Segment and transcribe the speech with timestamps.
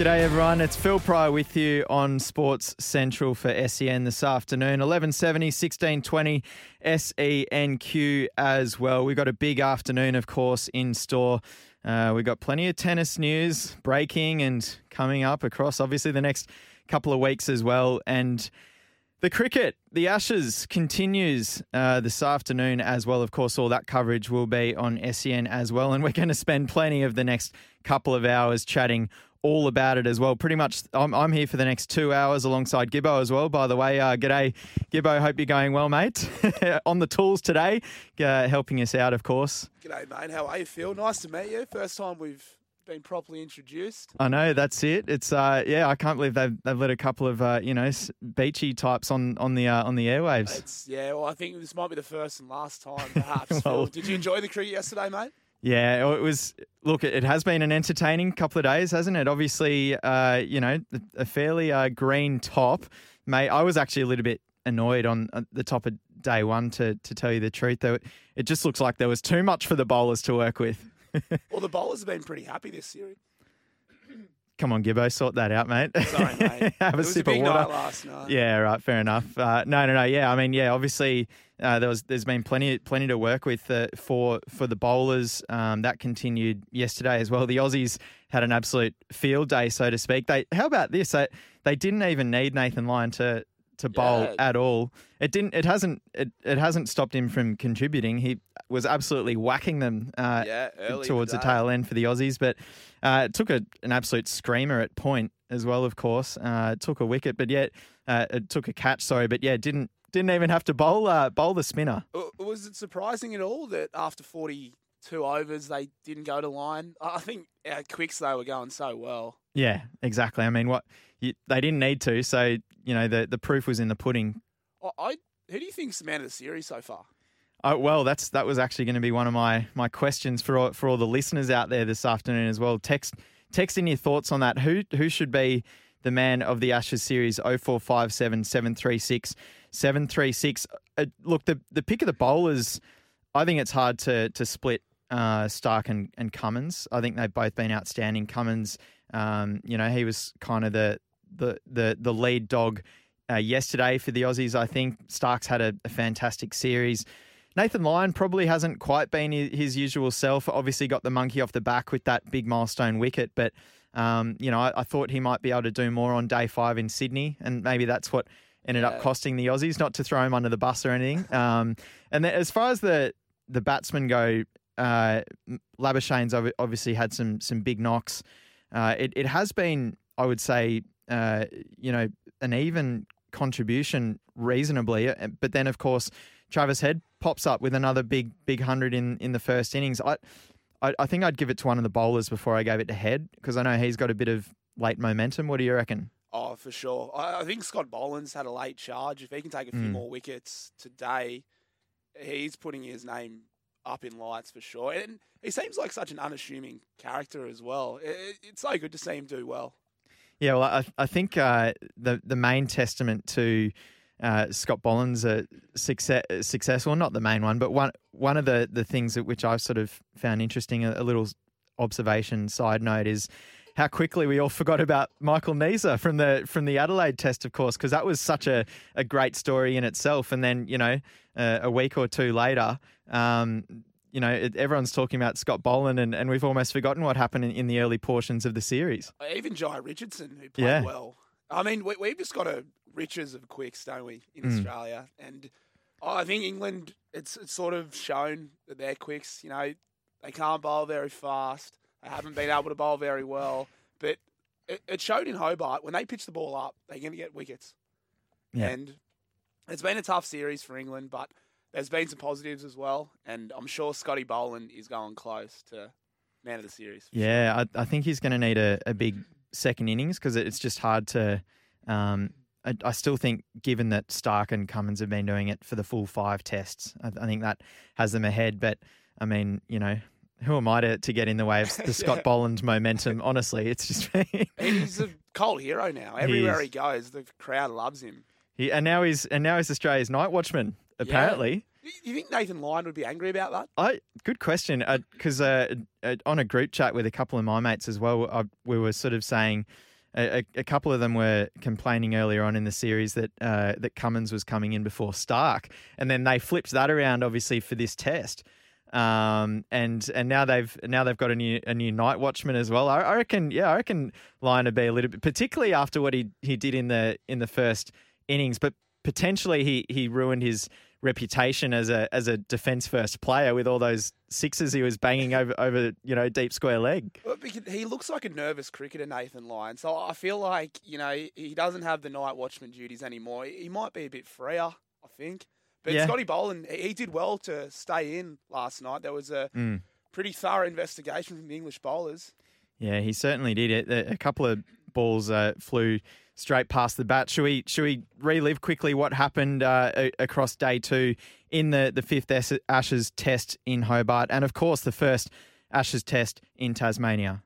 [0.00, 4.80] G'day everyone, it's Phil Pryor with you on Sports Central for SEN this afternoon.
[4.80, 6.42] 1170, 1620
[6.82, 9.04] SENQ as well.
[9.04, 11.40] We've got a big afternoon, of course, in store.
[11.84, 16.48] Uh, we've got plenty of tennis news breaking and coming up across, obviously, the next
[16.88, 18.00] couple of weeks as well.
[18.06, 18.48] And
[19.20, 23.20] the cricket, the Ashes continues uh, this afternoon as well.
[23.20, 25.92] Of course, all that coverage will be on SEN as well.
[25.92, 29.10] And we're going to spend plenty of the next couple of hours chatting
[29.42, 30.36] all about it as well.
[30.36, 33.48] Pretty much, I'm, I'm here for the next two hours alongside Gibbo as well.
[33.48, 34.54] By the way, uh, g'day,
[34.92, 35.20] Gibbo.
[35.20, 36.28] Hope you're going well, mate.
[36.86, 37.80] on the tools today,
[38.20, 39.68] uh, helping us out, of course.
[39.82, 40.30] G'day, mate.
[40.30, 40.94] How are you, Phil?
[40.94, 41.66] Nice to meet you.
[41.70, 42.44] First time we've
[42.86, 44.10] been properly introduced.
[44.18, 45.04] I know that's it.
[45.08, 47.90] It's uh, yeah, I can't believe they've they've let a couple of uh, you know
[48.34, 50.58] beachy types on on the uh, on the airwaves.
[50.58, 51.12] It's yeah.
[51.12, 53.50] Well, I think this might be the first and last time, perhaps.
[53.64, 53.86] Well- Phil.
[53.86, 55.30] Did you enjoy the cricket yesterday, mate?
[55.62, 56.54] Yeah, it was.
[56.82, 59.28] Look, it has been an entertaining couple of days, hasn't it?
[59.28, 60.78] Obviously, uh, you know,
[61.16, 62.86] a fairly uh, green top.
[63.26, 66.70] Mate, I was actually a little bit annoyed on the top of day one.
[66.70, 67.98] To to tell you the truth, though,
[68.36, 70.90] it just looks like there was too much for the bowlers to work with.
[71.50, 73.16] Well, the bowlers have been pretty happy this series.
[74.60, 75.90] Come on, Gibbo, sort that out, mate.
[76.08, 76.74] Sorry, mate.
[76.80, 77.68] Have it a was sip a of water.
[77.70, 78.28] last night.
[78.28, 78.82] Yeah, right.
[78.82, 79.24] Fair enough.
[79.38, 80.04] Uh, no, no, no.
[80.04, 80.70] Yeah, I mean, yeah.
[80.74, 81.28] Obviously,
[81.62, 85.42] uh, there was there's been plenty plenty to work with uh, for for the bowlers.
[85.48, 87.46] Um, that continued yesterday as well.
[87.46, 87.96] The Aussies
[88.28, 90.26] had an absolute field day, so to speak.
[90.26, 91.12] They how about this?
[91.12, 91.26] They,
[91.64, 93.46] they didn't even need Nathan Lyon to
[93.80, 94.34] to bowl Yeah.
[94.38, 94.92] at all.
[95.20, 95.54] It didn't.
[95.54, 96.02] It hasn't.
[96.14, 98.18] It, it hasn't stopped him from contributing.
[98.18, 100.10] He was absolutely whacking them.
[100.16, 102.56] Uh, Yeah, the towards the, tail end for the Aussies, but
[103.02, 105.84] uh, it took a, an absolute screamer at point as well.
[105.84, 107.72] Of course, uh, it took a wicket, but yet
[108.06, 109.02] uh, it took a catch.
[109.02, 112.04] Sorry, but yeah, didn't didn't even have to bowl uh, bowl the spinner.
[112.38, 114.22] Was it surprising at all that after
[115.02, 116.94] 42 overs they didn't go to Lyon?
[117.00, 119.36] I I think our quicks they were going so well.
[119.54, 120.44] Yeah, exactly.
[120.44, 120.84] I mean, what
[121.20, 124.40] you, they didn't need to, so you know the the proof was in the pudding.
[124.82, 125.16] I, I
[125.50, 127.04] who do you think's the man of the series so far?
[127.62, 130.56] Oh, well, that's that was actually going to be one of my my questions for
[130.56, 132.78] all, for all the listeners out there this afternoon as well.
[132.78, 133.14] Text
[133.52, 134.58] text in your thoughts on that.
[134.58, 135.64] Who who should be
[136.02, 137.36] the man of the Ashes series?
[137.36, 139.34] 0457 736
[139.72, 140.66] 736.
[140.96, 142.80] Uh, look, the the pick of the bowlers.
[143.34, 146.86] I think it's hard to to split uh, Stark and, and Cummins.
[146.92, 148.26] I think they've both been outstanding.
[148.26, 148.78] Cummins,
[149.12, 150.98] um, you know, he was kind of the
[151.34, 152.82] the the the lead dog
[153.30, 154.54] uh, yesterday for the Aussies.
[154.54, 157.04] I think Stark's had a, a fantastic series.
[157.56, 160.48] Nathan Lyon probably hasn't quite been his usual self.
[160.48, 163.52] Obviously, got the monkey off the back with that big milestone wicket, but
[163.94, 166.46] um, you know, I, I thought he might be able to do more on day
[166.46, 168.28] five in Sydney, and maybe that's what
[168.66, 169.80] ended up costing the Aussies.
[169.80, 171.32] Not to throw him under the bus or anything.
[171.34, 171.76] Um,
[172.12, 173.12] and then as far as the
[173.48, 174.44] the batsmen go,
[174.78, 175.22] uh,
[175.80, 178.22] Labuschagne's obviously had some some big knocks.
[178.72, 181.44] Uh, it it has been, I would say, uh,
[181.78, 182.08] you know,
[182.40, 186.10] an even contribution reasonably, uh, but then of course
[186.50, 190.00] Travis Head pops up with another big big hundred in in the first innings.
[190.00, 190.16] I,
[190.82, 192.88] I I think I'd give it to one of the bowlers before I gave it
[192.88, 195.48] to Head because I know he's got a bit of late momentum.
[195.48, 196.10] What do you reckon?
[196.32, 197.10] Oh, for sure.
[197.14, 199.22] I, I think Scott Boland's had a late charge.
[199.22, 199.92] If he can take a few Mm.
[199.92, 201.42] more wickets today,
[202.20, 203.40] he's putting his name
[203.84, 204.92] up in lights for sure.
[204.92, 207.98] And he seems like such an unassuming character as well.
[208.02, 209.74] It, it's so good to see him do well.
[210.38, 213.70] Yeah, well, I, I think uh, the the main testament to
[214.22, 215.42] uh, Scott Boland's uh,
[215.76, 219.24] success, success, well, not the main one, but one one of the the things that
[219.24, 221.28] which I've sort of found interesting, a, a little
[221.78, 223.28] observation side note is
[223.76, 227.52] how quickly we all forgot about Michael Neser from the from the Adelaide Test, of
[227.52, 228.64] course, because that was such a,
[228.94, 230.32] a great story in itself.
[230.32, 230.98] And then you know,
[231.36, 232.78] uh, a week or two later.
[233.10, 233.64] Um,
[234.12, 237.44] you know, it, everyone's talking about Scott Boland, and, and we've almost forgotten what happened
[237.44, 239.12] in, in the early portions of the series.
[239.34, 240.82] Even Jhye Richardson, who played Yeah.
[240.82, 241.16] well,
[241.48, 244.56] I mean, we, we've just got a riches of quicks, don't we, in Mm.
[244.56, 245.08] Australia?
[245.16, 245.48] And
[246.02, 249.44] oh, I think England, it's, it's sort of shown that they're quicks.
[249.44, 249.74] You know,
[250.24, 251.78] they can't bowl very fast.
[252.02, 253.68] They haven't been able to bowl very well.
[253.98, 254.16] But
[254.68, 257.34] it, it showed in Hobart when they pitch the ball up, they're going to get
[257.34, 257.74] wickets.
[258.52, 258.68] Yeah.
[258.68, 258.94] And
[259.68, 261.30] it's been a tough series for England, but
[261.72, 263.10] there's been some positives as well.
[263.26, 265.92] And I'm sure Scotty Boland is going close to
[266.44, 267.04] man of the series.
[267.04, 267.24] for sure.
[267.24, 269.16] Yeah, I, I think he's going to need a, a big
[269.52, 271.42] second innings because it's just hard to.
[271.86, 272.30] Um,
[272.64, 275.84] I, I still think, given that Stark and Cummins have been doing it for the
[275.84, 277.62] full five tests, I, I think that
[277.94, 278.60] has them ahead.
[278.60, 278.78] But
[279.18, 279.98] I mean, you know,
[280.42, 282.22] who am I to, to get in the way of the Scott Yeah.
[282.22, 283.20] Boland momentum?
[283.22, 284.10] Honestly, it's just.
[284.58, 286.16] He's a cult hero now.
[286.16, 286.62] Everywhere is.
[286.62, 288.24] he goes, the crowd loves him.
[288.56, 290.76] He, and now he's and now he's Australia's night watchman.
[290.98, 293.68] Apparently, You- You think Nathan Lyon would be angry about that?
[293.78, 297.60] I good question because uh, uh, on a group chat with a couple of my
[297.60, 299.64] mates as well, I, we were sort of saying
[300.14, 303.74] a, a, a couple of them were complaining earlier on in the series that uh,
[303.78, 307.76] that Cummins was coming in before Stark, and then they flipped that around obviously for
[307.76, 308.42] this test.
[308.92, 312.70] Um, and and now they've now they've got a new a new night watchman as
[312.70, 312.88] well.
[312.88, 316.14] I, I reckon, yeah, I reckon Lyon would be a little bit, particularly after what
[316.14, 317.92] he he did in the in the first
[318.28, 320.68] innings, but potentially he he ruined his
[321.02, 325.34] reputation as a as a defence first player with all those sixes he was banging
[325.34, 327.20] over over you know deep square leg.
[327.66, 329.76] He looks like a nervous cricketer, Nathan Lyon.
[329.76, 333.44] So I feel like you know he doesn't have the night watchman duties anymore.
[333.44, 334.70] He might be a bit freer,
[335.04, 335.46] I think.
[335.82, 336.06] But Yeah.
[336.06, 339.02] Scotty Boland, he he did well to stay in last night.
[339.02, 339.82] There was a Mm.
[340.12, 342.32] pretty thorough investigation from the English bowlers.
[342.78, 343.88] Yeah, he certainly did it.
[343.88, 344.62] A a couple of
[344.92, 346.00] balls uh, flew
[346.34, 347.28] straight past the bat.
[347.30, 351.14] Should we should we relive quickly what happened uh, across day two
[351.50, 352.30] in the the fifth
[352.68, 355.30] Ashes Test in Hobart, and of course the first
[355.70, 357.42] Ashes Test in Tasmania.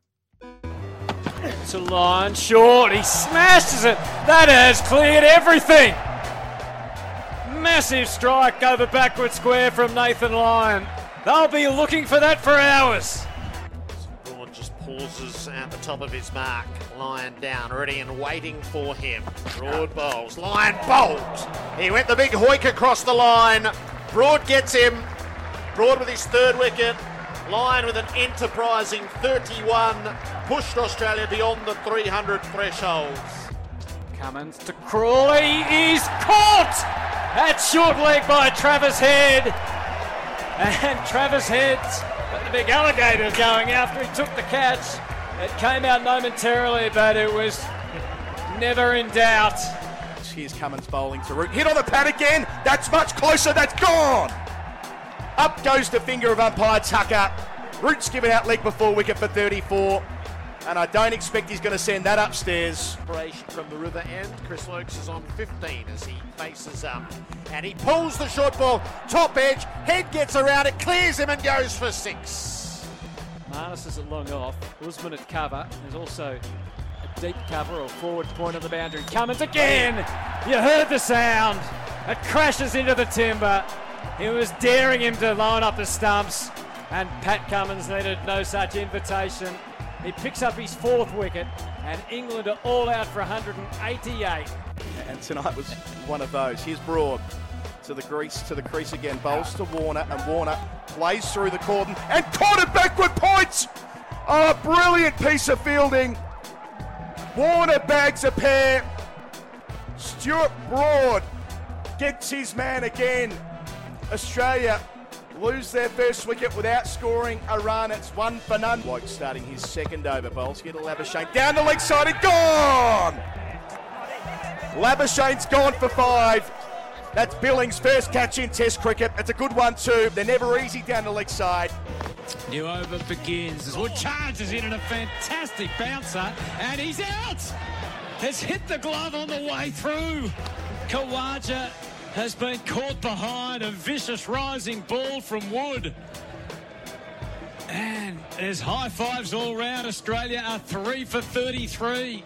[1.71, 2.93] to Lyon short.
[2.93, 3.97] He smashes it.
[4.27, 5.95] That has cleared everything.
[7.65, 10.87] Massive strike over backward square from Nathan Lyon.
[11.25, 13.25] They'll be looking for that for hours.
[14.25, 16.67] Broad just pauses at the top of his mark.
[16.99, 19.23] Lyon down, ready and waiting for him.
[19.57, 20.37] Broad bowls.
[20.37, 21.47] Lyon bowls.
[21.79, 23.67] He went the big hoik across the line.
[24.13, 25.03] Broad gets him.
[25.75, 26.95] Broad with his third wicket.
[27.51, 29.97] Lyon with an enterprising 31
[30.49, 33.44] pushed Australia beyond the 300 thresholds.
[34.19, 35.63] Cummins to Crawley.
[35.65, 36.75] He's caught!
[37.35, 39.47] That short leg by Travis Head.
[40.59, 45.01] And Travis Head's got the big alligator going after he took the catch.
[45.41, 47.65] It came out momentarily, but it was
[48.59, 49.59] never in doubt.
[50.35, 51.51] Here's Cummins bowling to Root.
[51.51, 52.47] Hit on the pad again.
[52.65, 53.53] That's much closer.
[53.53, 54.33] That's gone.
[55.37, 57.33] Up goes the finger of umpire Tucker.
[57.83, 60.03] Root's given out leg before wicket for 34.
[60.67, 62.97] And I don't expect he's going to send that upstairs.
[63.03, 64.31] Operation from the river end.
[64.47, 67.03] Chris Woakes is on 15 as he faces up.
[67.53, 71.43] And he pulls the short ball, top edge, head gets around it, clears him and
[71.43, 72.89] goes for six.
[73.51, 74.57] Marnus is a long off.
[74.83, 75.67] Usman at cover.
[75.83, 76.41] There's also
[77.03, 79.03] a deep cover or forward point on the boundary.
[79.03, 79.97] Cummins again!
[80.49, 81.61] You heard the sound.
[82.09, 83.65] It crashes into the timber.
[84.19, 86.51] He was daring him to line up the stumps,
[86.91, 89.55] and Pat Cummins needed no such invitation.
[90.05, 91.47] He picks up his fourth wicket,
[91.83, 94.47] and England are all out for 188.
[95.09, 95.73] And tonight was
[96.07, 96.63] one of those.
[96.63, 97.21] Here's Broad
[97.85, 99.19] to the crease, to the crease again.
[99.19, 100.59] Bowls to Warner, and Warner
[100.89, 103.67] plays through the cordon and caught it backward points.
[104.29, 106.19] Oh, a brilliant piece of fielding.
[107.37, 108.85] Warner bags a pair.
[109.97, 111.23] Stuart Broad
[111.99, 113.33] gets his man again.
[114.13, 114.81] Australia
[115.41, 117.91] lose their first wicket without scoring a run.
[117.91, 118.81] It's one for none.
[118.83, 120.31] White starting his second over.
[120.31, 123.23] Bowls here to Labuschagne down the leg side and gone.
[124.75, 126.51] Labuschagne's gone for five.
[127.15, 129.13] That's Billings' first catch in Test cricket.
[129.19, 130.11] It's a good one too.
[130.15, 131.71] They're never easy down the leg side.
[132.51, 137.41] New over begins as Wood charges in and a fantastic bouncer, and he's out.
[138.19, 140.31] Has hit the glove on the way through.
[140.89, 141.71] Khawaja
[142.15, 145.93] has been caught behind a vicious rising ball from Wood.
[147.69, 149.87] And there's high fives all round.
[149.87, 152.23] Australia are three for 33.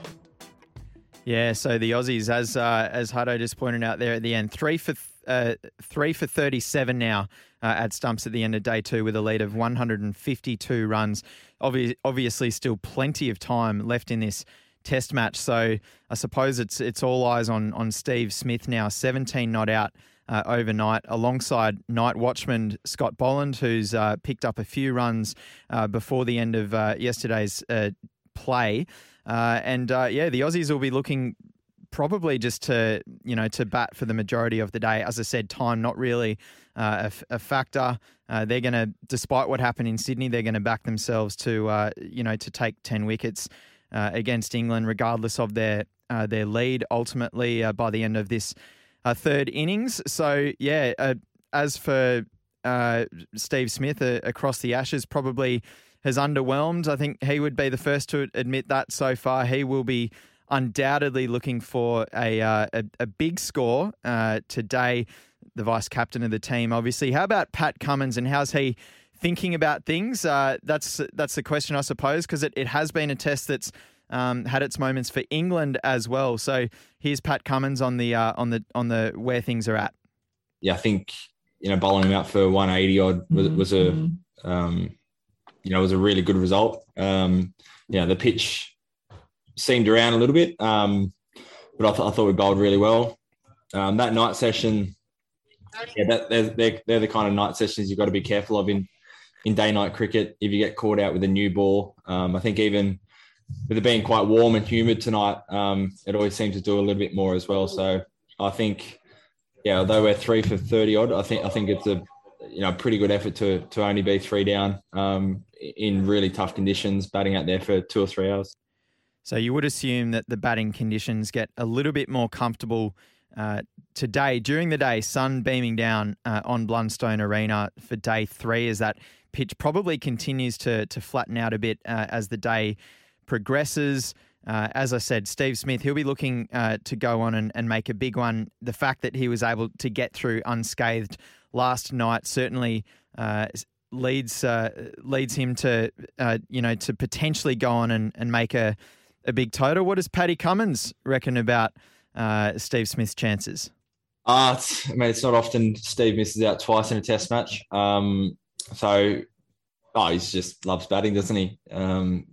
[1.25, 4.51] Yeah, so the Aussies, as uh, as Hutto just pointed out there at the end,
[4.51, 7.29] three for th- uh, three for thirty seven now
[7.63, 10.01] uh, at stumps at the end of day two with a lead of one hundred
[10.01, 11.23] and fifty two runs.
[11.63, 14.47] Obvi- obviously, still plenty of time left in this
[14.89, 15.77] Test match, so
[16.09, 19.93] I suppose it's it's all eyes on on Steve Smith now, seventeen not out.
[20.31, 25.35] Uh, overnight, alongside night watchman Scott Boland, who's uh, picked up a few runs
[25.69, 27.91] uh, before the end of uh, yesterday's uh,
[28.35, 28.87] play.
[29.27, 31.37] Uh, and yeah, the Aussies will be looking
[31.91, 35.03] probably just to you know to bat for the majority of the day.
[35.03, 36.39] As I said, time not really
[36.77, 37.99] uh, a factor.
[38.31, 41.69] Uh, they're going to, despite what happened in Sydney, they're going to back themselves to
[41.69, 43.49] uh, you know to take ten wickets
[43.93, 48.29] uh, against England, regardless of their uh, their lead ultimately uh, by the end of
[48.29, 48.55] this
[49.15, 50.03] third innings.
[50.07, 51.15] So yeah,
[51.53, 52.25] as for
[53.35, 55.63] Steve Smith across the Ashes, probably
[56.05, 56.89] has underwhelmed.
[56.89, 59.45] I think he would be the first to admit that so far.
[59.45, 60.11] He will be
[60.51, 65.07] undoubtedly looking for a uh, a, a, big score uh, today.
[65.55, 67.11] The vice captain of the team, obviously.
[67.11, 68.77] How about Pat Cummins and how's he
[69.19, 70.25] thinking about things?
[70.25, 73.73] Uh, that's that's the question, I suppose, because it, it has been a test that's
[74.11, 76.39] um, had its moments for England as well.
[76.39, 76.67] So
[76.99, 79.95] here's Pat Cummins on the uh, on the on the where things are at.
[80.61, 81.13] Yeah, I think
[81.61, 84.51] you know bowling him out for 180 odd was, was a mm-hmm.
[84.51, 84.99] um,
[85.69, 86.85] you know, was a really good result.
[86.97, 87.53] Um,
[87.89, 88.75] yeah, the pitch
[89.57, 91.13] seemed around a little bit, um,
[91.79, 93.19] but I, th- I, thought we bowled really well.
[93.75, 94.97] Um, that night session,
[95.95, 98.59] yeah, that, they're, they're, they're, the kind of night sessions you've got to be careful
[98.59, 98.89] of in
[99.45, 100.37] in day night cricket.
[100.41, 102.99] If you get caught out with a new ball, um, I think even
[103.69, 106.81] with it being quite warm and humid tonight, um, it always seems to do a
[106.81, 107.67] little bit more as well.
[107.69, 108.03] So
[108.39, 108.99] I think,
[109.65, 112.03] yeah, although we're three for thirty odd, I think I think it's a
[112.49, 116.55] you know pretty good effort to to only be three down um, in really tough
[116.55, 118.57] conditions, batting out there for two or three hours.
[119.23, 122.97] So you would assume that the batting conditions get a little bit more comfortable
[123.37, 123.61] uh,
[123.95, 125.03] today during the day.
[125.03, 128.97] Sun beaming down uh, on Blundstone Arena for day three as that
[129.33, 132.77] pitch probably continues to to flatten out a bit uh, as the day
[133.27, 134.15] progresses.
[134.47, 137.69] Uh, as I said, Steve Smith, he'll be looking uh, to go on and, and
[137.69, 138.49] make a big one.
[138.63, 141.19] The fact that he was able to get through unscathed
[141.53, 142.85] last night certainly
[143.19, 143.49] uh,
[143.93, 148.55] leads uh, leads him to uh, you know to potentially go on and, and make
[148.55, 148.77] a,
[149.27, 149.85] a big total.
[149.85, 151.73] What does Paddy Cummins reckon about
[152.57, 153.71] Steve Smith's chances?
[154.29, 157.65] Uh, I mean, it's not often Steve misses out twice in a Test match.
[157.73, 158.37] Um,
[158.75, 159.23] so,
[159.95, 161.59] oh, he just loves batting, doesn't he?
[161.71, 162.27] Um,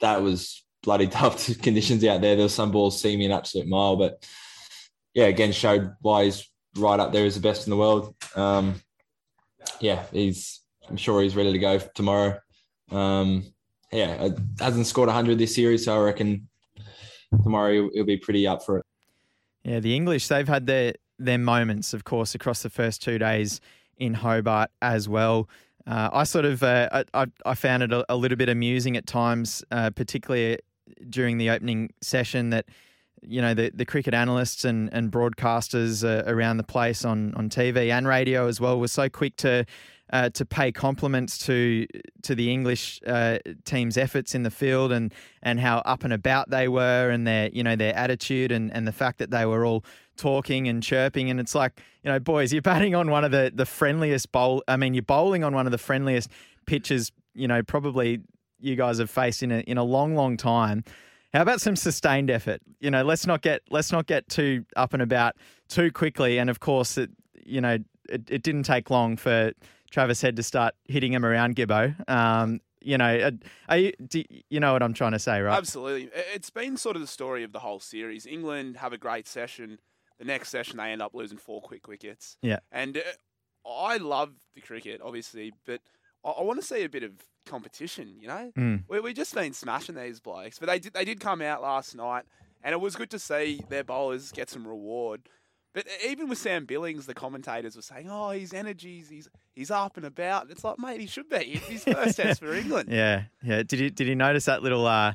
[0.00, 2.36] that was bloody tough conditions out there.
[2.36, 4.24] There was some balls seeming an absolute mile, but
[5.14, 8.14] yeah, again showed why he's right up there as the best in the world.
[8.34, 8.80] Um,
[9.80, 10.60] yeah, he's.
[10.88, 12.38] I'm sure he's ready to go tomorrow.
[12.90, 13.44] Um,
[13.90, 14.28] yeah,
[14.58, 16.46] hasn't scored 100 this series, so I reckon
[17.42, 18.86] tomorrow he'll, he'll be pretty up for it.
[19.62, 23.60] Yeah, the English they've had their their moments, of course, across the first two days
[23.98, 25.48] in Hobart as well.
[25.86, 29.06] Uh, I sort of uh, I, I found it a, a, little bit amusing at
[29.06, 30.58] times, uh, particularly
[31.10, 32.66] during the opening session, that
[33.22, 37.48] you know the, the cricket analysts and, and broadcasters uh, around the place on, on
[37.50, 39.66] TV and radio as well were so quick to
[40.14, 41.88] uh, to pay compliments to
[42.22, 46.50] to the English uh, team's efforts in the field and and how up and about
[46.50, 49.66] they were and their you know their attitude and, and the fact that they were
[49.66, 49.84] all
[50.16, 53.50] talking and chirping and it's like you know boys you're batting on one of the
[53.52, 56.30] the friendliest bowl I mean you're bowling on one of the friendliest
[56.64, 58.20] pitches you know probably
[58.60, 60.84] you guys have faced in a in a long long time
[61.32, 62.60] how about some sustained effort?
[62.78, 65.34] You know, let's not get let's not get too up and about
[65.66, 66.38] too quickly.
[66.38, 67.10] And of course, it
[67.44, 67.78] you know
[68.08, 69.52] it, it didn't take long for
[69.94, 71.94] Travis Head to start hitting him around Gibbo.
[72.10, 73.30] Um, you know,
[73.68, 75.56] are you, do, you know what I'm trying to say, right?
[75.56, 76.10] Absolutely.
[76.34, 78.26] It's been sort of the story of the whole series.
[78.26, 79.78] England have a great session.
[80.18, 82.36] The next session, they end up losing four quick wickets.
[82.42, 82.58] Yeah.
[82.72, 85.80] And uh, I love the cricket, obviously, but
[86.24, 87.12] I, I want to see a bit of
[87.46, 88.16] competition.
[88.18, 88.82] You know, mm.
[88.88, 91.94] we we just been smashing these blokes, but they did they did come out last
[91.94, 92.24] night,
[92.64, 95.28] and it was good to see their bowlers get some reward.
[95.74, 99.96] But even with Sam Billings, the commentators were saying, "Oh, his energies, he's he's up
[99.96, 101.36] and about." It's like, mate, he should be.
[101.36, 102.88] It's his first test for England.
[102.94, 103.64] Yeah, yeah.
[103.64, 105.14] Did you did you notice that little uh,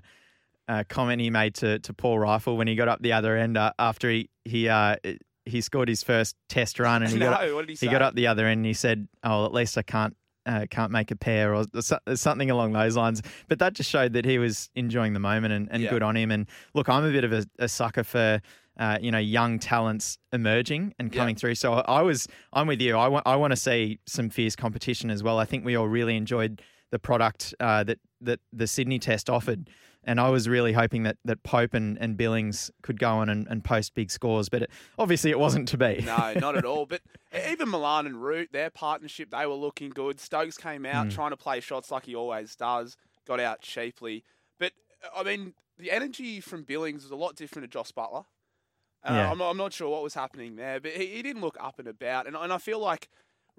[0.67, 3.57] uh, comment he made to, to Paul Rifle when he got up the other end
[3.57, 4.97] uh, after he he uh,
[5.45, 8.15] he scored his first test run and he no, got up, he, he, got up
[8.15, 11.15] the other end and he said, "Oh, at least I can't uh, can't make a
[11.15, 11.65] pair or
[12.15, 13.21] something along those lines.
[13.47, 15.89] But that just showed that he was enjoying the moment and, and yeah.
[15.89, 16.31] good on him.
[16.31, 18.41] And look, I'm a bit of a, a sucker for.
[18.79, 21.39] Uh, you know, young talents emerging and coming yeah.
[21.39, 21.55] through.
[21.55, 22.95] So I was, I'm with you.
[22.95, 25.37] I want, I want to see some fierce competition as well.
[25.37, 29.69] I think we all really enjoyed the product uh, that that the Sydney Test offered
[30.03, 33.47] and I was really hoping that that Pope and, and Billings could go on and,
[33.47, 36.01] and post big scores, but it, obviously it wasn't to be.
[36.05, 36.85] no, not at all.
[36.85, 37.01] But
[37.49, 40.19] even Malan and Root, their partnership, they were looking good.
[40.19, 41.13] Stokes came out mm.
[41.13, 44.23] trying to play shots like he always does, got out cheaply.
[44.57, 44.71] But
[45.15, 48.25] I mean, the energy from Billings was a lot different to Jos Buttler.
[49.03, 49.31] Uh, yeah.
[49.31, 51.87] I'm, I'm, not sure what was happening there, but he, he, didn't look up and
[51.87, 52.27] about.
[52.27, 53.07] And, and I feel like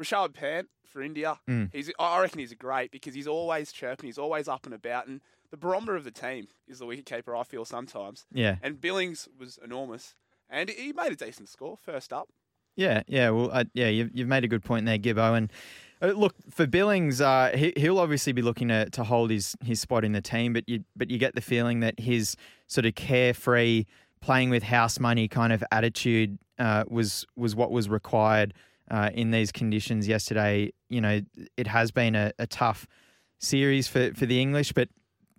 [0.01, 1.39] Rishabh Pant for India.
[1.49, 1.71] Mm.
[1.73, 5.07] He's I reckon he's a great because he's always chirping, he's always up and about,
[5.07, 5.21] and
[5.51, 7.39] the barometer of the team is the wicketkeeper.
[7.39, 8.27] I feel sometimes.
[8.33, 8.57] Yeah.
[8.63, 10.15] And Billings was enormous,
[10.49, 12.29] and he made a decent score first up.
[12.77, 13.31] Yeah, yeah.
[13.31, 15.37] Well, uh, yeah, you've, you've made a good point there, Gibbo.
[15.37, 15.53] And
[16.01, 19.81] uh, look for Billings, uh, he, he'll obviously be looking to, to hold his, his
[19.81, 22.95] spot in the team, but you but you get the feeling that his sort of
[22.95, 23.85] carefree,
[24.21, 28.55] playing with house money kind of attitude uh, was was what was required
[28.91, 30.73] uh, in these conditions yesterday.
[30.89, 31.21] You know,
[31.57, 32.87] it has been a, a tough
[33.39, 34.89] series for for the English, but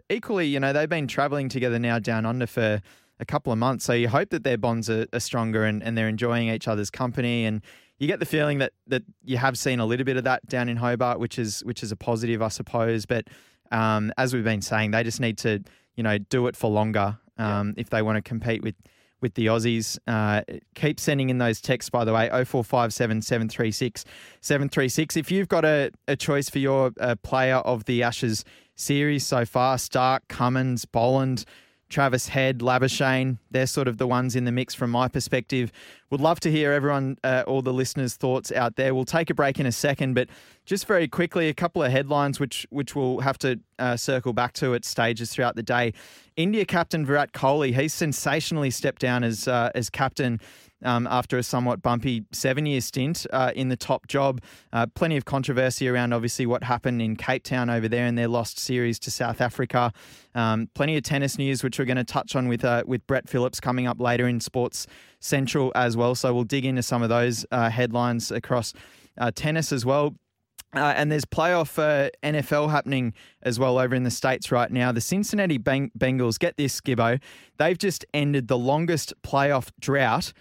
[0.10, 2.82] equally, you know, they've been travelling together now down under for
[3.20, 3.86] a couple of months.
[3.86, 6.90] So you hope that their bonds are, are stronger and, and they're enjoying each other's
[6.90, 7.46] company.
[7.46, 7.62] And
[8.00, 10.68] you get the feeling that that you have seen a little bit of that down
[10.70, 13.06] in Hobart, which is which is a positive, I suppose.
[13.06, 13.28] But
[13.72, 15.64] um, as we've been saying, they just need to
[15.96, 18.76] you know do it for longer um, if they want to compete with
[19.22, 19.98] with the Aussies.
[20.08, 20.42] Uh,
[20.76, 24.04] keep sending in those texts, by the way, 0457 736
[24.42, 25.16] 736.
[25.16, 28.44] If you've got a, a choice for your uh, player of the Ashes
[28.76, 31.46] series so far, Stark, Cummins, Boland,
[31.92, 35.72] Travis Head, Labuschagne, they're sort of the ones in the mix from my perspective.
[36.10, 38.96] Would love to hear everyone, uh, all the listeners' thoughts out there.
[38.96, 40.30] We'll take a break in a second, but
[40.66, 44.54] just very quickly, a couple of headlines which which we'll have to uh, circle back
[44.54, 45.94] to at stages throughout the day.
[46.36, 50.40] India captain Virat Kohli, he's sensationally stepped down as uh, as captain
[50.84, 54.42] um, after a somewhat bumpy seven year stint uh, in the top job.
[54.74, 58.28] Uh, plenty of controversy around obviously what happened in Cape Town over there in their
[58.28, 59.92] lost series to South Africa.
[60.36, 63.30] Um, plenty of tennis news, which we're going to touch on with uh, with Brett
[63.30, 64.88] Phillips coming up later in Sports
[65.20, 66.16] Central as well.
[66.16, 68.74] So we'll dig into some of those uh, headlines across
[69.18, 70.16] uh, tennis as well.
[70.74, 74.92] Uh, and there's playoff uh, NFL happening as well over in the States right now.
[74.92, 77.20] The Cincinnati Beng- Bengals, get this, Gibbo,
[77.58, 80.32] they've just ended the longest playoff drought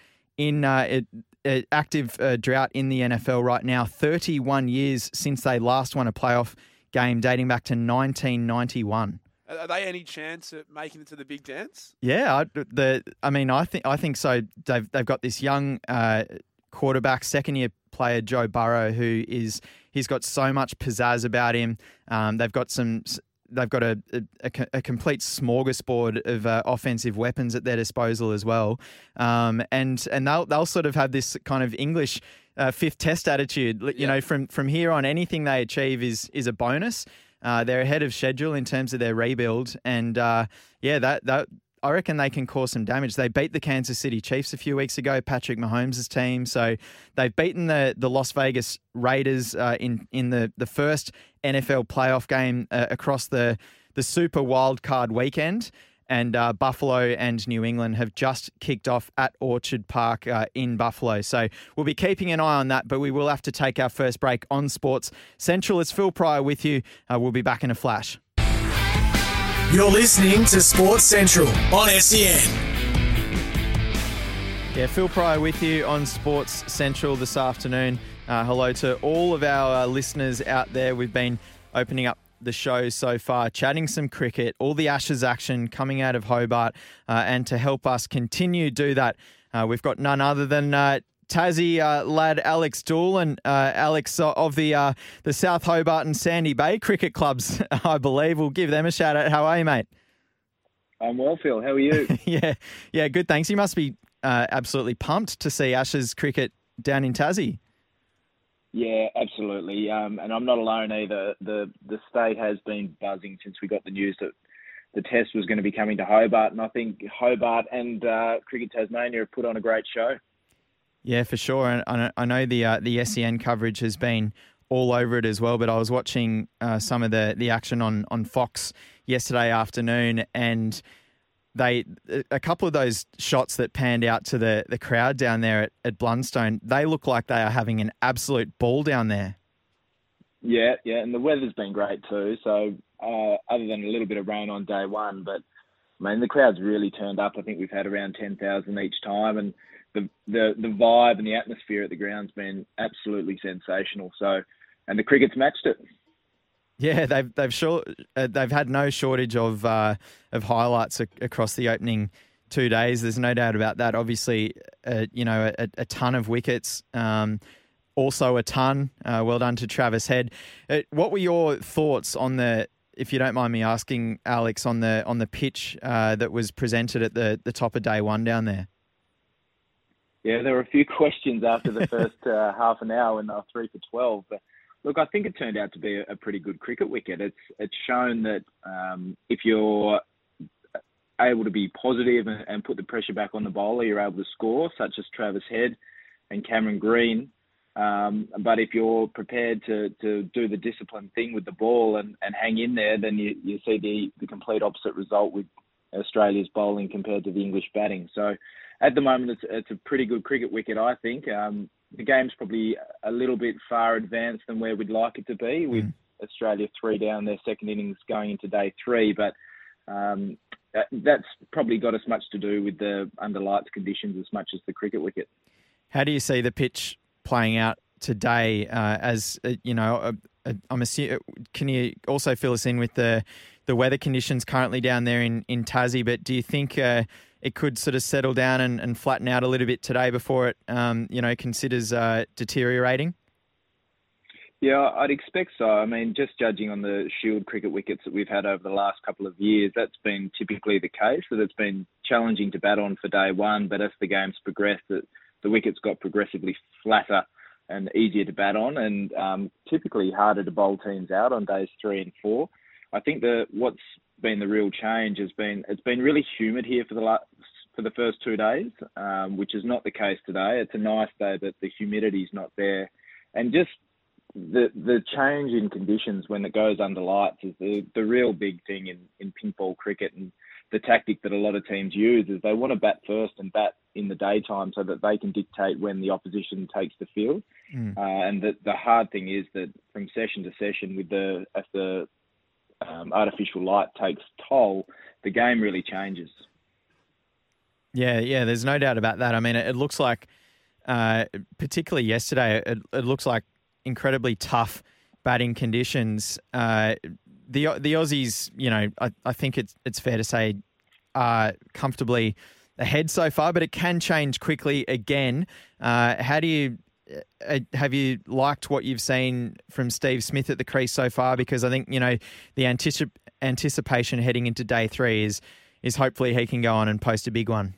[0.41, 1.03] in uh,
[1.45, 3.85] it, active uh, drought in the NFL right now.
[3.85, 6.55] 31 years since they last won a playoff
[6.93, 9.21] game, dating back to 1991.
[9.49, 11.95] Are they any chance at making it to the big dance?
[12.01, 14.43] Yeah, I, the I mean, I think I think so.
[14.65, 16.25] They've they've got this young uh,
[16.71, 21.79] quarterback, second year player Joe Burrow, who is he's got so much pizzazz about him.
[22.09, 23.03] Um, they've got some.
[23.51, 24.01] They've got a,
[24.43, 28.81] a, a complete smorgasbord of uh, offensive weapons at their disposal as well,
[29.17, 32.21] um, and and they'll they'll sort of have this kind of English
[32.57, 33.83] uh, fifth test attitude.
[33.97, 37.07] You know, from from here on, anything they achieve is is a bonus.
[37.43, 40.47] Uh, they're ahead of schedule in terms of their rebuild, and uh,
[40.83, 41.49] yeah, that that
[41.83, 43.17] I reckon they can cause some damage.
[43.17, 46.45] They beat the Kansas City Chiefs a few weeks ago, Patrick Mahomes' team.
[46.45, 46.77] So
[47.17, 51.13] they've beaten the the Las Vegas Raiders uh, in in the the first
[51.43, 53.57] NFL playoff game uh, across the
[53.95, 55.71] the Super Wild Card weekend.
[56.09, 60.77] And uh, Buffalo and New England have just kicked off at Orchard Park uh, in
[60.77, 61.21] Buffalo.
[61.21, 63.89] So we'll be keeping an eye on that, but we will have to take our
[63.89, 65.79] first break on Sports Central.
[65.79, 66.83] It's Phil Pryor with you.
[67.09, 68.19] Uh, we'll be back in a flash.
[69.73, 72.41] You're listening to Sports Central on SEN.
[74.75, 78.01] Yeah, Phil Pryor with you on Sports Central this afternoon.
[78.27, 80.97] Uh, hello to all of our uh, listeners out there.
[80.97, 81.39] We've been
[81.73, 86.17] opening up the show so far, chatting some cricket, all the Ashes action coming out
[86.17, 86.75] of Hobart,
[87.09, 89.15] uh, and to help us continue do that,
[89.55, 90.99] uh, we've got none other than uh,
[91.31, 96.17] Tassie uh, lad Alex Doolan, uh, Alex uh, of the uh, the South Hobart and
[96.17, 98.39] Sandy Bay cricket clubs, I believe.
[98.39, 99.31] We'll give them a shout out.
[99.31, 99.87] How are you, mate?
[101.01, 101.63] I'm well, Phil.
[101.63, 102.07] How are you?
[102.27, 102.55] yeah,
[102.93, 103.27] yeah, good.
[103.27, 103.49] Thanks.
[103.49, 107.59] You must be uh, absolutely pumped to see Ashes cricket down in Tassie.
[108.73, 109.91] Yeah, absolutely.
[109.91, 111.35] Um, and I'm not alone either.
[111.41, 114.33] The the state has been buzzing since we got the news that
[114.95, 118.37] the test was going to be coming to Hobart, and I think Hobart and uh,
[118.45, 120.17] Cricket Tasmania have put on a great show.
[121.03, 121.83] Yeah, for sure.
[121.87, 124.33] And I know the uh, the SEN coverage has been
[124.69, 125.59] all over it as well.
[125.59, 128.73] But I was watching uh, some of the the action on on Fox
[129.07, 130.81] yesterday afternoon, and
[131.55, 131.85] they
[132.31, 135.73] a couple of those shots that panned out to the the crowd down there at,
[135.85, 139.37] at Blundstone, they look like they are having an absolute ball down there.
[140.43, 142.37] Yeah, yeah, and the weather's been great too.
[142.45, 145.41] So uh, other than a little bit of rain on day one, but
[146.01, 147.33] I mean the crowd's really turned up.
[147.39, 149.53] I think we've had around ten thousand each time, and
[149.95, 154.11] the, the the vibe and the atmosphere at the ground's been absolutely sensational.
[154.19, 154.43] So,
[154.89, 155.77] and the cricket's matched it.
[156.79, 157.85] Yeah, they've they've sure
[158.17, 159.97] uh, they've had no shortage of uh,
[160.33, 162.11] of highlights ac- across the opening
[162.49, 163.03] two days.
[163.03, 163.95] There's no doubt about that.
[163.95, 164.55] Obviously,
[164.87, 166.83] uh, you know a, a, ton of wickets.
[166.95, 167.41] Um,
[167.97, 168.91] also a ton.
[169.05, 170.33] Uh, well done to Travis Head.
[170.71, 174.81] Uh, what were your thoughts on the, if you don't mind me asking, Alex, on
[174.81, 178.25] the on the pitch uh, that was presented at the the top of day one
[178.25, 178.69] down there?
[180.23, 183.45] Yeah, there were a few questions after the first uh, half an hour they were
[183.53, 184.25] three for twelve.
[184.29, 184.41] But
[184.85, 187.21] look, I think it turned out to be a, a pretty good cricket wicket.
[187.21, 190.01] It's it's shown that um, if you're
[191.21, 194.19] able to be positive and, and put the pressure back on the bowler, you're able
[194.19, 195.77] to score, such as Travis Head
[196.31, 197.31] and Cameron Green.
[197.77, 202.17] Um, but if you're prepared to, to do the disciplined thing with the ball and,
[202.23, 205.47] and hang in there, then you, you see the, the complete opposite result with
[205.95, 208.09] Australia's bowling compared to the English batting.
[208.15, 208.35] So
[208.81, 211.29] at the moment, it's, it's a pretty good cricket wicket, I think.
[211.29, 215.35] Um, the game's probably a little bit far advanced than where we'd like it to
[215.35, 215.93] be, with mm.
[216.23, 219.13] Australia three down their second innings going into day three.
[219.13, 219.35] But
[219.93, 220.39] um,
[220.93, 224.61] that's probably got as much to do with the under lights conditions as much as
[224.67, 225.29] the cricket wicket.
[225.89, 228.67] How do you see the pitch playing out today?
[228.69, 230.13] Uh, as uh, you know, uh,
[230.47, 231.19] uh I'm assuming.
[231.53, 233.25] Can you also fill us in with the
[233.67, 236.05] the weather conditions currently down there in in Tassie?
[236.05, 237.05] But do you think uh,
[237.43, 240.49] it could sort of settle down and, and, flatten out a little bit today before
[240.49, 243.15] it, um, you know, considers uh, deteriorating?
[244.61, 245.65] Yeah, I'd expect so.
[245.65, 248.99] I mean, just judging on the Shield cricket wickets that we've had over the last
[249.07, 251.23] couple of years, that's been typically the case.
[251.31, 254.83] That it's been challenging to bat on for day one, but as the game's progressed,
[254.91, 255.01] the,
[255.43, 257.23] the wickets got progressively flatter
[257.71, 261.69] and easier to bat on, and um, typically harder to bowl teams out on days
[261.81, 262.51] three and four.
[262.93, 263.79] I think that what's
[264.21, 267.25] been the real change has been it's been really humid here for the last
[267.77, 270.61] for the first two days, um, which is not the case today.
[270.61, 272.91] It's a nice day, but the humidity's not there,
[273.35, 273.71] and just
[274.35, 278.65] the the change in conditions when it goes under lights is the the real big
[278.67, 280.31] thing in in pink ball cricket and
[280.73, 283.53] the tactic that a lot of teams use is they want to bat first and
[283.53, 287.43] bat in the daytime so that they can dictate when the opposition takes the field.
[287.75, 287.97] Mm.
[287.97, 291.65] Uh, and the the hard thing is that from session to session, with the as
[291.73, 292.07] the
[292.87, 294.87] um, artificial light takes toll,
[295.25, 296.31] the game really changes.
[297.93, 299.35] Yeah, yeah, there's no doubt about that.
[299.35, 300.29] I mean, it, it looks like,
[300.87, 301.25] uh,
[301.59, 303.45] particularly yesterday, it, it, looks like
[303.85, 304.83] incredibly tough
[305.25, 306.39] batting conditions.
[306.55, 306.95] Uh,
[307.49, 310.55] the the Aussies, you know, I, I think it's it's fair to say,
[311.15, 312.37] are comfortably
[312.79, 315.47] ahead so far, but it can change quickly again.
[315.81, 316.79] Uh, how do you
[317.73, 321.37] have you liked what you've seen from Steve Smith at the crease so far?
[321.37, 322.17] Because I think you know
[322.55, 323.11] the anticip-
[323.43, 325.41] anticipation heading into day three is
[325.83, 327.75] is hopefully he can go on and post a big one.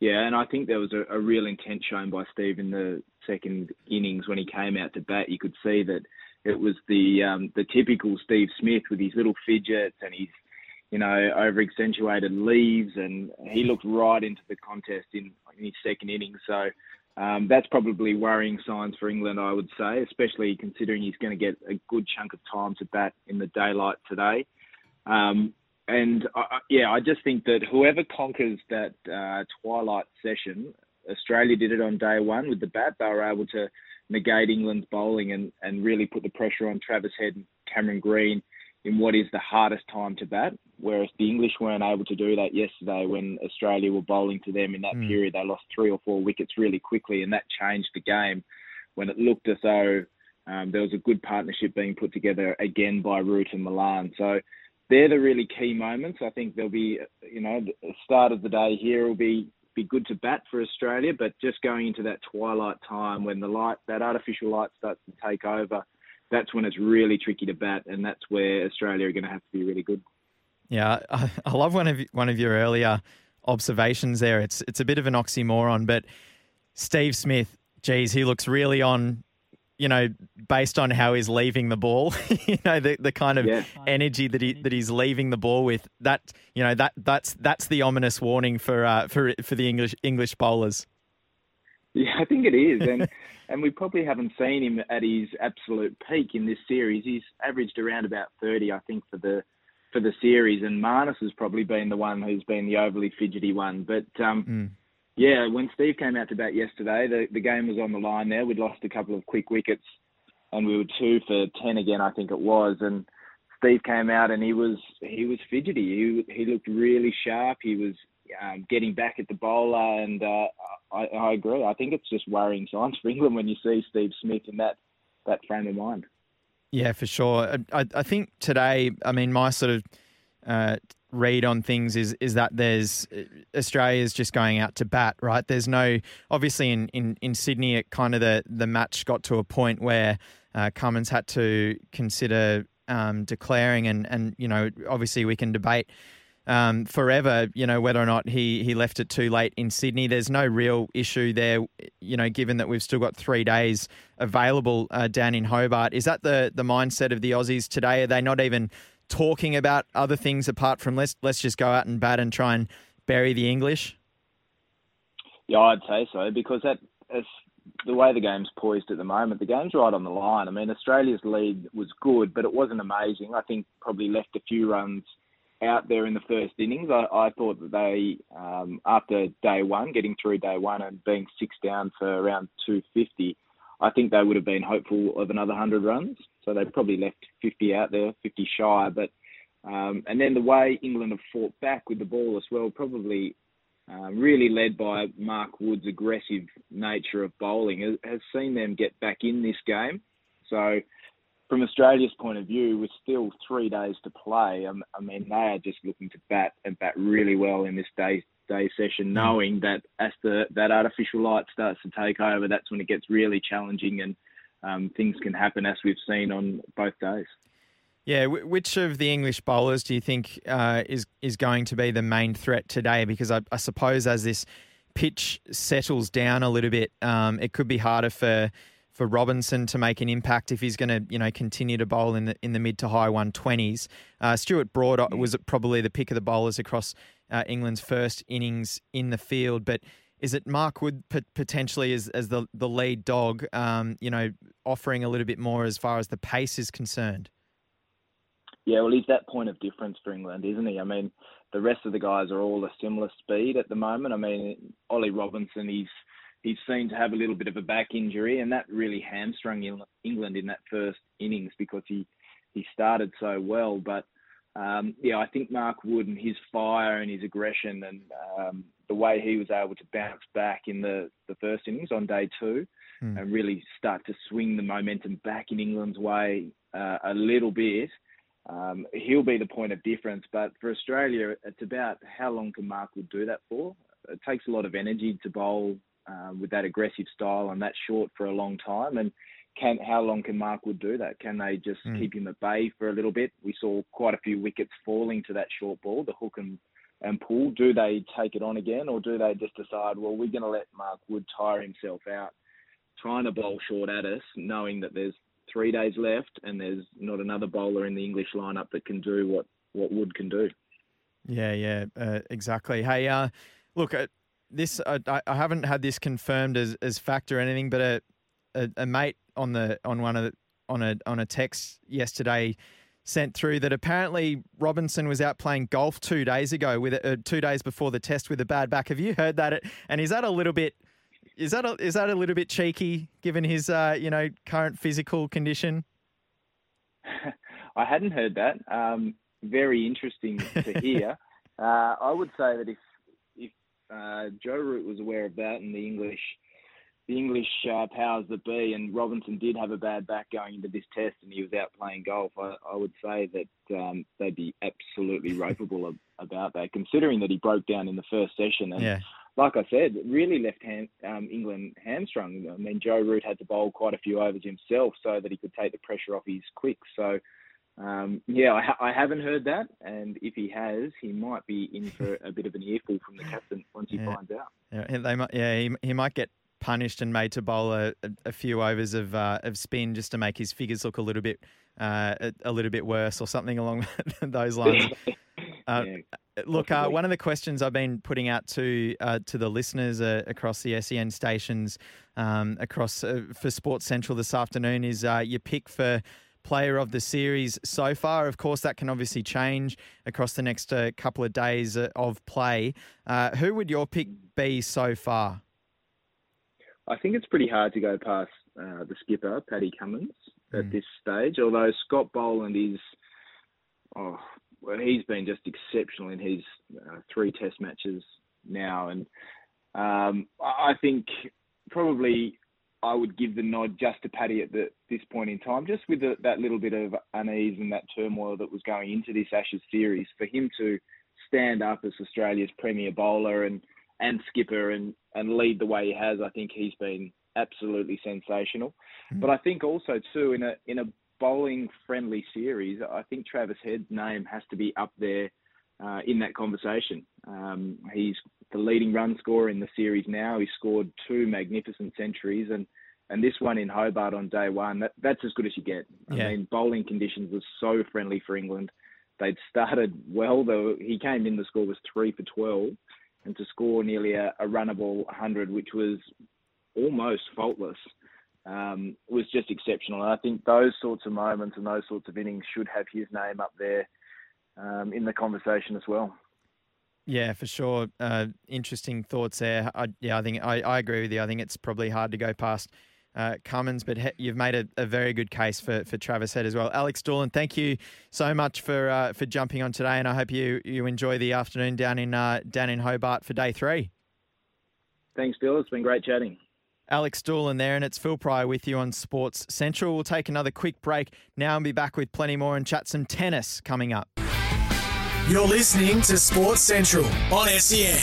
[0.00, 3.02] Yeah, and I think there was a, a real intent shown by Steve in the
[3.26, 5.28] second innings when he came out to bat.
[5.28, 6.00] You could see that
[6.44, 10.28] it was the um, the typical Steve Smith with his little fidgets and his
[10.90, 15.74] you know over accentuated leaves, and he looked right into the contest in, in his
[15.84, 16.38] second innings.
[16.48, 16.70] So
[17.16, 21.44] um, that's probably worrying signs for England, I would say, especially considering he's going to
[21.44, 24.46] get a good chunk of time to bat in the daylight today.
[25.06, 25.52] Um,
[25.88, 30.72] and I, yeah, I just think that whoever conquers that uh, twilight session,
[31.10, 32.94] Australia did it on day one with the bat.
[32.98, 33.68] They were able to
[34.08, 38.42] negate England's bowling and, and really put the pressure on Travis Head and Cameron Green
[38.84, 40.52] in what is the hardest time to bat.
[40.80, 44.74] Whereas the English weren't able to do that yesterday when Australia were bowling to them
[44.74, 45.06] in that mm.
[45.06, 45.34] period.
[45.34, 48.42] They lost three or four wickets really quickly, and that changed the game
[48.94, 50.04] when it looked as though
[50.46, 54.12] um, there was a good partnership being put together again by Root and Malan.
[54.18, 54.40] So
[54.90, 56.18] they're the really key moments.
[56.20, 59.84] I think there'll be, you know, the start of the day here will be be
[59.84, 63.78] good to bat for Australia, but just going into that twilight time when the light,
[63.88, 65.82] that artificial light starts to take over,
[66.32, 69.40] that's when it's really tricky to bat, and that's where Australia are going to have
[69.40, 70.02] to be really good.
[70.68, 73.00] Yeah, I, I love one of one of your earlier
[73.46, 74.40] observations there.
[74.40, 76.04] It's it's a bit of an oxymoron, but
[76.74, 79.22] Steve Smith, geez, he looks really on
[79.78, 80.08] you know,
[80.46, 82.14] based on how he's leaving the ball,
[82.46, 83.64] you know, the, the kind of yeah.
[83.84, 86.20] energy that he that he's leaving the ball with, that
[86.54, 90.36] you know, that that's that's the ominous warning for uh, for for the English English
[90.36, 90.86] bowlers.
[91.94, 93.08] Yeah, I think it is, and
[93.48, 97.04] and we probably haven't seen him at his absolute peak in this series.
[97.04, 99.42] He's averaged around about thirty, I think, for the
[99.92, 103.52] for the series, and Marnus has probably been the one who's been the overly fidgety
[103.52, 103.84] one.
[103.84, 104.70] But um, mm
[105.16, 108.28] yeah, when Steve came out to bat yesterday, the, the game was on the line
[108.28, 108.46] there.
[108.46, 109.84] We'd lost a couple of quick wickets
[110.52, 112.76] and we were two for 10 again, I think it was.
[112.80, 113.04] And
[113.58, 116.24] Steve came out and he was he was fidgety.
[116.26, 117.58] He, he looked really sharp.
[117.62, 117.94] He was
[118.40, 120.02] um, getting back at the bowler.
[120.02, 120.46] And uh,
[120.92, 121.64] I, I agree.
[121.64, 124.76] I think it's just worrying signs for England when you see Steve Smith in that,
[125.26, 126.06] that frame of mind.
[126.70, 127.58] Yeah, for sure.
[127.72, 129.84] I, I think today, I mean, my sort of
[130.46, 130.76] uh,
[131.12, 133.06] read on things is is that there's
[133.54, 135.46] Australia's just going out to bat, right?
[135.46, 135.98] There's no
[136.30, 139.80] obviously in in, in Sydney, it kind of the the match got to a point
[139.80, 140.18] where
[140.54, 145.90] uh, Cummins had to consider um, declaring, and and you know obviously we can debate
[146.46, 150.06] um, forever, you know, whether or not he, he left it too late in Sydney.
[150.06, 151.60] There's no real issue there,
[152.00, 155.94] you know, given that we've still got three days available uh, down in Hobart.
[155.94, 158.02] Is that the, the mindset of the Aussies today?
[158.02, 158.70] Are they not even
[159.08, 162.54] talking about other things apart from let's, let's just go out and bat and try
[162.54, 162.68] and
[163.06, 163.96] bury the English?
[165.46, 166.78] Yeah, I'd say so because that
[167.14, 167.24] is
[167.86, 169.38] the way the game's poised at the moment.
[169.38, 170.48] The game's right on the line.
[170.48, 173.34] I mean, Australia's lead was good, but it wasn't amazing.
[173.34, 175.04] I think probably left a few runs
[175.62, 176.90] out there in the first innings.
[176.90, 181.26] I, I thought that they, um, after day one, getting through day one and being
[181.38, 183.36] six down for around 250,
[183.80, 186.16] I think they would have been hopeful of another 100 runs.
[186.44, 188.88] So they probably left 50 out there, 50 shy.
[188.94, 189.10] But
[189.64, 193.36] um, and then the way England have fought back with the ball as well, probably
[193.88, 199.18] um, really led by Mark Wood's aggressive nature of bowling, has seen them get back
[199.22, 200.00] in this game.
[200.48, 200.80] So
[201.52, 205.34] from Australia's point of view, with still three days to play, um, I mean, they
[205.34, 209.12] are just looking to bat and bat really well in this day day session, mm.
[209.12, 213.10] knowing that as the that artificial light starts to take over, that's when it gets
[213.10, 214.16] really challenging and
[214.62, 217.26] um, things can happen, as we've seen on both days.
[218.06, 221.90] Yeah, which of the English bowlers do you think uh, is is going to be
[221.90, 223.04] the main threat today?
[223.04, 224.46] Because I, I suppose as this
[224.94, 228.50] pitch settles down a little bit, um, it could be harder for
[228.92, 232.14] for Robinson to make an impact if he's going to, you know, continue to bowl
[232.14, 233.88] in the in the mid to high 120s.
[234.20, 236.94] Uh, Stuart Broad uh, was probably the pick of the bowlers across
[237.30, 239.80] uh, England's first innings in the field, but
[240.20, 241.02] is it Mark Wood
[241.34, 244.30] potentially as, as the the lead dog, um, you know,
[244.64, 247.28] offering a little bit more as far as the pace is concerned?
[248.64, 250.78] Yeah, well, he's that point of difference for England, isn't he?
[250.78, 251.10] I mean,
[251.52, 254.14] the rest of the guys are all a similar speed at the moment.
[254.14, 255.88] I mean, Ollie Robinson, he's
[256.42, 259.62] he's seen to have a little bit of a back injury, and that really hamstrung
[260.04, 262.06] England in that first innings because he
[262.54, 263.78] he started so well.
[263.78, 264.04] But
[264.54, 268.00] um, yeah, I think Mark Wood and his fire and his aggression and
[268.38, 272.06] um, the way he was able to bounce back in the, the first innings on
[272.06, 272.66] day two
[273.02, 273.18] mm.
[273.18, 277.88] and really start to swing the momentum back in England's way uh, a little bit.
[278.50, 282.68] Um, he'll be the point of difference, but for Australia, it's about how long can
[282.68, 283.74] Mark Wood do that for.
[284.10, 285.76] It takes a lot of energy to bowl
[286.06, 288.98] um, with that aggressive style and that short for a long time.
[288.98, 289.12] And
[289.58, 291.18] can how long can Mark Wood do that?
[291.20, 291.98] Can they just mm.
[291.98, 293.32] keep him at bay for a little bit?
[293.42, 296.58] We saw quite a few wickets falling to that short ball, the hook and
[297.02, 297.50] and pull.
[297.50, 300.48] Do they take it on again, or do they just decide, well, we're going to
[300.48, 302.30] let Mark Wood tire himself out,
[303.00, 305.14] trying to bowl short at us, knowing that there's
[305.52, 309.26] three days left and there's not another bowler in the English lineup that can do
[309.28, 310.48] what what Wood can do.
[311.28, 312.82] Yeah, yeah, uh, exactly.
[312.82, 313.28] Hey, uh,
[313.76, 314.06] look, uh,
[314.52, 318.02] this uh, I haven't had this confirmed as as fact or anything, but a,
[318.54, 320.32] a, a mate on the on one of the,
[320.68, 322.56] on a on a text yesterday
[323.04, 327.40] sent through that apparently Robinson was out playing golf two days ago with uh, two
[327.40, 328.88] days before the test with a bad back.
[328.88, 329.62] Have you heard that?
[329.88, 330.74] And is that a little bit?
[331.36, 334.78] Is that a, is that a little bit cheeky given his uh, you know current
[334.78, 335.84] physical condition?
[337.76, 338.58] I hadn't heard that.
[338.70, 341.18] Um, very interesting to hear.
[341.58, 342.76] uh, I would say that if
[343.92, 346.20] uh, Joe Root was aware of that, and the English,
[347.08, 350.68] the English uh, powers that be, and Robinson did have a bad back going into
[350.68, 352.32] this test, and he was out playing golf.
[352.38, 357.36] I, I would say that um, they'd be absolutely ropeable about that, considering that he
[357.38, 358.72] broke down in the first session.
[358.72, 359.00] And yeah.
[359.36, 362.46] like I said, really left hand, um, England hamstrung.
[362.52, 365.36] I mean, Joe Root had to bowl quite a few overs himself so that he
[365.36, 366.88] could take the pressure off his quicks.
[366.96, 367.18] So
[367.78, 371.70] um, yeah, I, ha- I, haven't heard that, and if he has, he might be
[371.72, 374.14] in for a bit of an earful from the captain once he yeah.
[374.14, 374.48] finds out.
[374.70, 376.28] Yeah, they might, yeah, he, he might get
[376.60, 377.92] punished and made to bowl a,
[378.24, 381.22] a few overs of uh, of spin just to make his figures look a little
[381.22, 381.40] bit
[381.80, 383.86] uh, a, a, little bit worse or something along
[384.20, 384.92] those lines.
[385.66, 385.96] Uh, yeah,
[386.46, 390.00] look, uh, one of the questions I've been putting out to uh, to the listeners
[390.00, 391.78] uh, across the SEN stations
[392.16, 396.02] um, across for Sports Central this afternoon is your pick for
[396.42, 398.26] player of the series so far.
[398.26, 399.76] Of course, that can obviously change
[400.06, 402.74] across the next uh, couple of days uh, of play.
[403.06, 405.42] Uh, who would your pick be so far?
[406.88, 410.10] I think it's pretty hard to go past uh, the skipper, Paddy Cummins,
[410.52, 410.72] at mm.
[410.72, 411.36] this stage.
[411.38, 412.80] Although Scott Boland is,
[413.96, 414.18] oh,
[414.60, 416.40] well, he's been just exceptional in his
[416.76, 418.02] uh, three Test matches
[418.48, 419.06] now, and
[419.74, 421.06] um, I think
[421.70, 422.38] probably
[422.82, 425.82] I would give the nod just to Paddy at the, this point in time, just
[425.88, 429.28] with the, that little bit of unease and that turmoil that was going into this
[429.32, 430.06] Ashes series.
[430.18, 430.78] For him to
[431.28, 433.60] stand up as Australia's premier bowler and,
[434.00, 438.74] and skipper and, and lead the way he has, I think he's been absolutely sensational.
[439.12, 439.20] Mm.
[439.20, 440.84] But I think also too in a in a
[441.20, 445.30] bowling friendly series, I think Travis Head's name has to be up there
[445.82, 447.04] uh, in that conversation.
[447.26, 448.16] Um, he's
[448.52, 450.38] the leading run scorer in the series now.
[450.38, 452.66] He scored two magnificent centuries, and
[453.10, 455.84] and this one in Hobart on day one, that, that's as good as you get.
[456.10, 456.24] Yeah.
[456.24, 458.70] I mean, bowling conditions were so friendly for England.
[459.20, 460.76] They'd started well, though.
[460.80, 462.70] He came in, the score was three for 12,
[463.26, 465.98] and to score nearly a, a runnable 100, which was
[466.74, 467.76] almost faultless,
[468.46, 470.02] um, was just exceptional.
[470.02, 473.08] And I think those sorts of moments and those sorts of innings should have his
[473.12, 473.86] name up there
[474.56, 476.14] um, in the conversation as well.
[477.06, 477.88] Yeah, for sure.
[477.98, 479.70] Uh, interesting thoughts there.
[479.74, 481.20] I, yeah, I think I, I agree with you.
[481.22, 482.70] I think it's probably hard to go past
[483.14, 486.46] uh, Cummins, but he, you've made a, a, very good case for, for Travis Head
[486.46, 486.70] as well.
[486.72, 487.76] Alex Doolan, thank you
[488.10, 491.32] so much for uh, for jumping on today, and I hope you, you enjoy the
[491.32, 493.90] afternoon down in uh, down in Hobart for day three.
[495.14, 495.60] Thanks, Bill.
[495.60, 496.38] It's been great chatting.
[496.88, 499.94] Alex Doolan there, and it's Phil Pryor with you on Sports Central.
[499.94, 503.04] We'll take another quick break now and be back with plenty more and chat some
[503.04, 504.08] tennis coming up.
[505.32, 507.98] You're listening to Sports Central on SEN.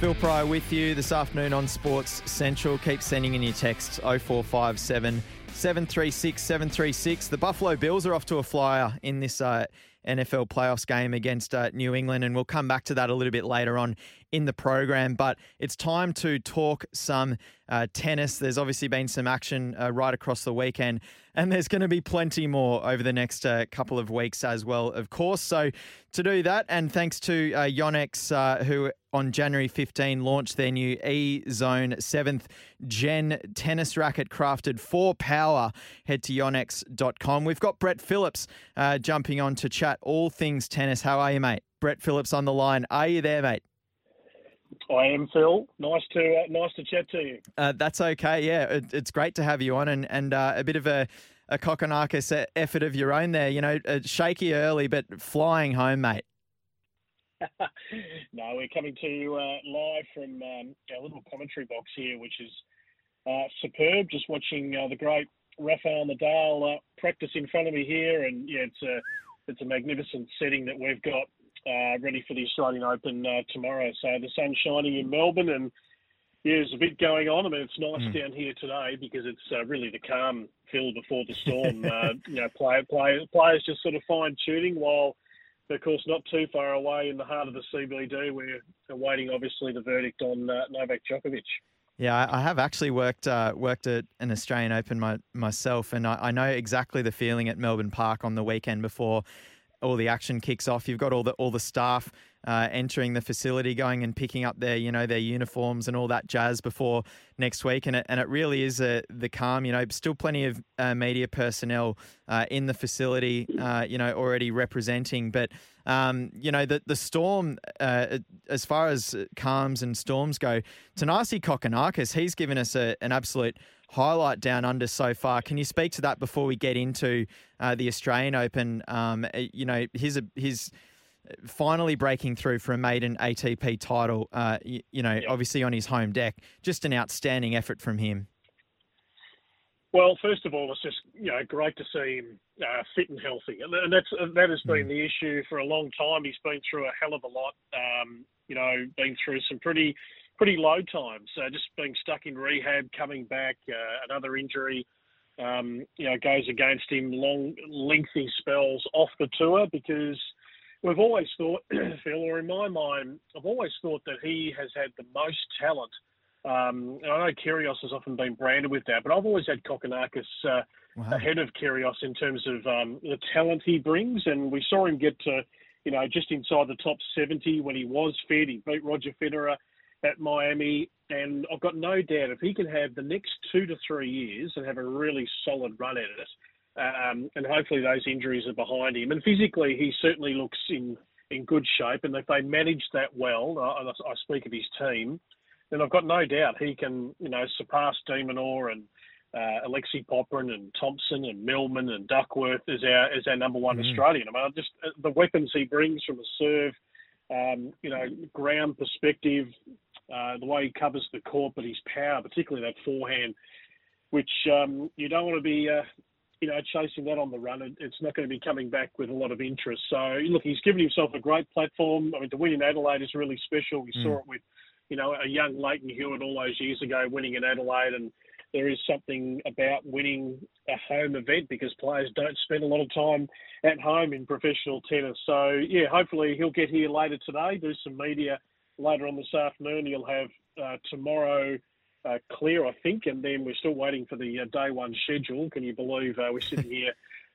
[0.00, 2.76] Phil Pryor with you this afternoon on Sports Central.
[2.78, 7.28] Keep sending in your texts 0457 736 736.
[7.28, 9.66] The Buffalo Bills are off to a flyer in this uh,
[10.04, 13.30] NFL playoffs game against uh, New England, and we'll come back to that a little
[13.30, 13.94] bit later on
[14.32, 15.14] in the program.
[15.14, 17.36] But it's time to talk some
[17.68, 18.38] uh, tennis.
[18.38, 21.00] There's obviously been some action uh, right across the weekend,
[21.34, 24.64] and there's going to be plenty more over the next uh, couple of weeks as
[24.64, 25.40] well, of course.
[25.40, 25.70] So
[26.12, 30.70] to do that, and thanks to uh, Yonex, uh, who on January 15 launched their
[30.70, 32.44] new E Zone 7th
[32.86, 35.72] Gen tennis racket crafted for power.
[36.06, 37.44] Head to yonex.com.
[37.44, 41.02] We've got Brett Phillips uh, jumping on to chat all things tennis.
[41.02, 41.62] How are you, mate?
[41.80, 42.86] Brett Phillips on the line.
[42.90, 43.62] Are you there, mate?
[44.90, 45.66] I am Phil.
[45.78, 47.38] Nice to uh, nice to chat to you.
[47.56, 48.44] Uh, that's okay.
[48.44, 51.08] Yeah, it, it's great to have you on, and and uh, a bit of a
[51.48, 53.48] a Kokkinakis effort of your own there.
[53.48, 56.24] You know, uh, shaky early, but flying home, mate.
[58.32, 62.34] no, we're coming to you uh, live from um, our little commentary box here, which
[62.40, 62.50] is
[63.26, 64.06] uh, superb.
[64.10, 68.48] Just watching uh, the great Rafael Nadal uh, practice in front of me here, and
[68.48, 69.00] yeah, it's a
[69.48, 71.26] it's a magnificent setting that we've got
[71.66, 73.90] uh, ready for the Australian Open uh, tomorrow.
[74.00, 75.72] So the sun's shining in Melbourne, and
[76.44, 77.46] yeah, there's a bit going on.
[77.46, 78.20] I mean, it's nice mm.
[78.20, 81.84] down here today because it's really the calm feel before the storm.
[82.28, 85.16] you know, play, play, players just sort of fine tuning while
[85.74, 88.32] of course, not too far away in the heart of the CBD.
[88.32, 91.42] We're awaiting, obviously, the verdict on uh, Novak Djokovic.
[91.98, 96.18] Yeah, I have actually worked uh, worked at an Australian Open my, myself, and I,
[96.20, 99.22] I, know exactly the feeling at Melbourne Park on the weekend before
[99.82, 100.88] all the action kicks off.
[100.88, 102.10] You've got all the all the staff
[102.46, 106.08] uh, entering the facility, going and picking up their you know their uniforms and all
[106.08, 107.02] that jazz before
[107.38, 109.64] next week, and it and it really is a, the calm.
[109.64, 114.12] You know, still plenty of uh, media personnel uh, in the facility, uh, you know,
[114.12, 115.50] already representing, but.
[115.84, 118.18] Um, you know, the, the storm, uh,
[118.48, 120.60] as far as calms and storms go,
[120.96, 123.56] Thanasi Kokkinakis, he's given us a, an absolute
[123.92, 125.42] highlight down under so far.
[125.42, 127.26] Can you speak to that before we get into
[127.60, 128.82] uh, the Australian Open?
[128.88, 130.70] Um, you know, his, his
[131.46, 135.86] finally breaking through for a maiden ATP title, uh, you, you, know, obviously on his
[135.86, 136.36] home deck.
[136.62, 138.28] Just an outstanding effort from him.
[139.92, 143.20] Well, first of all, it's just you know great to see him uh, fit and
[143.20, 144.88] healthy, and that's that has been mm.
[144.88, 146.24] the issue for a long time.
[146.24, 147.52] He's been through a hell of a lot.
[147.74, 149.94] Um, you know, been through some pretty
[150.36, 151.30] pretty low times.
[151.34, 154.86] So just being stuck in rehab, coming back, uh, another injury.
[155.42, 160.20] Um, you know, goes against him long, lengthy spells off the tour because
[160.82, 161.62] we've always thought,
[162.04, 165.90] Phil, or in my mind, I've always thought that he has had the most talent.
[166.44, 170.24] Um, I know Kyrgios has often been branded with that, but I've always had Kokkinakis
[170.44, 170.62] uh,
[170.96, 171.10] wow.
[171.12, 174.98] ahead of Kyrgios in terms of um, the talent he brings, and we saw him
[174.98, 175.42] get to,
[175.84, 178.48] you know, just inside the top 70 when he was fit.
[178.48, 179.56] He beat Roger Federer
[180.04, 183.76] at Miami, and I've got no doubt if he can have the next two to
[183.86, 186.28] three years and have a really solid run at it,
[186.76, 189.12] um, and hopefully those injuries are behind him.
[189.12, 190.96] And physically, he certainly looks in
[191.30, 192.04] in good shape.
[192.04, 195.18] And if they manage that well, I, I speak of his team,
[195.70, 198.82] then I've got no doubt he can, you know, surpass de Minaur and
[199.34, 203.78] uh, Alexei Popyrin and Thompson and Millman and Duckworth as our as our number one
[203.78, 203.88] mm.
[203.88, 204.28] Australian.
[204.28, 206.74] I mean, just uh, the weapons he brings from a serve,
[207.30, 209.46] um, you know, ground perspective,
[210.12, 213.34] uh, the way he covers the court, but his power, particularly that forehand,
[214.10, 215.82] which um, you don't want to be, uh,
[216.40, 217.74] you know, chasing that on the run.
[217.80, 219.82] It's not going to be coming back with a lot of interest.
[219.88, 222.12] So look, he's given himself a great platform.
[222.14, 223.82] I mean, to win in Adelaide is really special.
[223.82, 224.02] We mm.
[224.02, 224.42] saw it with,
[224.90, 228.12] you know, a young Lleyton Hewitt all those years ago winning in Adelaide, and
[228.52, 230.38] there is something about winning
[230.68, 233.26] a home event because players don't spend a lot of time
[233.64, 235.16] at home in professional tennis.
[235.24, 238.38] So yeah, hopefully he'll get here later today, do some media
[238.78, 239.86] later on this afternoon.
[239.86, 240.28] You'll have
[240.62, 241.58] uh, tomorrow
[242.04, 245.48] uh, clear, I think, and then we're still waiting for the uh, day one schedule.
[245.50, 246.92] Can you believe uh, we're sitting here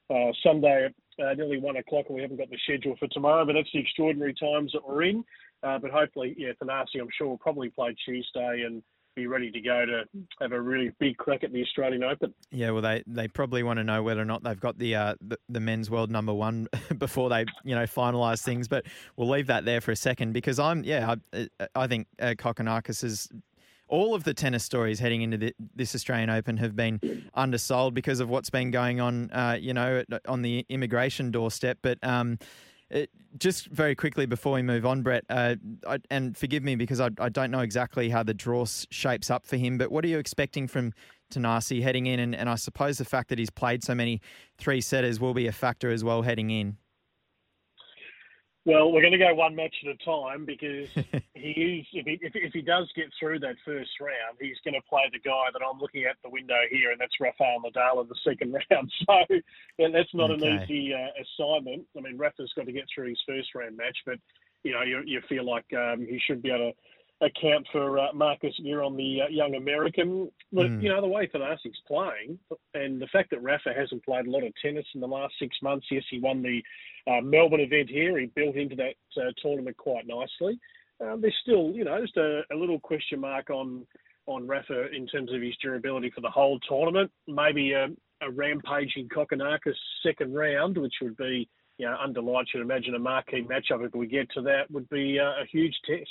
[0.09, 3.45] uh, Sunday at uh, nearly one o'clock and we haven't got the schedule for tomorrow?
[3.45, 5.23] But that's the extraordinary times that we're in.
[5.61, 8.83] but hopefully, yeah, Thanasi, I'm sure will probably play Tuesday and
[9.17, 10.03] be ready to go to
[10.39, 12.33] have a really big crack at the Australian Open.
[12.51, 15.15] Yeah, well, they, they probably want to know whether or not they've got the uh,
[15.19, 18.67] the, the men's world number one before they you know finalise things.
[18.67, 22.35] But we'll leave that there for a second because I'm yeah I, I think uh,
[22.87, 23.27] is
[23.89, 26.99] all of the tennis stories heading into the, this Australian Open have been
[27.33, 31.79] undersold because of what's been going on, uh, you know, on the immigration doorstep.
[31.81, 32.37] But um,
[32.89, 35.55] it, just very quickly before we move on, Brett, uh,
[35.87, 39.45] I, and forgive me because I, I, don't know exactly how the draw shapes up
[39.45, 40.93] for him, but what are you expecting from
[41.33, 42.19] Thanasi heading in?
[42.19, 44.21] And, and I suppose the fact that he's played so many
[44.57, 46.77] three setters will be a factor as well heading in.
[48.67, 50.89] Well, we're going to go one match at a time because
[51.33, 54.73] he is, if he, if, if he does get through that first round, he's going
[54.73, 58.01] to play the guy that I'm looking at the window here, and that's Rafael Nadal
[58.01, 58.91] in the second round.
[59.07, 59.39] So
[59.77, 60.45] yeah, that's not okay.
[60.45, 61.85] an easy uh, assignment.
[61.97, 64.19] I mean, Rafa's got to get through his first round match, but
[64.63, 66.77] you know, you, you feel like um, he should be able to
[67.21, 70.29] account for uh, Marcos Giron the uh, young American.
[70.51, 70.81] But mm.
[70.81, 72.37] you know the way Thanasi's playing,
[72.73, 75.57] and the fact that Rafa hasn't played a lot of tennis in the last six
[75.61, 75.87] months.
[75.89, 76.61] Yes, he won the
[77.11, 78.17] uh, Melbourne event here.
[78.19, 80.59] He built into that uh, tournament quite nicely.
[80.99, 83.85] Um, there's still, you know, just a, a, little question mark on
[84.25, 87.11] on Rafa in terms of his durability for the whole tournament.
[87.27, 87.87] Maybe a,
[88.21, 91.47] a rampaging Kokkinakis second round, which would be,
[91.77, 94.89] you know, under light, you'd imagine a marquee matchup if we get to that, would
[94.89, 96.09] be uh, a huge test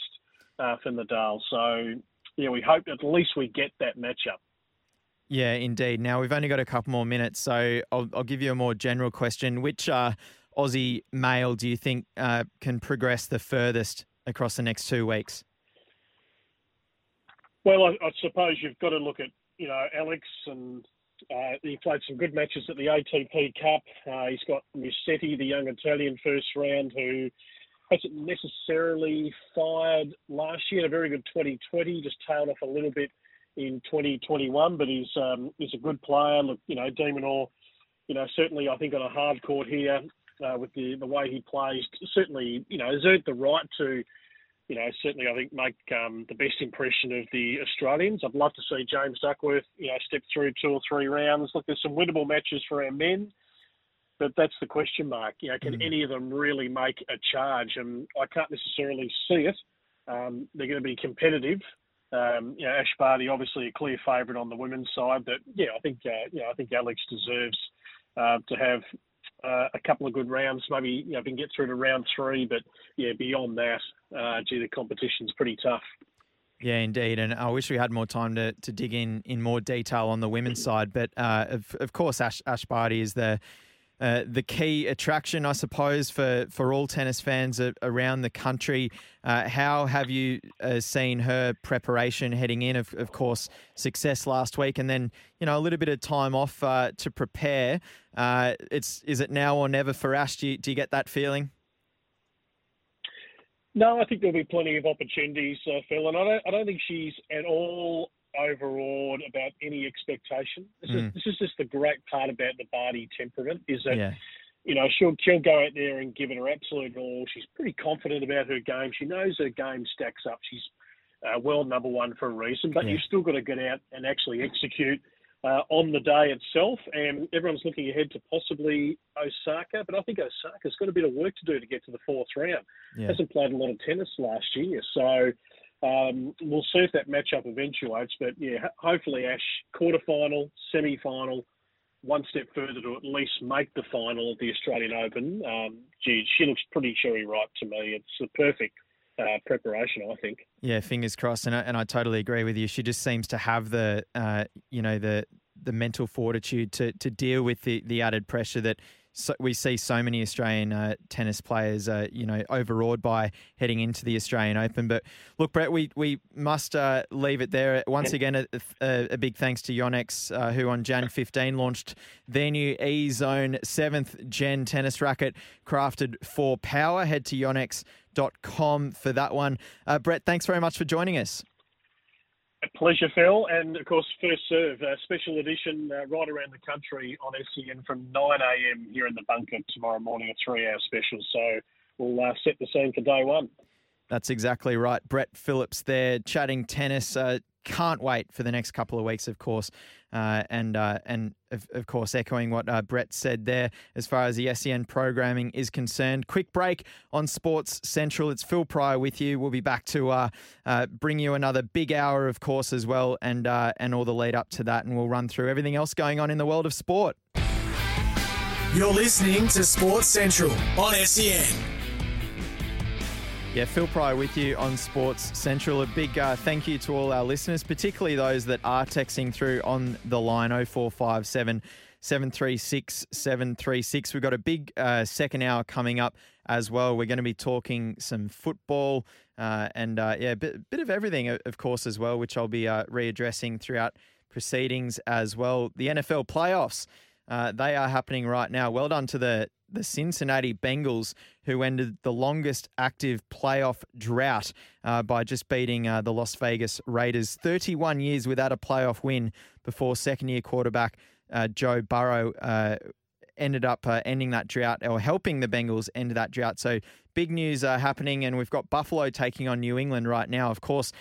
[0.59, 1.41] uh, Nadal.
[1.51, 2.01] So,
[2.37, 4.41] yeah, we hope at least we get that matchup.
[5.29, 6.01] Yeah, indeed.
[6.01, 8.75] Now we've only got a couple more minutes, so I'll, I'll give you a more
[8.75, 9.61] general question.
[9.61, 10.13] Which uh,
[10.57, 15.43] Aussie male do you think uh, can progress the furthest across the next two weeks?
[17.65, 20.87] Well, I, I suppose you've got to look at you know Alex, and
[21.31, 23.83] uh, he played some good matches at the ATP Cup.
[24.07, 27.29] Uh, he's got Musetti, the young Italian first round, who
[27.91, 30.87] hasn't necessarily fired last year.
[30.87, 33.11] A very good 2020, just tailed off a little bit
[33.57, 36.43] in 2021, but he's um, he's a good player.
[36.43, 37.49] Look, you know, de Minaur,
[38.09, 40.01] you know, certainly I think on a hard court here,
[40.45, 41.83] uh, with the the way he plays,
[42.15, 44.03] certainly you know has earned the right to,
[44.69, 48.23] you know, certainly I think make um, the best impression of the Australians.
[48.25, 51.51] I'd love to see James Duckworth, you know, step through two or three rounds.
[51.55, 53.33] Look, there's some winnable matches for our men,
[54.19, 55.35] but that's the question mark.
[55.41, 55.87] You know, can mm.
[55.87, 57.73] any of them really make a charge?
[57.77, 59.57] And I can't necessarily see it.
[60.09, 61.61] Um, they're going to be competitive.
[62.13, 65.67] Um, you know, Ash Barty obviously a clear favourite on the women's side, but yeah,
[65.77, 67.59] I think uh, yeah, I think Alex deserves
[68.17, 68.81] uh, to have
[69.43, 70.63] uh, a couple of good rounds.
[70.71, 72.61] Maybe you know, if we can get through to round three, but
[72.97, 73.81] yeah, beyond that,
[74.17, 75.83] uh, gee, the competition's pretty tough.
[76.61, 79.61] Yeah, indeed, and I wish we had more time to, to dig in in more
[79.61, 80.93] detail on the women's side.
[80.93, 83.41] But uh, of of course, Ash Ash Barty is the
[84.01, 88.91] uh, the key attraction, I suppose, for, for all tennis fans around the country.
[89.25, 92.77] Uh, how have you uh, seen her preparation heading in?
[92.77, 96.35] Of, of course, success last week, and then you know a little bit of time
[96.35, 97.81] off uh, to prepare.
[98.17, 100.37] Uh, it's is it now or never for Ash?
[100.37, 101.51] Do you, do you get that feeling?
[103.75, 106.81] No, I think there'll be plenty of opportunities, Phil, and I don't, I don't think
[106.89, 110.67] she's at all overawed about any expectation.
[110.81, 111.09] This, mm.
[111.09, 113.97] is, this is just the great part about the Barty temperament is that.
[113.97, 114.13] Yeah.
[114.69, 117.25] You know, she'll she'll go out there and give it her absolute all.
[117.33, 118.91] She's pretty confident about her game.
[118.99, 120.41] She knows her game stacks up.
[120.51, 120.63] She's
[121.23, 122.93] uh, world number one for a reason, but yeah.
[122.93, 125.01] you've still got to get out and actually execute
[125.45, 126.79] uh, on the day itself.
[126.93, 131.13] And everyone's looking ahead to possibly Osaka, but I think Osaka's got a bit of
[131.13, 132.65] work to do to get to the fourth round.
[132.99, 133.09] Yeah.
[133.09, 135.33] Hasn't played a lot of tennis last year, so
[135.83, 139.41] um, we'll see if that matchup eventuates, but yeah, hopefully Ash
[139.75, 141.47] quarterfinal, semi-final,
[142.03, 145.43] one step further to at least make the final of the Australian Open.
[145.45, 147.99] Um, gee, she looks pretty cherry ripe to me.
[147.99, 148.75] It's the perfect
[149.19, 150.39] uh, preparation, I think.
[150.61, 152.69] Yeah, fingers crossed, and I, and I totally agree with you.
[152.69, 155.25] She just seems to have the, uh, you know, the
[155.61, 158.81] the mental fortitude to to deal with the the added pressure that
[159.19, 163.81] so we see so many Australian uh, tennis players, uh, you know, overawed by heading
[163.81, 164.89] into the Australian Open.
[164.89, 165.05] But
[165.39, 167.83] look, Brett, we we must uh, leave it there.
[167.87, 168.47] Once again, a,
[168.83, 171.95] a, a big thanks to Yonex, uh, who on Jan 15 launched
[172.29, 177.07] their new E Zone seventh gen tennis racket, crafted for power.
[177.07, 179.59] Head to yonex.com for that one.
[179.87, 181.43] Uh, Brett, thanks very much for joining us.
[182.75, 183.47] Pleasure, Phil.
[183.51, 187.83] And of course, first serve, uh, special edition uh, right around the country on SEN
[187.87, 188.87] from 9 a.m.
[188.93, 191.19] here in the bunker tomorrow morning, a three hour special.
[191.33, 191.61] So
[191.99, 193.49] we'll uh, set the scene for day one.
[194.09, 195.07] That's exactly right.
[195.09, 197.17] Brett Phillips there chatting tennis.
[197.17, 199.71] Uh, can't wait for the next couple of weeks, of course.
[200.13, 204.25] Uh, and uh, and of, of, course, echoing what uh, Brett said there as far
[204.25, 206.29] as the SEN programming is concerned.
[206.29, 208.31] Quick break on Sports Central.
[208.31, 209.39] It's Phil Pryor with you.
[209.39, 210.29] We'll be back to uh,
[210.65, 214.15] uh, bring you another big hour, of course, as well, and uh, and all the
[214.15, 216.67] lead up to that, and we'll run through everything else going on in the world
[216.67, 217.17] of sport.
[218.75, 221.76] You're listening to Sports Central on SEN.
[223.57, 225.81] Yeah, Phil Pryor with you on Sports Central.
[225.81, 229.63] A big uh, thank you to all our listeners, particularly those that are texting through
[229.65, 231.63] on the line 0457
[232.03, 234.13] 736 736.
[234.13, 236.99] We've got a big uh, second hour coming up as well.
[236.99, 239.07] We're going to be talking some football
[239.39, 242.49] uh, and, uh, yeah, a bit, bit, of everything, of course, as well, which I'll
[242.49, 243.97] be uh, readdressing throughout
[244.29, 245.73] proceedings as well.
[245.75, 246.87] The NFL playoffs.
[247.29, 248.71] Uh, they are happening right now.
[248.71, 251.13] Well done to the the Cincinnati Bengals,
[251.45, 254.53] who ended the longest active playoff drought
[254.85, 257.37] uh, by just beating uh, the Las Vegas Raiders.
[257.43, 259.33] 31 years without a playoff win
[259.65, 260.97] before second year quarterback
[261.33, 262.77] uh, Joe Burrow uh,
[263.37, 266.59] ended up uh, ending that drought or helping the Bengals end that drought.
[266.59, 266.79] So
[267.15, 270.51] big news happening, and we've got Buffalo taking on New England right now.
[270.51, 270.93] Of course,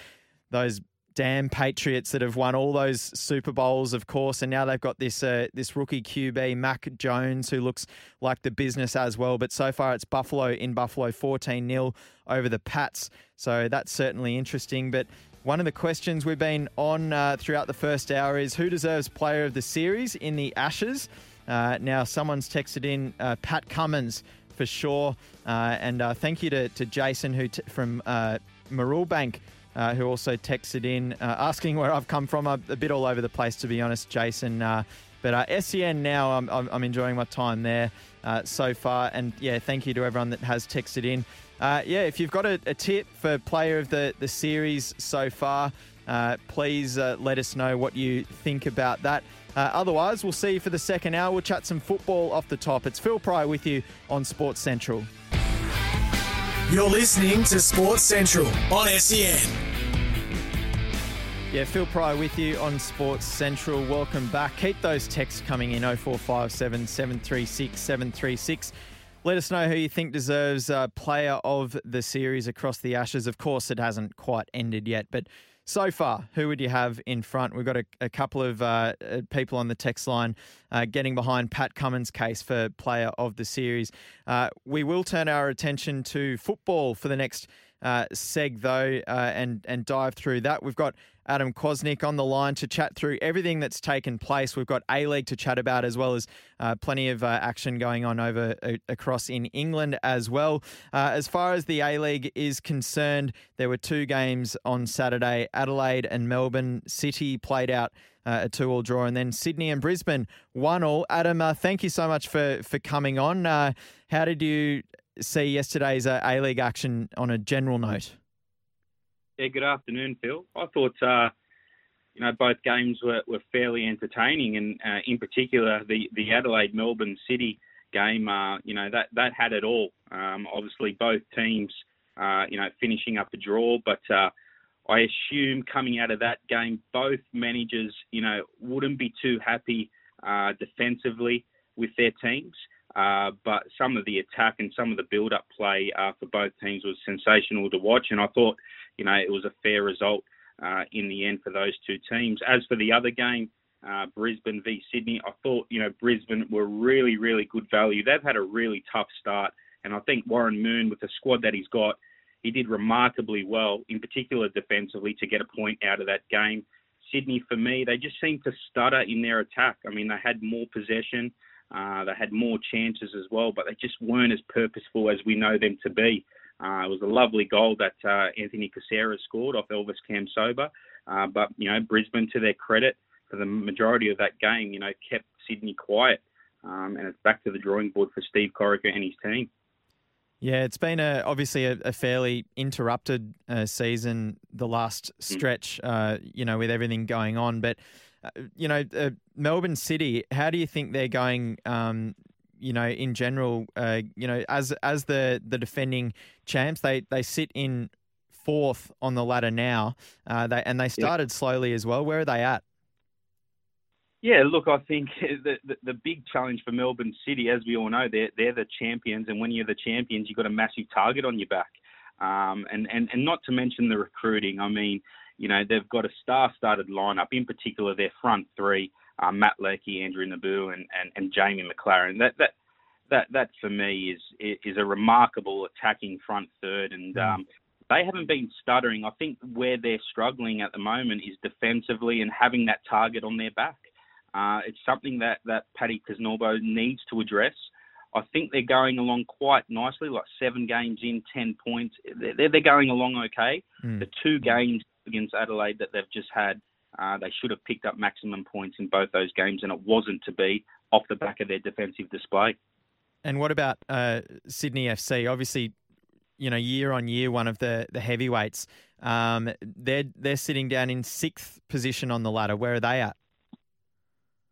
[0.52, 0.82] those
[1.16, 5.00] damn Patriots that have won all those Super Bowls, of course, and now they've got
[5.00, 7.88] this uh, this rookie QB Mac Jones who looks
[8.22, 9.38] like the business as well.
[9.38, 11.94] But so far, it's Buffalo in Buffalo, fourteen 0
[12.28, 13.10] over the Pats.
[13.38, 14.92] So that's certainly interesting.
[14.92, 15.08] But
[15.44, 19.08] one of the questions we've been on uh, throughout the first hour is who deserves
[19.08, 21.08] Player of the Series in the Ashes.
[21.48, 24.24] Uh, now, someone's texted in uh, Pat Cummins
[24.56, 28.40] for sure, uh, and uh, thank you to, to Jason who t- from uh,
[29.08, 29.42] Bank
[29.76, 32.48] uh, who also texted in uh, asking where I've come from.
[32.48, 34.62] I'm a bit all over the place, to be honest, Jason.
[34.62, 34.84] Uh,
[35.22, 37.92] but uh, SEN now, I'm, I'm, enjoying my time there
[38.24, 39.10] uh, so far.
[39.14, 41.26] And yeah, thank you to everyone that has texted in.
[41.60, 45.72] Yeah, if you've got a, a, tip for player of the, the series so far,
[46.48, 49.24] please let us know what you think about that.
[49.56, 51.32] otherwise, we'll see you for the second hour.
[51.32, 52.86] We'll chat some football off the top.
[52.86, 55.04] It's Phil Pryor with you on Sports Central.
[56.72, 59.38] You're listening to Sports Central on SEN.
[61.54, 63.86] Yeah, Phil Pryor with you on Sports Central.
[63.86, 64.58] Welcome back.
[64.58, 68.72] Keep those texts coming in 0457 736 736.
[69.24, 73.28] Let us know who you think deserves uh, player of the series across the Ashes.
[73.28, 75.28] Of course, it hasn't quite ended yet, but
[75.66, 77.56] so far, who would you have in front?
[77.56, 80.36] We've got a, a couple of uh, uh, people on the text line
[80.72, 83.92] uh, getting behind Pat Cummins' case for player of the series.
[84.28, 87.48] Uh, we will turn our attention to football for the next
[87.82, 90.62] uh, seg, though, uh, and, and dive through that.
[90.62, 90.96] We've got
[91.28, 94.56] Adam Kwasnik on the line to chat through everything that's taken place.
[94.56, 96.28] We've got A League to chat about as well as
[96.60, 100.64] uh, plenty of uh, action going on over uh, across in England as well.
[100.94, 105.48] Uh, as far as the A League is concerned, there were two games on Saturday.
[105.54, 107.92] Adelaide and Melbourne City played out.
[108.28, 111.06] Uh, a two-all draw, and then Sydney and Brisbane one-all.
[111.12, 113.46] Adam, uh, thank you so much for for coming on.
[114.10, 114.82] how did you
[115.22, 118.16] see yesterday's A League action on a general note?
[119.38, 120.46] Yeah, good afternoon, Phil.
[120.56, 121.30] I thought, uh,
[122.14, 126.74] you know, both games were, were fairly entertaining, and uh, in particular, the, the Adelaide
[126.74, 127.60] Melbourne City
[127.92, 129.90] game, uh, you know, that, that had it all.
[130.10, 131.74] Um, obviously, both teams,
[132.16, 134.30] uh, you know, finishing up a draw, but uh,
[134.88, 139.92] I assume coming out of that game, both managers, you know, wouldn't be too happy
[140.26, 141.44] uh, defensively
[141.76, 142.56] with their teams.
[142.96, 146.54] Uh, but some of the attack and some of the build-up play uh, for both
[146.64, 148.56] teams was sensational to watch, and I thought
[148.98, 150.24] you know, it was a fair result
[150.64, 152.40] uh, in the end for those two teams.
[152.48, 153.50] As for the other game,
[153.88, 158.04] uh, Brisbane v Sydney, I thought, you know, Brisbane were really, really good value.
[158.04, 161.54] They've had a really tough start, and I think Warren Moon, with the squad that
[161.54, 161.96] he's got,
[162.42, 166.66] he did remarkably well, in particular defensively, to get a point out of that game.
[167.12, 169.78] Sydney, for me, they just seemed to stutter in their attack.
[169.86, 171.32] I mean, they had more possession,
[171.74, 175.36] uh, they had more chances as well, but they just weren't as purposeful as we
[175.36, 176.26] know them to be.
[176.64, 180.70] Uh, it was a lovely goal that uh, Anthony Caceres scored off Elvis Kamsoba.
[181.08, 182.96] Uh, but, you know, Brisbane, to their credit,
[183.30, 186.22] for the majority of that game, you know, kept Sydney quiet.
[186.64, 189.50] Um, and it's back to the drawing board for Steve Corica and his team.
[190.40, 195.24] Yeah, it's been a, obviously a, a fairly interrupted uh, season, the last mm.
[195.24, 197.62] stretch, uh, you know, with everything going on.
[197.62, 197.78] But,
[198.24, 202.16] uh, you know, uh, Melbourne City, how do you think they're going um,
[202.60, 206.14] you know, in general, uh, you know, as as the the defending
[206.46, 207.90] champs, they they sit in
[208.32, 209.96] fourth on the ladder now,
[210.28, 212.06] uh, they, and they started slowly as well.
[212.06, 212.64] Where are they at?
[214.22, 217.90] Yeah, look, I think the, the, the big challenge for Melbourne City, as we all
[217.90, 221.26] know, they're they're the champions, and when you're the champions, you've got a massive target
[221.26, 221.72] on your back,
[222.20, 224.60] um, and and and not to mention the recruiting.
[224.60, 225.02] I mean,
[225.38, 230.02] you know, they've got a star-studded lineup, in particular their front three, uh, Matt Leckie,
[230.04, 232.20] Andrew Nabbout, and, and and Jamie Maclaren.
[232.20, 232.52] That that
[233.10, 237.46] that that for me is is a remarkable attacking front third, and um,
[237.90, 239.06] they haven't been stuttering.
[239.06, 243.38] I think where they're struggling at the moment is defensively and having that target on
[243.38, 243.78] their back.
[244.34, 247.54] Uh, it's something that, that Paddy Kisnorbo needs to address.
[248.14, 251.96] I think they're going along quite nicely, like seven games in, 10 points.
[252.20, 253.64] They're, they're going along okay.
[253.84, 254.00] Mm.
[254.00, 256.60] The two games against Adelaide that they've just had,
[257.00, 260.22] uh, they should have picked up maximum points in both those games, and it wasn't
[260.24, 262.56] to be off the back of their defensive display.
[263.24, 265.30] And what about uh, Sydney FC?
[265.30, 265.74] Obviously,
[266.38, 268.68] you know, year on year, one of the the heavyweights.
[269.02, 272.56] Um, they're they're sitting down in sixth position on the ladder.
[272.56, 273.16] Where are they at?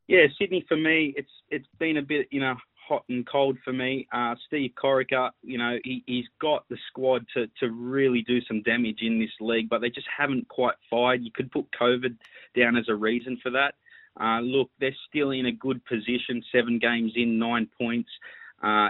[0.07, 2.55] Yeah, Sydney for me, it's it's been a bit you know
[2.87, 4.07] hot and cold for me.
[4.11, 8.61] Uh, Steve Corica, you know, he, he's got the squad to to really do some
[8.63, 11.23] damage in this league, but they just haven't quite fired.
[11.23, 12.15] You could put COVID
[12.55, 13.75] down as a reason for that.
[14.19, 18.09] Uh, look, they're still in a good position, seven games in, nine points.
[18.61, 18.87] Uh,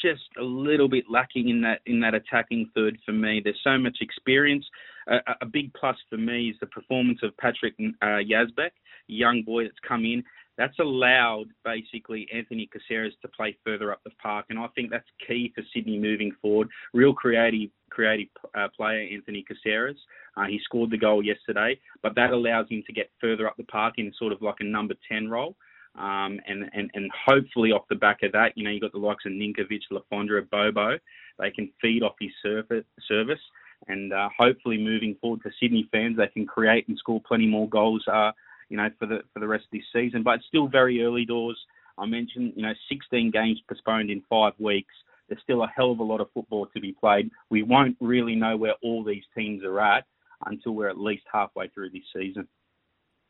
[0.00, 3.40] just a little bit lacking in that in that attacking third for me.
[3.42, 4.64] There's so much experience.
[5.10, 8.70] Uh, a big plus for me is the performance of Patrick uh, Yazbek,
[9.08, 10.22] young boy that's come in
[10.60, 15.08] that's allowed basically Anthony Caceres to play further up the park, and I think that's
[15.26, 16.68] key for Sydney moving forward.
[16.92, 19.96] Real creative, creative uh, player Anthony Caceres.
[20.36, 23.64] Uh, he scored the goal yesterday, but that allows him to get further up the
[23.64, 25.56] park in sort of like a number ten role.
[25.98, 28.98] Um, and, and, and hopefully off the back of that, you know, you've got the
[28.98, 30.98] likes of Ninkovic, Le Fondre, Bobo.
[31.38, 33.40] They can feed off his surface, service.
[33.88, 37.68] And uh, hopefully moving forward for Sydney fans, they can create and score plenty more
[37.68, 38.30] goals uh,
[38.70, 40.22] you know, for the for the rest of this season.
[40.22, 41.58] But it's still very early doors.
[41.98, 44.94] I mentioned, you know, 16 games postponed in five weeks.
[45.28, 47.30] There's still a hell of a lot of football to be played.
[47.50, 50.04] We won't really know where all these teams are at
[50.46, 52.48] until we're at least halfway through this season.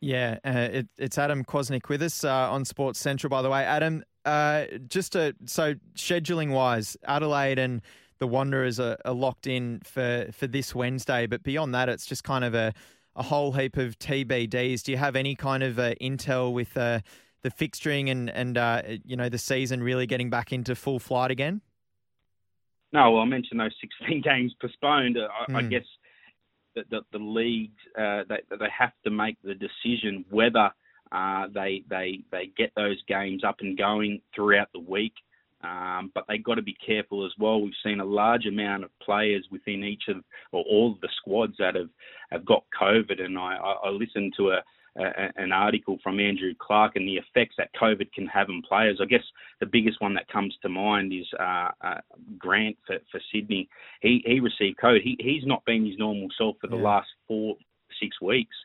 [0.00, 3.64] Yeah, uh, it, it's Adam Kwasnik with us uh, on Sports Central, by the way.
[3.64, 7.82] Adam, uh, just to, so scheduling wise, Adelaide and
[8.18, 12.24] the Wanderers are, are locked in for, for this Wednesday, but beyond that, it's just
[12.24, 12.72] kind of a
[13.16, 14.82] a whole heap of TBDs.
[14.82, 17.00] Do you have any kind of uh, intel with uh,
[17.42, 21.30] the fixturing and and uh, you know the season really getting back into full flight
[21.30, 21.60] again?
[22.92, 25.16] No, well, I mentioned those 16 games postponed.
[25.16, 25.56] I, mm.
[25.56, 25.68] I hmm.
[25.68, 25.84] guess
[26.74, 30.70] that the, the leagues uh, they, they have to make the decision whether
[31.12, 35.14] uh, they they they get those games up and going throughout the week.
[35.62, 37.60] Um, but they've got to be careful as well.
[37.60, 40.16] We've seen a large amount of players within each of
[40.52, 41.90] or all of the squads that have,
[42.30, 44.62] have got COVID, and I, I listened to a,
[44.96, 49.00] a, an article from Andrew Clark and the effects that COVID can have on players.
[49.02, 49.22] I guess
[49.60, 52.00] the biggest one that comes to mind is uh, uh,
[52.38, 53.68] Grant for, for Sydney.
[54.00, 55.02] He he received COVID.
[55.02, 56.82] He he's not been his normal self for the yeah.
[56.82, 57.56] last four
[58.00, 58.56] six weeks.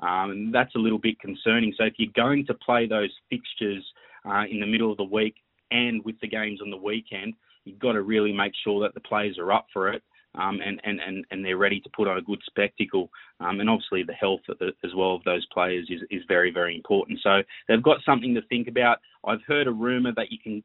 [0.00, 1.72] Um, and that's a little bit concerning.
[1.78, 3.84] So if you're going to play those fixtures
[4.28, 5.36] uh, in the middle of the week,
[5.72, 9.00] and with the games on the weekend, you've got to really make sure that the
[9.00, 10.02] players are up for it.
[10.34, 13.10] Um, and, and, and, and they're ready to put on a good spectacle.
[13.40, 17.20] Um, and obviously, the health as well of those players is, is very, very important.
[17.22, 18.96] So they've got something to think about.
[19.26, 20.64] I've heard a rumour that you can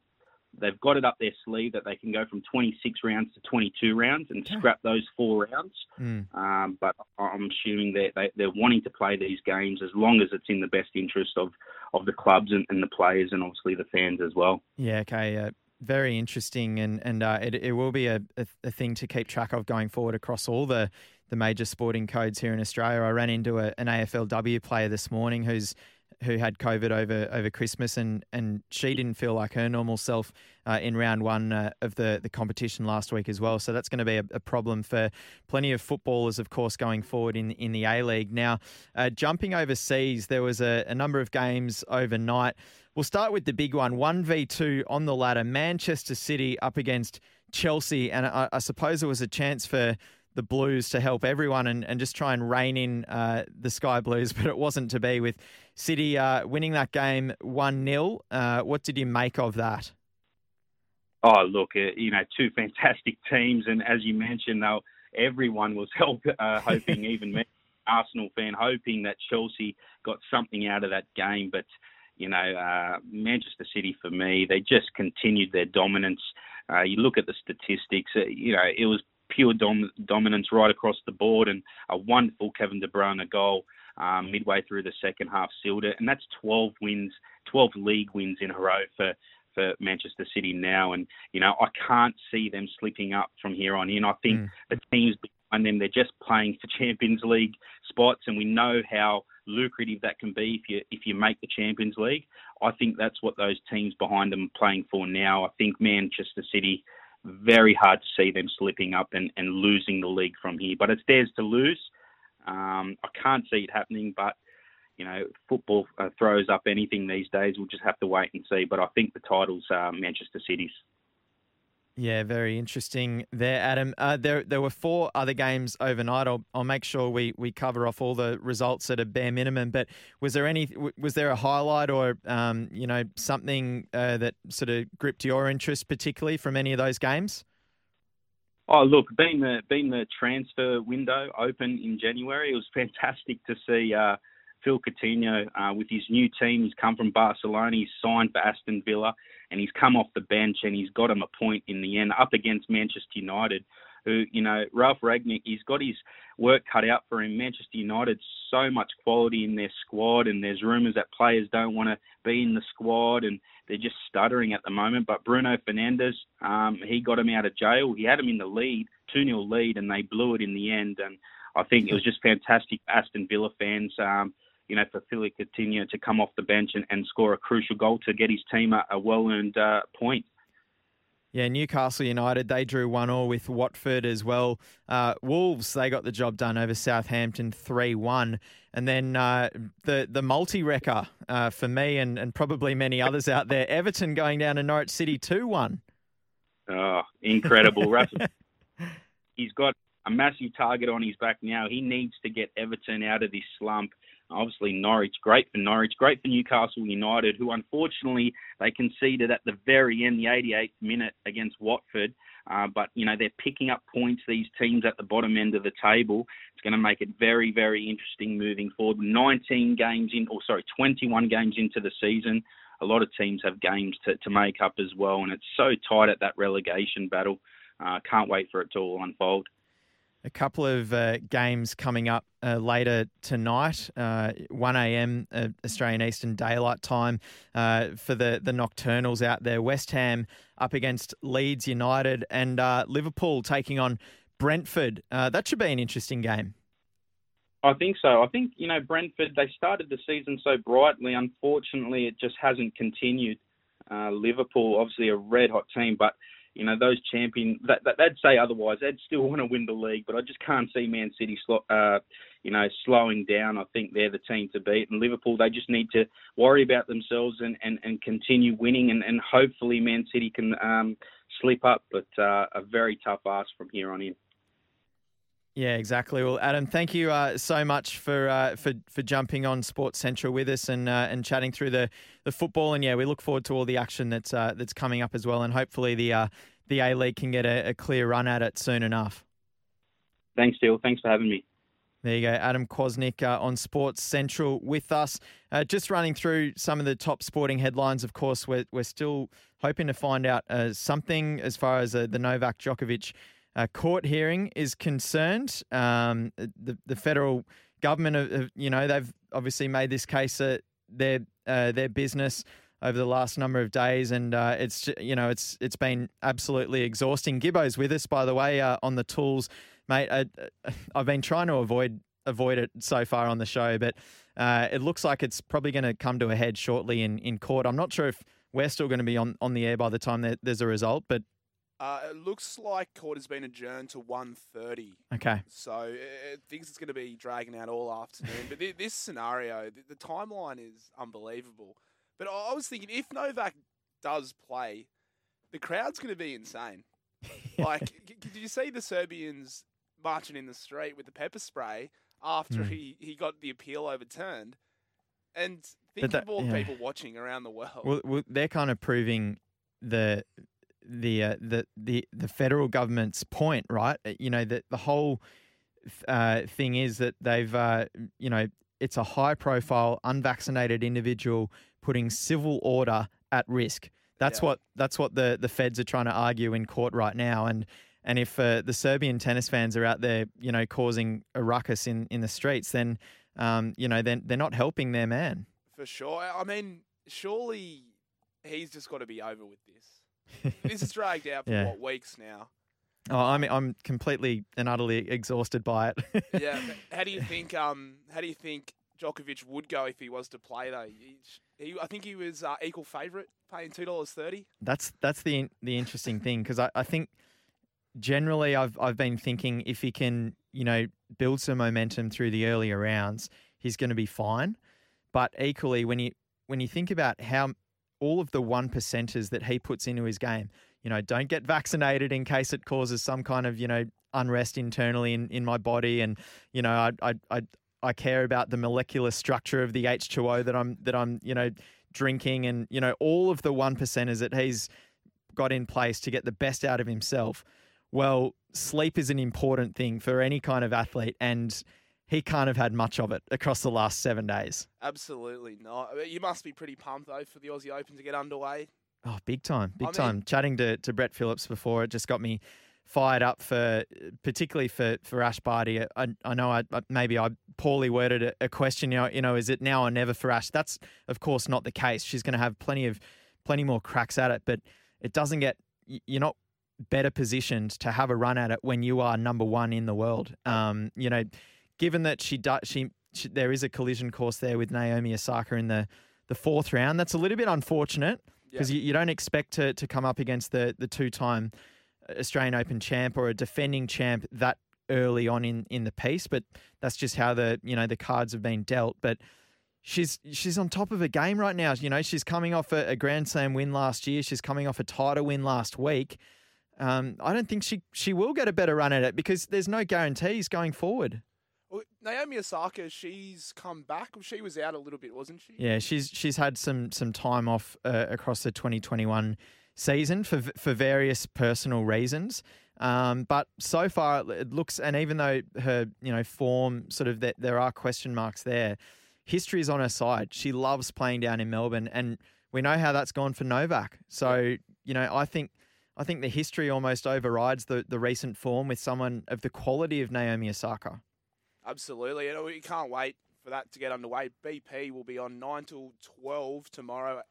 [0.60, 3.95] they've got it up their sleeve that they can go from 26 rounds to 22
[3.95, 5.74] rounds and scrap those four rounds.
[5.99, 6.26] Mm.
[6.34, 10.30] Um, but I'm assuming that they, they're wanting to play these games as long as
[10.32, 11.49] it's in the best interest of,
[11.93, 14.62] of the clubs and, and the players and obviously the fans as well.
[14.78, 15.38] Yeah, okay.
[15.38, 15.51] Uh,
[15.82, 19.28] very interesting, and and uh, it, it will be a, a, a, thing to keep
[19.28, 20.89] track of going forward across all the,
[21.30, 23.01] the major sporting codes here in Australia.
[23.01, 25.76] I ran into a, an AFLW player this morning who's
[26.24, 30.32] who had COVID over over Christmas, and and she didn't feel like her normal self
[30.65, 33.59] uh, in round one uh, of the the competition last week as well.
[33.59, 35.09] So that's going to be a, a, problem for
[35.47, 38.32] plenty of footballers, of course, going forward in in the A League.
[38.32, 38.59] Now,
[38.95, 42.55] uh, jumping overseas, there was a, a number of games overnight.
[42.95, 45.43] We'll start with the big one, one v two on the ladder.
[45.43, 47.20] Manchester City up against
[47.51, 49.95] Chelsea, and I, I suppose it was a chance for
[50.38, 54.00] the Blues to help everyone and, and just try and rein in uh, the Sky
[54.00, 55.36] Blues, but it wasn't to be with
[55.76, 58.22] City uh, winning that game 1 0.
[58.32, 59.92] Uh, what did you make of that?
[61.24, 63.66] Oh, look, uh, you know, two fantastic teams.
[63.68, 64.82] And as you mentioned, though,
[65.18, 67.44] everyone was help, uh, hoping, even me,
[67.88, 69.76] Arsenal fan, hoping that Chelsea
[70.06, 71.50] got something out of that game.
[71.52, 71.66] But,
[72.16, 76.22] you know, uh, Manchester City, for me, they just continued their dominance.
[76.86, 81.11] you look at the statistics, you know, it was pure dom- dominance right across the
[81.11, 83.65] board, and a wonderful Kevin De Bruyne goal
[83.97, 87.11] um, midway through the second half sealed it, and that's 12 wins,
[87.51, 89.13] 12 league wins in a row for
[89.55, 93.75] for Manchester City now, and you know I can't see them slipping up from here
[93.75, 94.05] on in.
[94.05, 94.49] I think Mm.
[94.69, 97.53] the teams behind them they're just playing for Champions League
[97.89, 101.47] spots, and we know how lucrative that can be if you if you make the
[101.47, 102.28] Champions League.
[102.61, 105.43] I think that's what those teams behind them are playing for now.
[105.45, 106.84] I think Manchester City
[107.28, 110.89] very hard to see them slipping up and, and losing the league from here, but
[110.89, 111.80] it's theirs to lose.
[112.47, 114.34] Um, I can't see it happening, but
[114.97, 117.55] you know, football uh, throws up anything these days.
[117.57, 118.65] We'll just have to wait and see.
[118.65, 120.71] But I think the title's uh, Manchester City's.
[122.00, 123.95] Yeah, very interesting there, Adam.
[123.98, 126.28] Uh, there, there were four other games overnight.
[126.28, 129.72] I'll, I'll make sure we, we cover off all the results at a bare minimum.
[129.72, 129.88] But
[130.22, 130.70] was there any?
[131.00, 135.50] Was there a highlight or um, you know something uh, that sort of gripped your
[135.50, 137.43] interest particularly from any of those games?
[138.70, 143.56] Oh, look, being the being the transfer window open in January, it was fantastic to
[143.68, 144.18] see uh,
[144.64, 146.64] Phil Coutinho uh, with his new team.
[146.64, 147.76] He's come from Barcelona.
[147.76, 149.16] He's signed for Aston Villa,
[149.52, 152.12] and he's come off the bench and he's got him a point in the end
[152.18, 153.64] up against Manchester United.
[154.06, 155.95] Who, you know, Ralf Rangnick, he's got his
[156.38, 157.38] work cut out for him.
[157.38, 158.20] Manchester United,
[158.50, 162.41] so much quality in their squad, and there's rumours that players don't want to be
[162.41, 165.08] in the squad, and they're just stuttering at the moment.
[165.08, 167.93] But Bruno Fernandes, um, he got him out of jail.
[167.98, 170.72] He had him in the lead, 2 0 lead, and they blew it in the
[170.72, 171.00] end.
[171.04, 171.18] And
[171.56, 174.34] I think it was just fantastic Aston Villa fans, um,
[174.68, 177.76] you know, for Philip Coutinho to come off the bench and, and score a crucial
[177.76, 180.26] goal to get his team a, a well earned uh, point.
[181.34, 184.59] Yeah, Newcastle United, they drew 1 all with Watford as well.
[184.88, 188.39] Uh, Wolves, they got the job done over Southampton 3 1.
[188.74, 189.49] And then uh,
[189.84, 194.13] the, the multi wrecker uh, for me and, and probably many others out there Everton
[194.13, 195.82] going down to Norwich City 2 1.
[196.70, 197.88] Oh, incredible.
[197.91, 198.30] Rafa,
[199.36, 201.68] he's got a massive target on his back now.
[201.70, 203.91] He needs to get Everton out of this slump.
[204.30, 209.57] Obviously, Norwich, great for Norwich, great for Newcastle United, who unfortunately they conceded at the
[209.65, 212.13] very end, the 88th minute against Watford.
[212.49, 214.21] Uh, but you know they're picking up points.
[214.28, 216.25] These teams at the bottom end of the table.
[216.53, 218.99] It's going to make it very, very interesting moving forward.
[218.99, 222.43] 19 games in, or sorry, 21 games into the season.
[222.82, 225.71] A lot of teams have games to, to make up as well, and it's so
[225.89, 227.39] tight at that relegation battle.
[227.84, 229.47] Uh, can't wait for it to all unfold.
[230.28, 235.25] A couple of uh, games coming up uh, later tonight, uh, 1 a.m.
[235.32, 237.21] Uh, Australian Eastern Daylight Time
[237.55, 239.61] uh, for the, the Nocturnals out there.
[239.61, 243.99] West Ham up against Leeds United and uh, Liverpool taking on
[244.38, 245.01] Brentford.
[245.09, 246.55] that should be an interesting game.
[247.63, 248.21] I think so.
[248.21, 251.13] I think, you know, Brentford, they started the season so brightly.
[251.13, 253.39] Unfortunately, it just hasn't continued.
[253.89, 256.15] Liverpool, obviously a red hot team, but
[256.58, 258.80] you know, those champion, that, that, they'd say otherwise.
[258.82, 261.38] They'd still want to win the league, but I just can't see Man City,
[261.70, 261.99] uh,
[262.41, 263.60] you know, slowing down.
[263.60, 264.89] I think they're the team to beat.
[264.89, 266.05] And Liverpool, they just need to
[266.36, 268.89] worry about themselves and, and, and continue winning.
[268.89, 270.97] And, and hopefully Man City can um,
[271.41, 274.16] slip up, but uh, a very tough ask from here on in.
[275.58, 276.24] Yeah, exactly.
[276.24, 280.32] Well, Adam, thank you uh, so much for uh, for for jumping on Sports Central
[280.32, 281.89] with us and uh, and chatting through the,
[282.26, 282.76] the football.
[282.76, 285.26] And yeah, we look forward to all the action that's uh, that's coming up as
[285.26, 285.41] well.
[285.41, 286.28] And hopefully the uh,
[286.68, 289.26] the A League can get a, a, clear run at it soon enough.
[290.36, 290.78] Thanks, Steele.
[290.84, 291.43] Thanks for having me.
[292.03, 295.20] There you go, Adam Kwasnik uh, on Sports Central with us.
[295.66, 298.03] just running through some of the top sporting headlines.
[298.03, 299.32] Of course, we're we're still
[299.62, 300.43] hoping to find out
[300.74, 303.14] something as far as the Novak Djokovic
[303.58, 305.64] uh, court hearing is concerned.
[305.72, 307.43] Um, the the federal
[307.82, 312.43] government, you know, they've obviously made this case uh, their uh, their business
[312.84, 316.84] over the last number of days, and uh, it's you know it's it's been absolutely
[316.84, 317.39] exhausting.
[317.39, 319.49] Gibbo's with us, by the way, uh, on the tools,
[319.89, 320.10] mate.
[320.12, 320.26] I,
[320.95, 323.95] have been trying to avoid avoid it so far on the show, but
[324.36, 327.39] uh, it looks like it's probably going to come to a head shortly in, in
[327.39, 327.66] court.
[327.66, 328.22] I'm not sure if
[328.53, 330.68] we're still going to be on, on the air by the time there, there's a
[330.68, 331.24] result, but
[331.80, 334.93] uh, it looks like court has been adjourned to 1.30.
[335.13, 335.43] Okay.
[335.47, 338.47] So it thinks it's going to be dragging out all afternoon.
[338.49, 341.78] but th- this scenario, the, the timeline is unbelievable.
[342.17, 343.53] But I was thinking, if Novak
[344.01, 344.88] does play,
[345.51, 346.84] the crowd's going to be insane.
[347.59, 349.63] like, did you see the Serbians
[350.03, 351.91] marching in the street with the pepper spray
[352.23, 352.69] after mm.
[352.69, 354.57] he, he got the appeal overturned?
[355.36, 355.59] And
[355.93, 356.63] think that, of all the yeah.
[356.63, 357.84] people watching around the world.
[357.84, 359.38] Well, well, they're kind of proving
[359.82, 360.23] the
[360.88, 363.98] the uh, the the the federal government's point, right?
[364.06, 365.22] Uh, you know that the whole
[366.08, 367.86] uh, thing is that they've uh,
[368.20, 368.48] you know
[368.80, 373.90] it's a high profile unvaccinated individual putting civil order at risk.
[374.20, 374.50] That's yeah.
[374.50, 377.66] what that's what the the feds are trying to argue in court right now, and
[378.04, 381.88] And if uh, the Serbian tennis fans are out there, you know, causing a ruckus
[381.88, 382.98] in, in the streets, then,
[383.36, 385.46] um, you know, then they're not helping their man.
[385.76, 386.24] For sure.
[386.24, 387.84] I mean, surely
[388.46, 389.97] he's just got to be over with this.
[390.63, 391.65] This is dragged out for Yeah.
[391.65, 392.49] what weeks now.
[393.09, 396.25] Oh, I'm I'm completely and utterly exhausted by it.
[396.41, 396.59] Yeah.
[396.91, 397.53] how do you think?
[397.53, 400.88] Um, how do you think Djokovic would go if he was to play though?
[400.88, 401.17] He,
[401.57, 404.45] he I think he was uh, equal favourite, paying two dollars thirty.
[404.61, 407.09] That's that's the the interesting thing because I, I think
[407.99, 412.45] generally I've I've been thinking if he can you know build some momentum through the
[412.47, 414.57] earlier rounds, he's going to be fine.
[415.13, 416.11] But equally, when you
[416.47, 417.53] when you think about how
[418.00, 420.50] all of the one percenters that he puts into his game,
[420.84, 424.58] you know, don't get vaccinated in case it causes some kind of you know unrest
[424.58, 426.18] internally in, in my body, and
[426.54, 427.41] you know I I I,
[427.84, 431.50] I care about the molecular structure of the H2O that I'm that I'm you know
[431.93, 434.70] drinking, and you know all of the one percenters that he's
[435.36, 437.43] got in place to get the best out of himself.
[437.91, 441.64] Well, sleep is an important thing for any kind of athlete, and
[442.08, 444.68] he can't have had much of it across the last seven days.
[444.82, 445.89] Absolutely not.
[446.10, 448.68] You must be pretty pumped though for the Aussie Open to get underway.
[449.05, 450.24] Oh, big time, big I mean- time.
[450.26, 452.39] Chatting to, to Brett Phillips before, it just got me
[452.86, 453.84] fired up for,
[454.24, 455.82] particularly for, for Ash Barty.
[455.95, 458.91] I, I know I I- maybe I poorly worded a, a question.
[458.91, 460.49] You know, you know, is it now or never for Ash?
[460.49, 462.03] That's of course not the case.
[462.03, 462.99] She's going to have plenty of
[463.45, 464.60] plenty more cracks at it, but
[465.01, 465.58] it doesn't get.
[465.86, 466.36] You're not
[466.89, 469.95] better positioned to have a run at it when you are number one in the
[469.95, 470.34] world.
[470.45, 471.24] Um, you know,
[471.78, 475.55] given that she does, she, she there is a collision course there with Naomi Osaka
[475.55, 475.88] in the
[476.28, 476.99] the fourth round.
[476.99, 478.19] That's a little bit unfortunate
[478.51, 481.51] because you, you don't expect to to come up against the the two time
[482.17, 484.57] Australian Open champ or a defending champ that
[484.89, 486.28] early on in in the piece.
[486.28, 486.43] But
[486.82, 488.97] that's just how the you know the cards have been dealt.
[489.01, 489.17] But
[489.82, 491.73] she's she's on top of her game right now.
[491.73, 494.21] You know, she's coming off a, a Grand Slam win last year.
[494.23, 496.17] She's coming off a title win last week.
[496.80, 499.67] Um, I don't think she she will get a better run at it because there's
[499.67, 501.21] no guarantees going forward.
[502.01, 504.09] Naomi Osaka, she's come back.
[504.21, 505.53] She was out a little bit, wasn't she?
[505.57, 509.38] Yeah, she's she's had some some time off uh, across the 2021
[509.75, 512.43] season for for various personal reasons.
[512.80, 517.07] Um, but so far it- it looks, and even though her you know form sort
[517.07, 518.78] of that there are question marks there,
[519.25, 520.34] history is on her side.
[520.34, 522.17] She loves playing down in Melbourne, and
[522.51, 523.99] we know how that's gone for Novak.
[524.07, 524.55] So
[524.86, 525.51] you know, I think.
[525.99, 530.03] I think the history almost overrides the, the recent form with someone of the quality
[530.03, 531.01] of Naomi Osaka.
[531.68, 532.30] Absolutely.
[532.30, 534.30] And we can't wait for that to get underway.
[534.45, 537.22] BP will be on 9 till 12 tomorrow,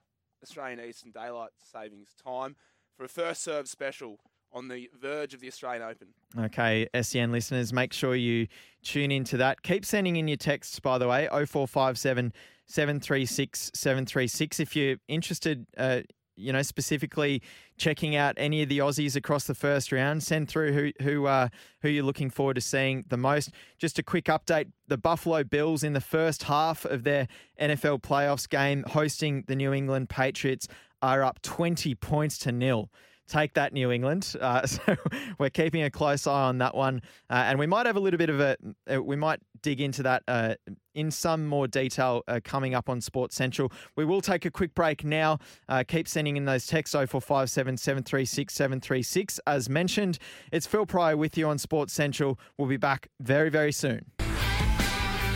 [0.43, 2.57] Australian Eastern Daylight Savings Time,
[2.97, 4.18] for a first serve special
[4.53, 6.09] on the verge of the Australian Open.
[6.39, 8.47] Okay, SEN listeners, make sure you
[8.82, 9.62] tune into that.
[9.62, 12.32] Keep sending in your texts, by the way, 0457
[12.66, 14.61] 736 736.
[14.61, 16.01] If you're interested, uh,
[16.37, 17.43] you know, specifically
[17.76, 21.49] checking out any of the Aussies across the first round, send through who who uh,
[21.82, 23.51] who you're looking forward to seeing the most.
[23.78, 27.28] Just a quick update: the Buffalo Bills in the first half of their
[27.61, 30.68] NFL playoffs game, hosting the New England Patriots,
[31.03, 32.91] are up 20 points to nil.
[33.29, 34.35] Take that, New England.
[34.47, 34.97] Uh, so
[35.39, 38.16] we're keeping a close eye on that one, uh, and we might have a little
[38.16, 38.57] bit of a.
[38.89, 40.55] Uh, we might dig into that uh,
[40.95, 43.72] in some more detail uh, coming up on Sports Central.
[43.97, 45.39] We will take a quick break now.
[45.68, 49.41] Uh, keep sending in those texts 0457 736 736.
[49.49, 50.18] As mentioned,
[50.53, 52.39] it's Phil Pryor with you on Sports Central.
[52.57, 54.07] We'll be back very, very soon.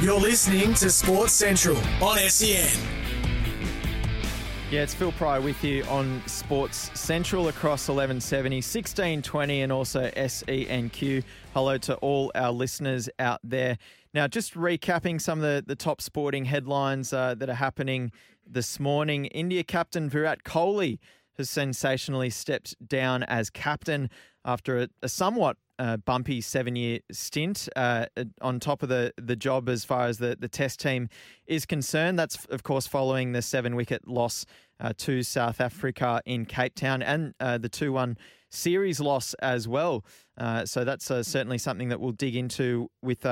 [0.01, 3.10] You're listening to Sports Central on SEN.
[4.71, 11.25] Yeah, it's Phil Pryor with you on Sports Central across 1170, 1620, and also SENQ.
[11.55, 13.79] Hello to all our listeners out there.
[14.15, 18.13] Now, just recapping some of the, the top sporting headlines uh, that are happening
[18.47, 19.25] this morning.
[19.25, 21.01] India captain Virat Kohli
[21.37, 24.09] has sensationally stepped down as captain
[24.45, 28.05] after a, a somewhat uh, bumpy seven year stint uh,
[28.43, 31.09] on top of the, the job as far as the, the test team
[31.47, 32.19] is concerned.
[32.19, 34.45] That's, of course, following the seven wicket loss
[34.79, 38.19] uh, to South Africa in Cape Town and uh, the 2 1
[38.51, 40.05] series loss as well.
[40.37, 43.25] Uh, so that's uh, certainly something that we'll dig into with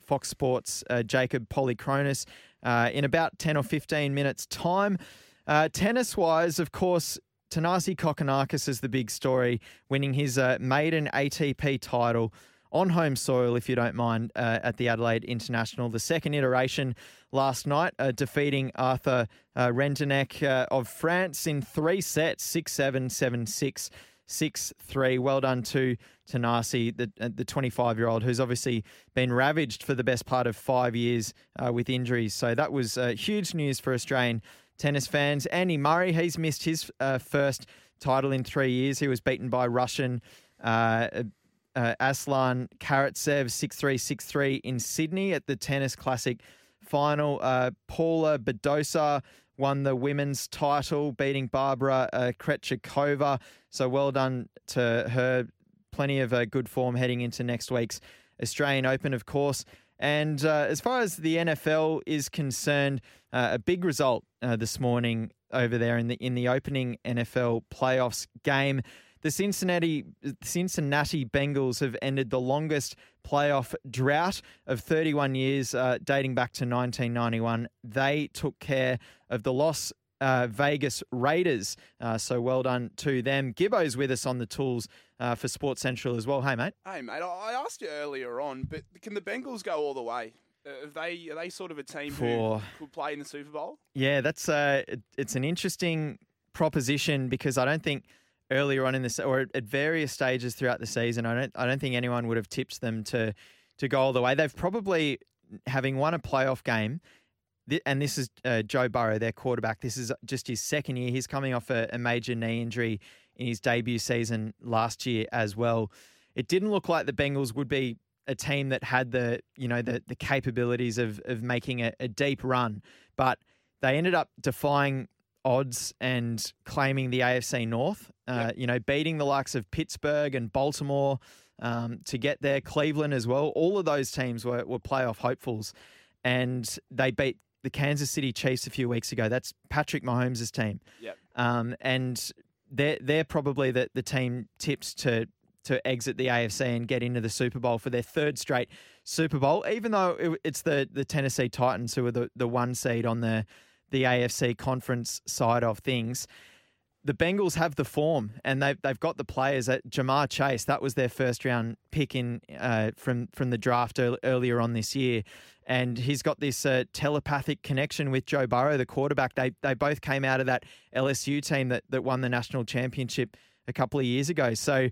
[0.00, 2.24] Fox Sports' Jacob Polychronis
[2.64, 4.96] in about 10 or 15 minutes' time.
[5.72, 7.18] Tennis wise, of course,
[7.50, 12.32] Thanasi Kokkinakis is the big story, winning his uh, maiden ATP title
[12.70, 15.88] on home soil, if you don't mind, uh, at the Adelaide International.
[15.88, 16.94] The second iteration
[17.32, 19.26] last night, uh, defeating Arthur
[19.56, 23.90] uh, Rinderknech uh, of France in three sets 6 7, 7 6.
[24.26, 25.18] 6 3.
[25.18, 25.96] Well done to
[26.30, 30.46] Thanasi, the uh, the 25 year old, who's obviously been ravaged for the best part
[30.46, 32.32] of five years uh, with injuries.
[32.32, 34.40] So that was huge news for Australian
[34.80, 35.46] tennis fans.
[35.46, 37.66] Andy Murray, he's missed his uh, first
[38.00, 38.98] title in three years.
[38.98, 40.22] He was beaten by Russian
[40.62, 41.08] uh,
[41.76, 46.40] uh, Aslan Karatsev 6 3 6 3 in Sydney at the Tennis Classic
[46.80, 47.38] final.
[47.42, 49.22] Uh, Paula Badosa
[49.56, 53.40] won the women's title, beating Barbora uh, Krejcikova.
[53.68, 55.46] So well done to her.
[55.92, 58.00] Plenty of uh, good form heading into next week's
[58.42, 59.64] Australian Open, of course.
[60.00, 64.80] And uh, as far as the NFL is concerned, uh, a big result uh, this
[64.80, 68.80] morning over there in the in the opening NFL playoffs game.
[69.20, 70.06] The Cincinnati
[70.42, 76.64] Cincinnati Bengals have ended the longest playoff drought of 31 years, uh, dating back to
[76.64, 77.68] 1991.
[77.84, 78.98] They took care
[79.28, 79.92] of the Las
[80.22, 81.76] uh, Vegas Raiders.
[82.00, 83.52] Uh, so well done to them.
[83.52, 84.88] Gibbo's with us on the tools
[85.20, 86.42] uh, for Sports Central as well.
[86.42, 86.72] Hey, mate.
[86.84, 87.22] Hey, mate.
[87.22, 90.32] I asked you earlier on, but can the Bengals go all the way?
[90.66, 93.24] Uh, Are they are they sort of a team For- who could play in the
[93.24, 93.78] Super Bowl?
[93.94, 96.18] Yeah, that's uh, it- it's an interesting
[96.52, 98.04] proposition because I don't think
[98.50, 101.80] earlier on in this or at various stages throughout the season, I don't I don't
[101.80, 103.32] think anyone would have tipped them to
[103.78, 104.34] to go all the way.
[104.34, 105.18] They've probably
[105.66, 107.00] having won a playoff game.
[107.86, 109.80] And this is uh, Joe Burrow, their quarterback.
[109.80, 111.10] This is just his second year.
[111.12, 113.00] He's coming off a, a major knee injury
[113.36, 115.90] in his debut season last year as well.
[116.34, 119.82] It didn't look like the Bengals would be a team that had the you know
[119.82, 122.82] the the capabilities of of making a, a deep run,
[123.16, 123.38] but
[123.80, 125.08] they ended up defying
[125.44, 128.10] odds and claiming the AFC North.
[128.28, 131.18] Uh, You know, beating the likes of Pittsburgh and Baltimore
[131.60, 133.48] um, to get there, Cleveland as well.
[133.56, 135.72] All of those teams were were playoff hopefuls,
[136.22, 139.28] and they beat the Kansas City Chiefs a few weeks ago.
[139.28, 140.80] That's Patrick Mahomes' team.
[141.00, 141.18] Yep.
[141.36, 142.30] Um, and
[142.70, 145.26] they're they're probably the, the team tipped to
[145.64, 148.70] to exit the AFC and get into the Super Bowl for their third straight
[149.04, 149.64] Super Bowl.
[149.70, 153.20] Even though it, it's the the Tennessee Titans who are the, the one seed on
[153.20, 153.44] the
[153.90, 156.26] the AFC conference side of things.
[157.02, 159.68] The Bengals have the form and they've they've got the players.
[159.68, 163.98] At Ja'Marr Chase, that was their first round pick in uh, from from the draft
[163.98, 165.22] ear- earlier on this year,
[165.70, 169.34] and he's got this uh, telepathic connection with Joe Burrow, the quarterback.
[169.36, 170.64] They they both came out of that
[170.94, 173.36] LSU team that that won the national championship
[173.68, 174.52] a couple of years ago.
[174.54, 174.88] So,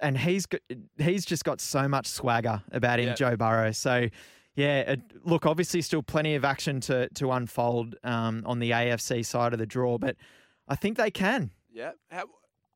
[0.00, 0.60] and he's got,
[0.98, 3.14] he's just got so much swagger about him, Yeah.
[3.14, 3.72] Joe Burrow.
[3.72, 4.08] So.
[4.56, 9.52] Yeah, look, obviously, still plenty of action to to unfold um, on the AFC side
[9.52, 10.16] of the draw, but
[10.68, 11.52] I think they can.
[11.72, 11.92] Yeah.
[12.10, 12.24] How,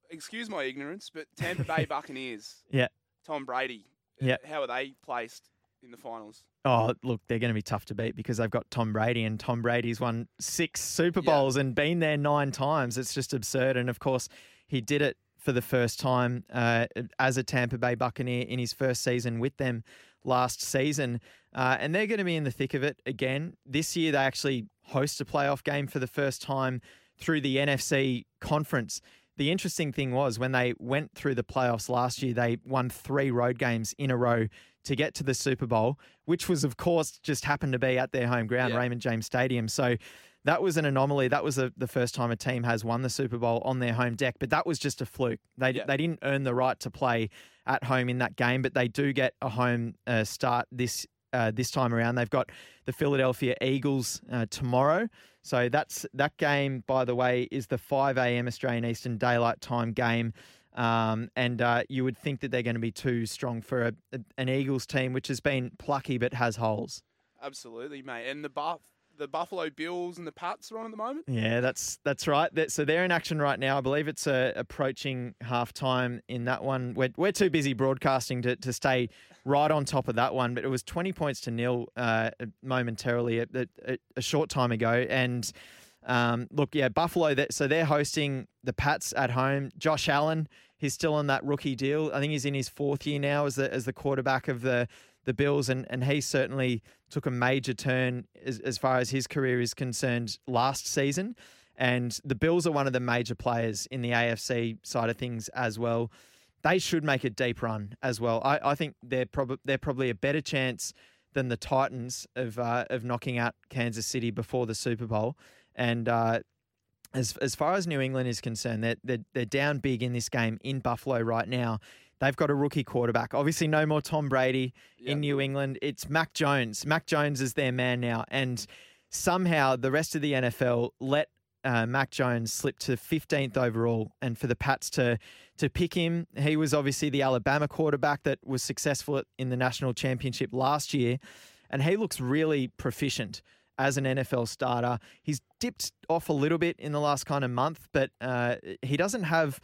[0.08, 2.86] excuse my ignorance, but Tampa Bay Buccaneers, Yeah.
[3.26, 3.86] Tom Brady.
[4.20, 4.36] Yeah.
[4.48, 5.50] How are they placed
[5.84, 6.44] in the finals?
[6.64, 9.38] Oh, look, they're going to be tough to beat because they've got Tom Brady, and
[9.38, 12.98] Tom Brady's won six Super Bowls and been there nine times.
[12.98, 13.76] It's just absurd.
[13.76, 14.28] And of course,
[14.66, 16.86] he did it for the first time uh,
[17.18, 19.84] as a Tampa Bay Buccaneer in his first season with them
[20.24, 21.20] last season.
[21.54, 23.54] Uh, and they're going to be in the thick of it again.
[23.66, 26.80] This year, they actually host a playoff game for the first time
[27.18, 29.00] through the NFC conference.
[29.36, 33.30] The interesting thing was when they went through the playoffs last year, they won three
[33.30, 34.46] road games in a row
[34.84, 38.12] to get to the Super Bowl, which was, of course, just happened to be at
[38.12, 38.78] their home ground, Yeah.
[38.80, 39.68] Raymond James Stadium.
[39.68, 39.96] So
[40.44, 41.28] that was an anomaly.
[41.28, 43.94] That was a, the first time a team has won the Super Bowl on their
[43.94, 45.40] home deck, but that was just a fluke.
[45.56, 45.84] They, Yeah.
[45.86, 47.30] they didn't earn the right to play
[47.66, 51.50] at home in that game, but they do get a home uh, start this uh,
[51.50, 52.14] this time around.
[52.14, 52.50] They've got
[52.84, 55.08] the Philadelphia Eagles uh, tomorrow.
[55.42, 58.46] So that's that game, by the way, is the 5 a.m.
[58.46, 60.32] Australian Eastern Daylight Time game.
[60.74, 63.92] Um, and uh, you would think that they're going to be too strong for a,
[64.12, 67.02] a- an Eagles team, which has been plucky but has holes.
[67.42, 68.28] Absolutely, mate.
[68.28, 68.80] And the Buff,
[69.16, 71.26] the Buffalo Bills and the Pats are on at the moment.
[71.28, 72.52] Yeah, that's that's right.
[72.54, 73.78] That, so they're in action right now.
[73.78, 76.94] I believe it's uh, approaching half time in that one.
[76.94, 79.10] We're, we're too busy broadcasting to, to stay
[79.44, 82.30] right on top of that one, but it was 20 points to nil uh,
[82.62, 83.46] momentarily a,
[83.86, 85.06] a, a short time ago.
[85.08, 85.48] And
[86.06, 89.70] um, look, yeah, Buffalo, that, so they're hosting the Pats at home.
[89.78, 92.10] Josh Allen, he's still on that rookie deal.
[92.12, 94.88] I think he's in his fourth year now as the, as the quarterback of the,
[95.24, 99.26] the Bills, and, and he certainly took a major turn as, as far as his
[99.26, 101.36] career is concerned last season.
[101.76, 105.48] And the Bills are one of the major players in the AFC side of things
[105.48, 106.10] as well.
[106.62, 108.40] They should make a deep run as well.
[108.44, 110.94] I, I think they're probably they're probably a better chance
[111.34, 115.36] than the Titans of uh, of knocking out Kansas City before the Super Bowl.
[115.74, 116.40] And uh,
[117.14, 120.28] as as far as New England is concerned, they're, they're they're down big in this
[120.28, 121.78] game in Buffalo right now.
[122.20, 123.34] They've got a rookie quarterback.
[123.34, 125.78] Obviously, no more Tom Brady in New England.
[125.82, 126.86] It's Mac Jones.
[126.86, 128.66] Mac Jones is their man now, and
[129.10, 131.28] somehow the rest of the NFL let
[131.64, 135.18] uh, Mac Jones slip to 15th overall, and for the Pats to
[135.56, 139.94] to pick him, he was obviously the Alabama quarterback that was successful in the national
[139.94, 141.18] championship last year,
[141.70, 143.40] and he looks really proficient
[143.78, 144.98] as an NFL starter.
[145.22, 148.96] He's dipped off a little bit in the last kind of month, but uh, he
[148.96, 149.60] doesn't have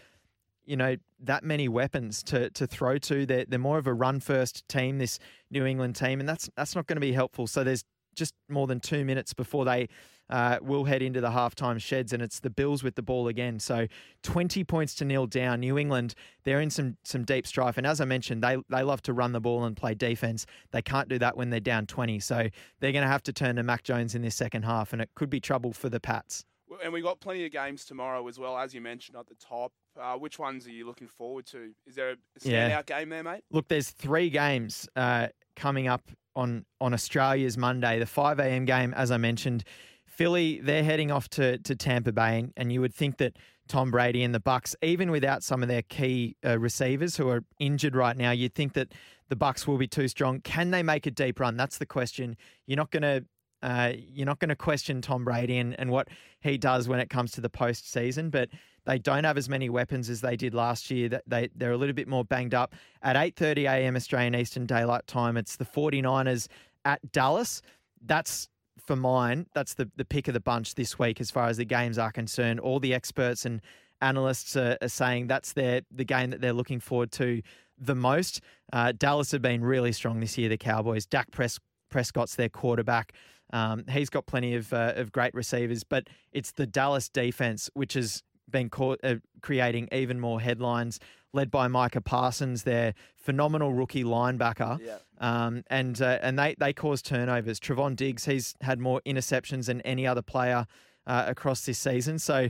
[0.71, 3.27] you know, that many weapons to to throw to.
[3.27, 5.19] They're they're more of a run first team, this
[5.51, 7.49] New England team, and that's that's not going to be helpful.
[7.49, 7.85] So there's
[8.15, 9.89] just more than two minutes before they
[10.29, 13.59] uh, will head into the halftime sheds, and it's the Bills with the ball again.
[13.59, 13.87] So
[14.23, 15.59] 20 points to nil down.
[15.61, 19.03] New England, they're in some some deep strife, and as I mentioned, they they love
[19.03, 20.47] to run the ball and play defense.
[20.71, 22.49] They can't do that when they're down 20, so
[22.79, 25.11] they're going to have to turn to Mac Jones in this second half, and it
[25.17, 26.45] could be trouble for the Pats.
[26.85, 29.73] And we got plenty of games tomorrow as well, as you mentioned at the top.
[30.01, 31.73] Uh, which ones are you looking forward to?
[31.85, 32.83] Is there a standout Yeah.
[32.83, 33.43] game there, mate?
[33.51, 36.03] Look, there's three games uh, coming up
[36.37, 37.99] on on Australia's Monday.
[37.99, 38.64] The 5 a.m.
[38.64, 39.64] game, as I mentioned,
[40.07, 43.37] Philly they're heading off to to Tampa Bay, and, and you would think that
[43.68, 47.45] Tom Brady and the Bucs, even without some of their key uh, receivers who are
[47.59, 48.93] injured right now, you'd think that
[49.28, 50.41] the Bucs will be too strong.
[50.41, 51.57] Can they make a deep run?
[51.57, 52.37] That's the question.
[52.66, 53.24] You're not going to.
[53.62, 56.09] Uh, you're not going to question Tom Brady and, and what
[56.41, 58.49] he does when it comes to the postseason, but
[58.85, 61.20] they don't have as many weapons as they did last year.
[61.26, 62.74] They they're a little bit more banged up.
[63.03, 63.97] At 8:30 a.m.
[63.97, 66.49] Australian Eastern Daylight Time, it's the 49ers
[66.85, 67.62] at Dallas.
[68.05, 69.47] That's for mine.
[69.55, 72.12] That's the the pick of the bunch this week as far as the games are
[72.12, 72.61] concerned.
[72.61, 73.61] All the experts and
[74.01, 77.43] analysts are, are saying that's their the game that they're looking forward to
[77.78, 78.41] the most.
[78.72, 80.49] Uh, Dallas have been really strong this year.
[80.49, 81.07] The Cowboys.
[81.07, 81.61] Dak Pres-
[81.91, 83.12] Prescott's their quarterback.
[83.53, 87.95] Um, he's got plenty of uh, of great receivers, but it's the Dallas defense which
[87.95, 91.01] has been caught, uh, creating even more headlines.
[91.33, 94.81] Led by Micah Parsons, their phenomenal rookie linebacker,
[95.19, 97.61] um, and uh, and they they cause turnovers.
[97.61, 100.67] Trevon Diggs, he's had more interceptions than any other player
[101.07, 102.19] uh, across this season.
[102.19, 102.49] So.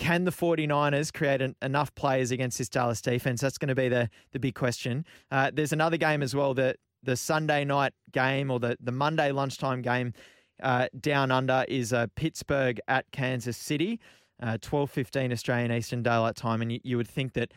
[0.00, 3.40] Can the 49ers create an, enough players against this Dallas defense?
[3.40, 5.04] That's going to be the, the big question.
[5.28, 9.32] Uh, there's another game as well, the, the Sunday night game or the, the Monday
[9.32, 10.12] lunchtime game
[10.62, 14.00] uh, down under is uh, Pittsburgh at Kansas City,
[14.42, 16.62] uh, 12.15 Australian Eastern Daylight Time.
[16.62, 17.52] And you, you would think that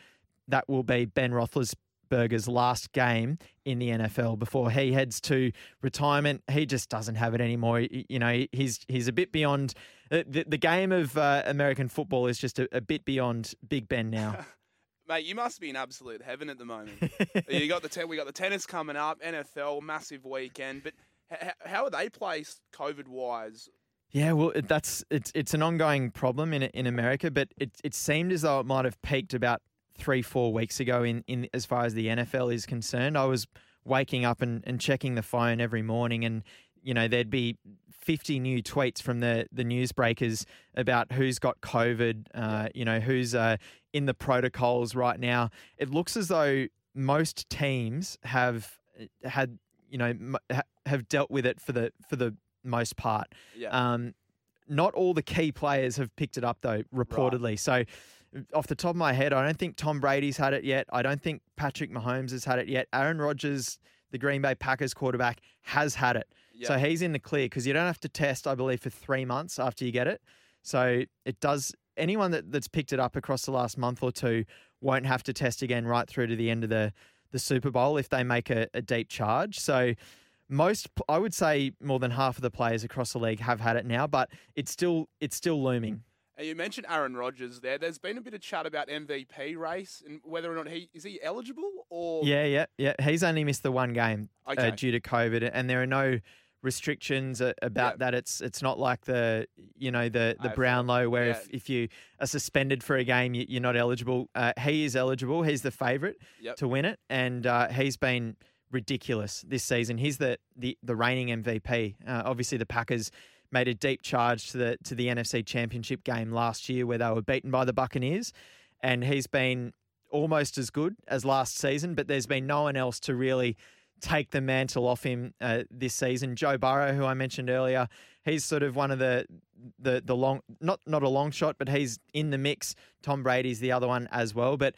[0.48, 6.42] that will be Ben Roethlisberger's last game in the NFL before he heads to retirement.
[6.50, 7.80] He just doesn't have it anymore.
[7.80, 9.74] You know, he's he's a bit beyond
[10.10, 13.88] uh, the, the game of uh, American football is just a, a bit beyond Big
[13.88, 14.44] Ben now.
[15.08, 17.02] Mate, you must be in absolute heaven at the moment.
[17.48, 20.82] you got the ten, we got the tennis coming up, NFL massive weekend.
[20.84, 20.92] But
[21.32, 23.68] h- how are they placed COVID wise?
[24.12, 27.94] Yeah, well, it- that's it's it's an ongoing problem in in America, but it it
[27.94, 29.62] seemed as though it might have peaked about
[29.98, 33.16] three four weeks ago in in as far as the NFL is concerned.
[33.16, 33.46] I was
[33.84, 36.42] waking up and, and checking the phone every morning, and
[36.82, 37.56] you know there'd be
[37.90, 40.44] fifty new tweets from the the newsbreakers
[40.76, 43.56] about who's got COVID, uh, you know who's uh,
[43.94, 45.48] in the protocols right now.
[45.78, 49.58] It looks as though most teams have uh, had
[49.88, 50.12] you know
[50.84, 53.28] have dealt with it for the for the most part.
[53.56, 53.68] Yeah.
[53.70, 54.14] Um,
[54.68, 57.58] not all the key players have picked it up though, reportedly.
[57.58, 57.84] So,
[58.54, 60.86] off the top of my head, I don't think Tom Brady's had it yet.
[60.90, 62.88] I don't think Patrick Mahomes has had it yet.
[62.92, 63.78] Aaron Rodgers,
[64.10, 66.26] the Green Bay Packers quarterback, has had it.
[66.68, 69.24] So he's in the clear because you don't have to test, I believe, for three
[69.24, 70.22] months after you get it.
[70.62, 71.74] So it does.
[71.96, 74.44] Anyone that, that's picked it up across the last month or two
[74.80, 76.92] won't have to test again right through to the end of the
[77.32, 79.58] the Super Bowl if they make a, a deep charge.
[79.58, 79.94] So
[80.48, 83.76] most I would say more than half of the players across the league have had
[83.76, 86.02] it now, but it's still it's still looming.
[86.36, 87.76] And you mentioned Aaron Rodgers there.
[87.78, 91.04] There's been a bit of chat about MVP race and whether or not he is
[91.04, 92.94] he eligible or Yeah, yeah, yeah.
[93.02, 94.68] He's only missed the one game Okay.
[94.68, 96.18] uh, due to COVID, and there are no
[96.62, 98.14] restrictions uh, about that.
[98.14, 100.48] It's it's not like the you know the the.
[100.50, 101.30] Brownlow where Yeah.
[101.32, 101.88] if, if you
[102.20, 104.28] are suspended for a game, you, you're not eligible.
[104.34, 105.42] Uh, he is eligible.
[105.42, 106.56] He's the favourite Yep.
[106.56, 108.36] to win it, and uh, he's been
[108.72, 109.98] ridiculous this season.
[109.98, 111.94] He's the the, the reigning MVP.
[112.06, 113.10] Uh, obviously, the Packers
[113.50, 117.10] made a deep charge to the to the NFC Championship game last year where they
[117.10, 118.32] were beaten by the Buccaneers,
[118.82, 119.72] and he's been
[120.10, 121.94] almost as good as last season.
[121.94, 123.56] But there's been no one else to really
[124.00, 126.34] take the mantle off him uh, this season.
[126.34, 127.88] Joe Burrow, who I mentioned earlier,
[128.24, 129.26] he's sort of one of the
[129.78, 132.74] the the long not not a long shot, but he's in the mix.
[133.02, 134.74] Tom Brady's the other one as well, but.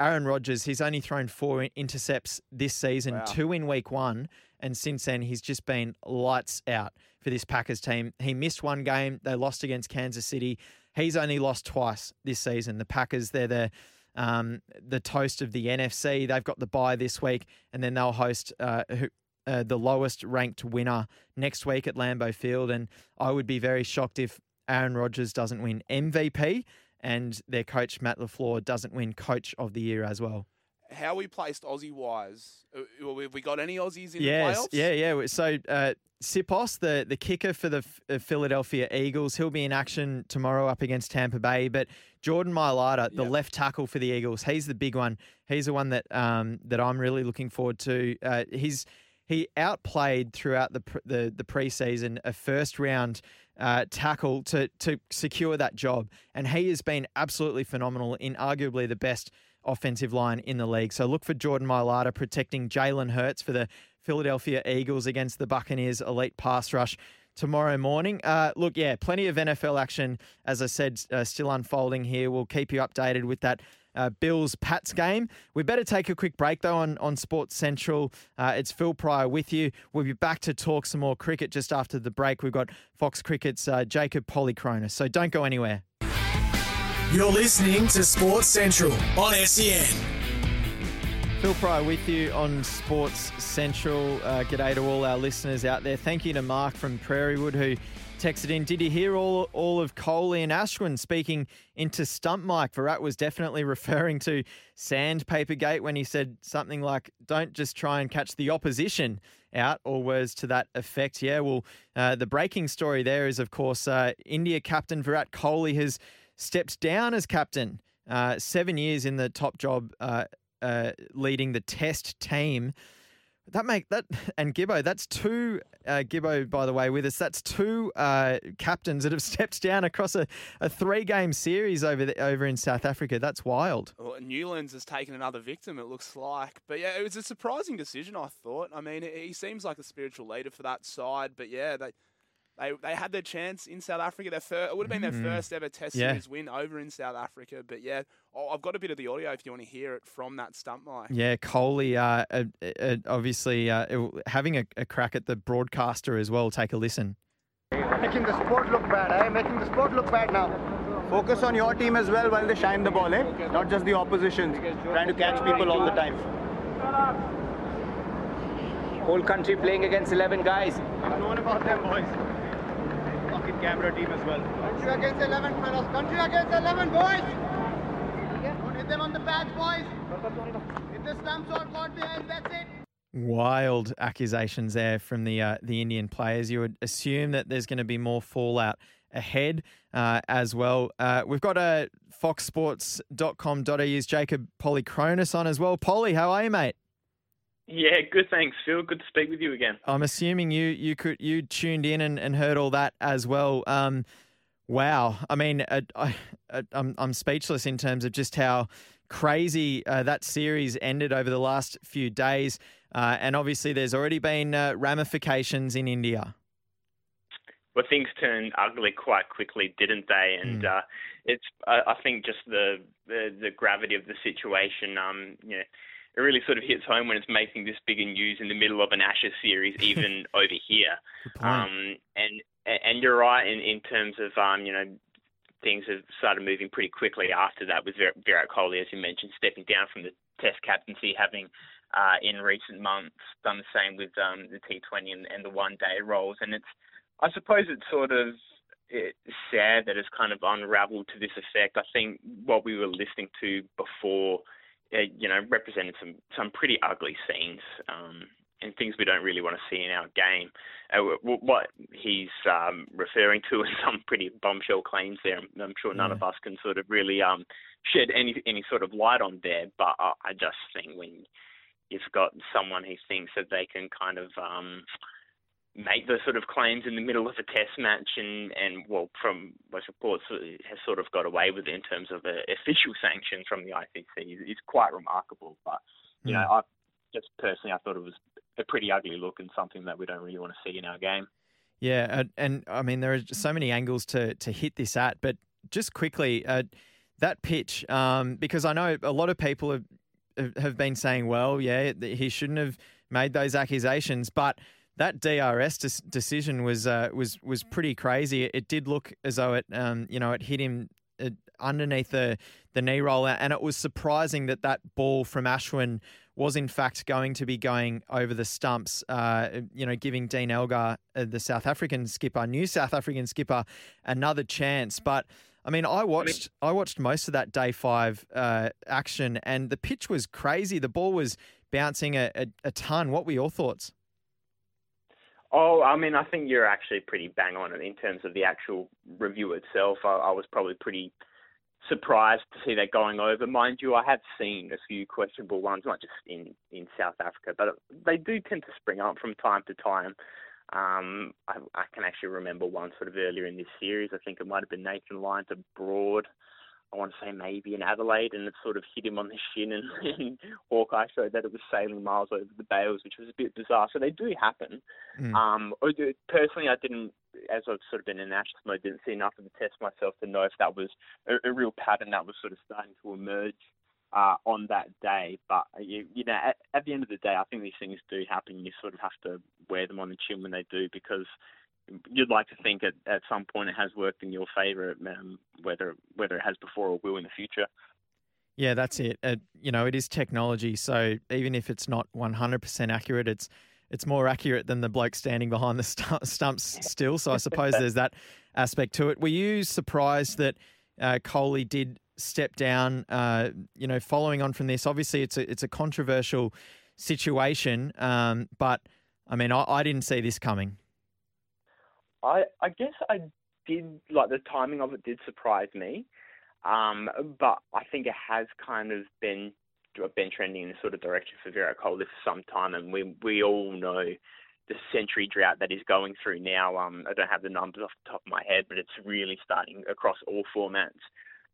[0.00, 3.24] Aaron Rodgers, he's only thrown four intercepts this season, Wow.
[3.24, 4.28] two in week one,
[4.60, 8.12] and since then he's just been lights out for this Packers team.
[8.18, 10.58] He missed one game; they lost against Kansas City.
[10.94, 12.78] He's only lost twice this season.
[12.78, 13.70] The Packers, they're the
[14.14, 16.26] um, the toast of the NFC.
[16.26, 19.08] They've got the bye this week, and then they'll host uh, who,
[19.46, 21.06] uh, the lowest ranked winner
[21.36, 22.70] next week at Lambeau Field.
[22.70, 22.88] And
[23.18, 26.64] I would be very shocked if Aaron Rodgers doesn't win MVP
[27.00, 30.46] and their coach Matt LaFleur doesn't win Coach of the Year as well.
[30.90, 32.64] how we placed Aussie wise.
[32.74, 32.80] Uh,
[33.22, 34.68] Have we got any Aussies in yes, the playoffs?
[34.72, 35.26] yeah, yeah.
[35.26, 39.72] So uh, Siposs, the the kicker for the F- uh, Philadelphia Eagles, he'll be in
[39.72, 41.68] action tomorrow up against Tampa Bay.
[41.68, 41.86] But
[42.22, 45.16] Jordan Mailata, the left tackle for the Eagles, he's the big one.
[45.46, 48.16] He's the one that um, that I'm really looking forward to.
[48.22, 48.84] Uh, he's
[49.28, 53.20] he outplayed throughout the the, the preseason a first round
[53.58, 58.88] uh, tackle to to secure that job, and he has been absolutely phenomenal in arguably
[58.88, 59.30] the best
[59.64, 60.92] offensive line in the league.
[60.92, 63.68] So look for Jordan Mailata protecting Jalen Hurts for the
[64.00, 66.96] Philadelphia Eagles against the Buccaneers elite pass rush
[67.36, 68.20] tomorrow morning.
[68.24, 72.30] Uh, look, yeah, plenty of NFL action, as I said, uh, still unfolding here.
[72.30, 73.60] We'll keep you updated with that.
[73.94, 75.28] Uh, Bills Pats game.
[75.54, 78.12] We better take a quick break though on, on Sports Central.
[78.36, 79.70] Uh, it's Phil Pryor with you.
[79.92, 82.42] We'll be back to talk some more cricket just after the break.
[82.42, 84.92] We've got Fox Cricket's uh, Jacob Polychronis.
[84.92, 85.82] So don't go anywhere.
[87.12, 89.86] You're listening to Sports Central on SEN.
[91.40, 94.16] Phil Pryor with you on Sports Central.
[94.24, 95.96] Uh, g'day to all our listeners out there.
[95.96, 97.76] Thank you to Mark from Prairiewood who
[98.18, 98.64] texted in.
[98.64, 101.46] Did you hear all, all of Kohli and Ashwin speaking
[101.76, 102.74] into stump mic?
[102.74, 104.42] Virat was definitely referring to
[104.74, 109.20] Sandpaper Gate when he said something like, don't just try and catch the opposition
[109.54, 111.22] out, or words to that effect.
[111.22, 111.64] Yeah, well,
[111.96, 115.98] uh, the breaking story there is, of course, uh, India captain Virat Kohli has
[116.36, 117.80] stepped down as captain.
[118.08, 120.24] Uh, seven years in the top job, uh,
[120.60, 122.72] uh, leading the Test team.
[123.52, 124.04] That make that
[124.38, 124.82] and Gibbo.
[124.82, 127.16] That's two uh, Gibbo, by the way, with us.
[127.16, 130.26] That's two uh, captains that have stepped down across a,
[130.60, 133.18] a three game series over the, over in South Africa.
[133.18, 133.94] That's wild.
[133.98, 136.60] Well, Newlands has taken another victim, it looks like.
[136.66, 138.70] But yeah, it was a surprising decision, I thought.
[138.74, 141.92] I mean, he seems like a spiritual leader for that side, but yeah, they.
[142.58, 144.30] They, they had their chance in South Africa.
[144.30, 145.22] Their fir- it would have been their Mm.
[145.22, 146.08] first ever Test Yeah.
[146.10, 147.62] series win over in South Africa.
[147.66, 148.02] But yeah,
[148.34, 150.36] oh, I've got a bit of the audio if you want to hear it from
[150.36, 151.06] that stump mic.
[151.10, 152.44] Yeah, Kohli, uh, uh,
[152.80, 156.50] uh, obviously uh, having a, a crack at the broadcaster as well.
[156.50, 157.16] Take a listen.
[158.00, 159.28] Making the sport look bad, eh?
[159.28, 160.48] Making the sport look bad now.
[161.10, 163.22] Focus on your team as well while they shine the ball, eh?
[163.52, 164.52] Not just the opposition.
[164.84, 166.14] Trying to catch people all the time.
[169.04, 170.78] Whole country playing against 11 guys.
[171.02, 172.04] I've known about them, boys.
[173.48, 174.40] Fucking camera team as well.
[174.40, 175.86] Country against 11, fellas.
[175.92, 177.22] Country against 11, boys.
[178.42, 179.86] Don't hit them on the pads, boys.
[180.92, 182.66] Hit the stumps or caught behind, that's it.
[183.14, 186.50] Wild accusations there from the uh, the Indian players.
[186.50, 188.78] You would assume that there's going to be more fallout
[189.14, 189.62] ahead
[189.94, 190.90] uh, as well.
[190.98, 191.88] Uh, we've got a
[192.22, 195.78] foxsports.com.au's Jacob Polychronis on as well.
[195.78, 196.76] Polly, how are you, mate?
[197.70, 198.30] Yeah, good.
[198.30, 198.82] Thanks, Phil.
[198.82, 199.78] Good to speak with you again.
[199.84, 203.62] I'm assuming you you could you tuned in and, and heard all that as well.
[203.66, 204.06] Um,
[204.68, 206.16] wow, I mean, uh, I,
[206.50, 208.68] I, I'm I'm speechless in terms of just how
[209.10, 212.58] crazy uh, that series ended over the last few days,
[212.94, 216.34] uh, and obviously there's already been uh, ramifications in India.
[217.76, 220.38] Well, things turned ugly quite quickly, didn't they?
[220.42, 220.80] And uh,
[221.26, 224.96] it's I, I think just the, the the gravity of the situation.
[224.96, 225.64] Um, you know,
[226.18, 228.82] it really sort of hits home when it's making this bigger news in the middle
[228.82, 230.98] of an Ashes series, even over here.
[231.40, 234.84] Um, and and you're right in, in terms of um, you know
[235.62, 239.32] things have started moving pretty quickly after that with Vir- Virat Kohli, as you mentioned,
[239.36, 241.48] stepping down from the Test captaincy, having
[241.94, 246.02] uh, in recent months done the same with um, the T20 and, and the one-day
[246.04, 246.36] roles.
[246.40, 246.70] And it's
[247.20, 248.34] I suppose it's sort of
[248.90, 249.18] it's
[249.50, 251.76] sad that it's kind of unravelled to this effect.
[251.76, 254.40] I think what we were listening to before,
[254.94, 258.22] uh, you know, represented some some pretty ugly scenes um,
[258.62, 260.50] and things we don't really want to see in our game.
[260.92, 265.38] Uh, what he's um, referring to is some pretty bombshell claims there.
[265.38, 267.44] I'm sure none of us can sort of really um,
[267.92, 269.66] shed any any sort of light on there.
[269.76, 271.24] But I, I just think when
[271.90, 274.82] you've got someone who thinks that they can kind of um,
[275.78, 279.08] make those sort of claims in the middle of a test match and, and well,
[279.22, 282.92] from most reports, has sort of got away with it in terms of uh, official
[283.00, 285.56] sanctions from the ICC is, is quite remarkable.
[285.64, 285.78] But,
[286.24, 286.60] you know, I
[287.14, 288.14] just personally, I thought it was
[288.58, 290.98] a pretty ugly look and something that we don't really want to see in our
[290.98, 291.28] game.
[291.80, 295.18] Yeah, and, and I mean there are so many angles to to hit this at,
[295.20, 295.36] but
[295.70, 296.64] just quickly, uh,
[297.20, 299.84] that pitch, um, because I know a lot of people have
[300.56, 302.78] have been saying, well, yeah, he shouldn't have
[303.10, 304.58] made those accusations, but
[304.98, 308.44] that DRS des- decision was uh, was was pretty crazy.
[308.44, 311.30] It did look as though it, um, you know, it hit him uh,
[311.60, 312.36] underneath the
[312.74, 316.00] the knee roll, and it was surprising that that ball from Ashwin
[316.36, 319.02] was in fact going to be going over the stumps.
[319.08, 323.64] Uh, you know, giving Dean Elgar, uh, the South African skipper, new South African skipper,
[324.04, 325.00] another chance.
[325.00, 325.26] But
[325.64, 329.76] I mean, I watched I watched most of that day five uh, action, and the
[329.76, 330.78] pitch was crazy.
[330.78, 331.36] The ball was
[331.70, 333.10] bouncing a, a, a ton.
[333.10, 333.92] What were your thoughts?
[335.50, 338.44] Oh, I mean, I think you're actually pretty bang on it in terms of the
[338.44, 338.88] actual
[339.18, 339.98] review itself.
[340.04, 341.12] I, I was probably pretty
[341.88, 343.46] surprised to see that going over.
[343.46, 347.54] Mind you, I have seen a few questionable ones, not just in, in South Africa,
[347.56, 347.68] but
[348.04, 350.14] they do tend to spring up from time to time.
[350.74, 354.10] Um, I, I can actually remember one sort of earlier in this series.
[354.12, 356.26] I think it might have been Nathan Lyons abroad.
[356.92, 359.38] I want to say maybe in Adelaide, and it sort of hit him on the
[359.54, 359.84] shin, and,
[360.18, 360.38] and
[360.70, 363.88] Hawk-Eye showed that it was sailing miles over the bails, which was a bit bizarre.
[363.92, 364.80] So they do happen.
[365.20, 365.34] Mm.
[365.34, 365.74] Um,
[366.28, 367.12] personally, I didn't,
[367.54, 370.14] as I've sort of been in Ashes mode, didn't see enough of the test myself
[370.22, 370.88] to know if that was
[371.28, 373.54] a, a real pattern that was sort of starting to emerge
[374.12, 375.38] uh, on that day.
[375.48, 377.78] But uh, you, you know, at, at the end of the day, I think these
[377.78, 378.58] things do happen.
[378.58, 381.26] You sort of have to wear them on the chin when they do because
[382.10, 385.38] you'd like to think at, at some point it has worked in your favour, um,
[385.62, 387.66] whether whether it has before or will in the future.
[388.56, 389.18] Yeah, that's it.
[389.22, 393.48] Uh, you know, it is technology, so even if it's not 100% accurate, it's
[393.90, 397.18] it's more accurate than the bloke standing behind the st- stumps still.
[397.18, 398.14] So I suppose there's that
[398.54, 399.20] aspect to it.
[399.20, 400.56] Were you surprised that
[401.00, 403.04] uh, Kohli did step down?
[403.08, 406.52] Uh, you know, following on from this, obviously it's a it's a controversial
[406.96, 408.80] situation, um, but
[409.28, 410.78] I mean, I, I didn't see this coming.
[412.22, 413.20] I I guess I
[413.66, 416.04] did like the timing of it did surprise me,
[416.64, 417.08] um,
[417.38, 419.52] but I think it has kind of been
[420.14, 423.14] been trending in the sort of direction for Virat Kohli for some time, and we
[423.22, 424.04] we all know
[424.68, 426.76] the century drought that is going through now.
[426.76, 429.38] Um, I don't have the numbers off the top of my head, but it's really
[429.42, 431.00] starting across all formats,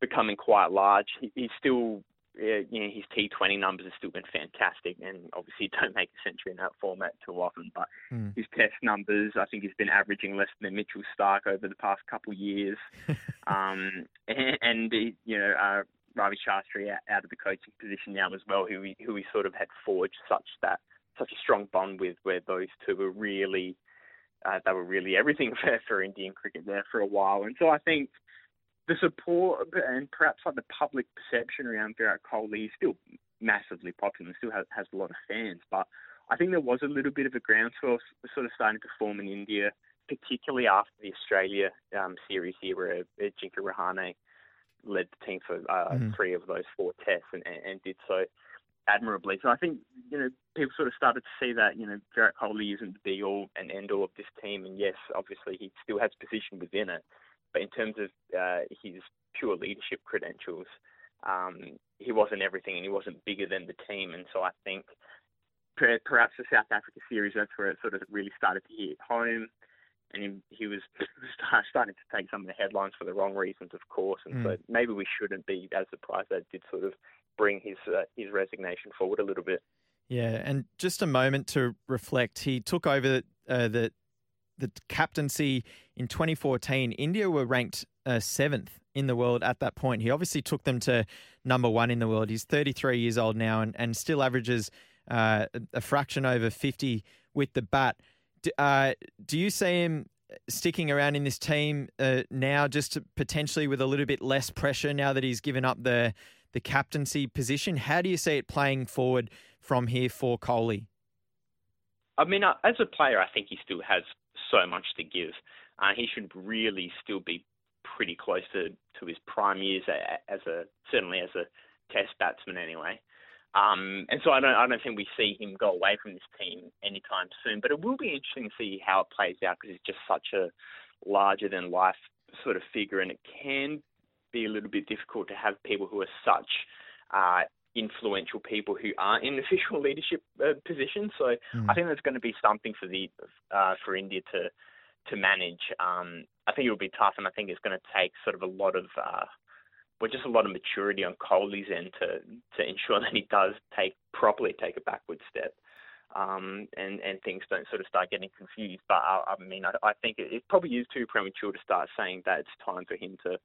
[0.00, 1.06] becoming quite large.
[1.20, 2.02] He, he's still
[2.36, 6.52] you know, his T20 numbers have still been fantastic, and obviously don't make a century
[6.52, 7.70] in that format too often.
[7.74, 8.36] But mm.
[8.36, 12.02] his Test numbers, I think he's been averaging less than Mitchell Starc over the past
[12.10, 12.78] couple of years.
[13.46, 14.92] um, and, and
[15.24, 15.82] you know, uh,
[16.16, 19.46] Ravi Shastri out of the coaching position now as well, who he, who he sort
[19.46, 20.80] of had forged such that
[21.18, 23.76] such a strong bond with, where those two were really.
[24.46, 27.70] Uh, they were really everything for, for Indian cricket there for a while, and so
[27.70, 28.10] I think
[28.88, 32.96] the support and perhaps like the public perception around Virat Kohli is still
[33.40, 35.60] massively popular and still has, has a lot of fans.
[35.70, 35.86] But
[36.30, 37.98] I think there was a little bit of a groundswell
[38.34, 39.70] sort of starting to form in India,
[40.08, 44.14] particularly after the Australia um, series here, where Ajinkya Rahane
[44.86, 46.10] led the team for uh, mm-hmm.
[46.16, 48.24] three of those four tests and, and, and did so
[48.88, 49.38] admirably.
[49.42, 49.78] So I think
[50.10, 53.00] you know people sort of started to see that you know Virat Kohli isn't the
[53.04, 56.58] be all and end all of this team, and yes, obviously he still has position
[56.58, 57.04] within it,
[57.54, 59.00] but in terms of uh, his
[59.38, 60.66] pure leadership credentials,
[61.26, 64.12] um, he wasn't everything and he wasn't bigger than the team.
[64.12, 64.84] And so I think
[65.76, 69.46] perhaps the South Africa series, that's where it sort of really started to hit home.
[70.12, 70.80] And he, was
[71.70, 74.20] starting to take some of the headlines for the wrong reasons, of course.
[74.26, 74.44] And mm.
[74.44, 76.92] so maybe we shouldn't be as surprised that it did sort of
[77.36, 79.60] bring his uh, his resignation forward a little bit.
[80.08, 82.40] Yeah, and just a moment to reflect.
[82.40, 83.90] He took over uh, the
[84.58, 85.64] the captaincy
[85.96, 90.02] in 2014, India were ranked uh, seventh in the world at that point.
[90.02, 91.04] He obviously took them to
[91.44, 92.30] number one in the world.
[92.30, 94.70] He's 33 years old now and, and still averages
[95.10, 97.04] uh, a fraction over 50
[97.34, 97.96] with the bat.
[98.42, 98.92] Do, uh,
[99.24, 100.06] do you see him
[100.48, 104.94] sticking around in this team uh, now, just potentially with a little bit less pressure
[104.94, 106.14] now that he's given up the
[106.52, 107.76] the captaincy position?
[107.76, 109.28] How do you see it playing forward
[109.58, 110.86] from here for Kohli?
[112.16, 114.04] I mean, uh, as a player, I think he still has
[114.50, 115.30] so much to give.
[115.78, 117.44] Uh, he should really still be
[117.96, 118.68] pretty close to,
[118.98, 119.82] to his prime years
[120.28, 121.44] as a certainly as a
[121.92, 122.98] Test batsman anyway.
[123.54, 126.22] Um, and so I don't I don't think we see him go away from this
[126.40, 127.60] team anytime soon.
[127.60, 130.28] But it will be interesting to see how it plays out because he's just such
[130.34, 130.48] a
[131.08, 131.94] larger than life
[132.42, 133.82] sort of figure, and it can
[134.32, 136.48] be a little bit difficult to have people who are such
[137.12, 137.42] uh,
[137.74, 141.12] influential people who aren't in official leadership uh, positions.
[141.18, 141.66] So mm.
[141.68, 143.10] I think there's going to be something for the
[143.54, 144.50] uh, for India to
[145.10, 145.60] to manage.
[145.80, 148.42] Um, I think it'll be tough, and I think it's going to take sort of
[148.42, 149.24] a lot of uh,
[150.00, 152.20] well, just a lot of maturity on Kohli's end to
[152.56, 155.54] to ensure that he does take properly take a backward step.
[156.14, 158.82] Um, and, and things don't sort of start getting confused.
[158.86, 161.88] But I, I mean, I, I think it, it probably is too premature to start
[161.98, 163.36] saying that it's time for him to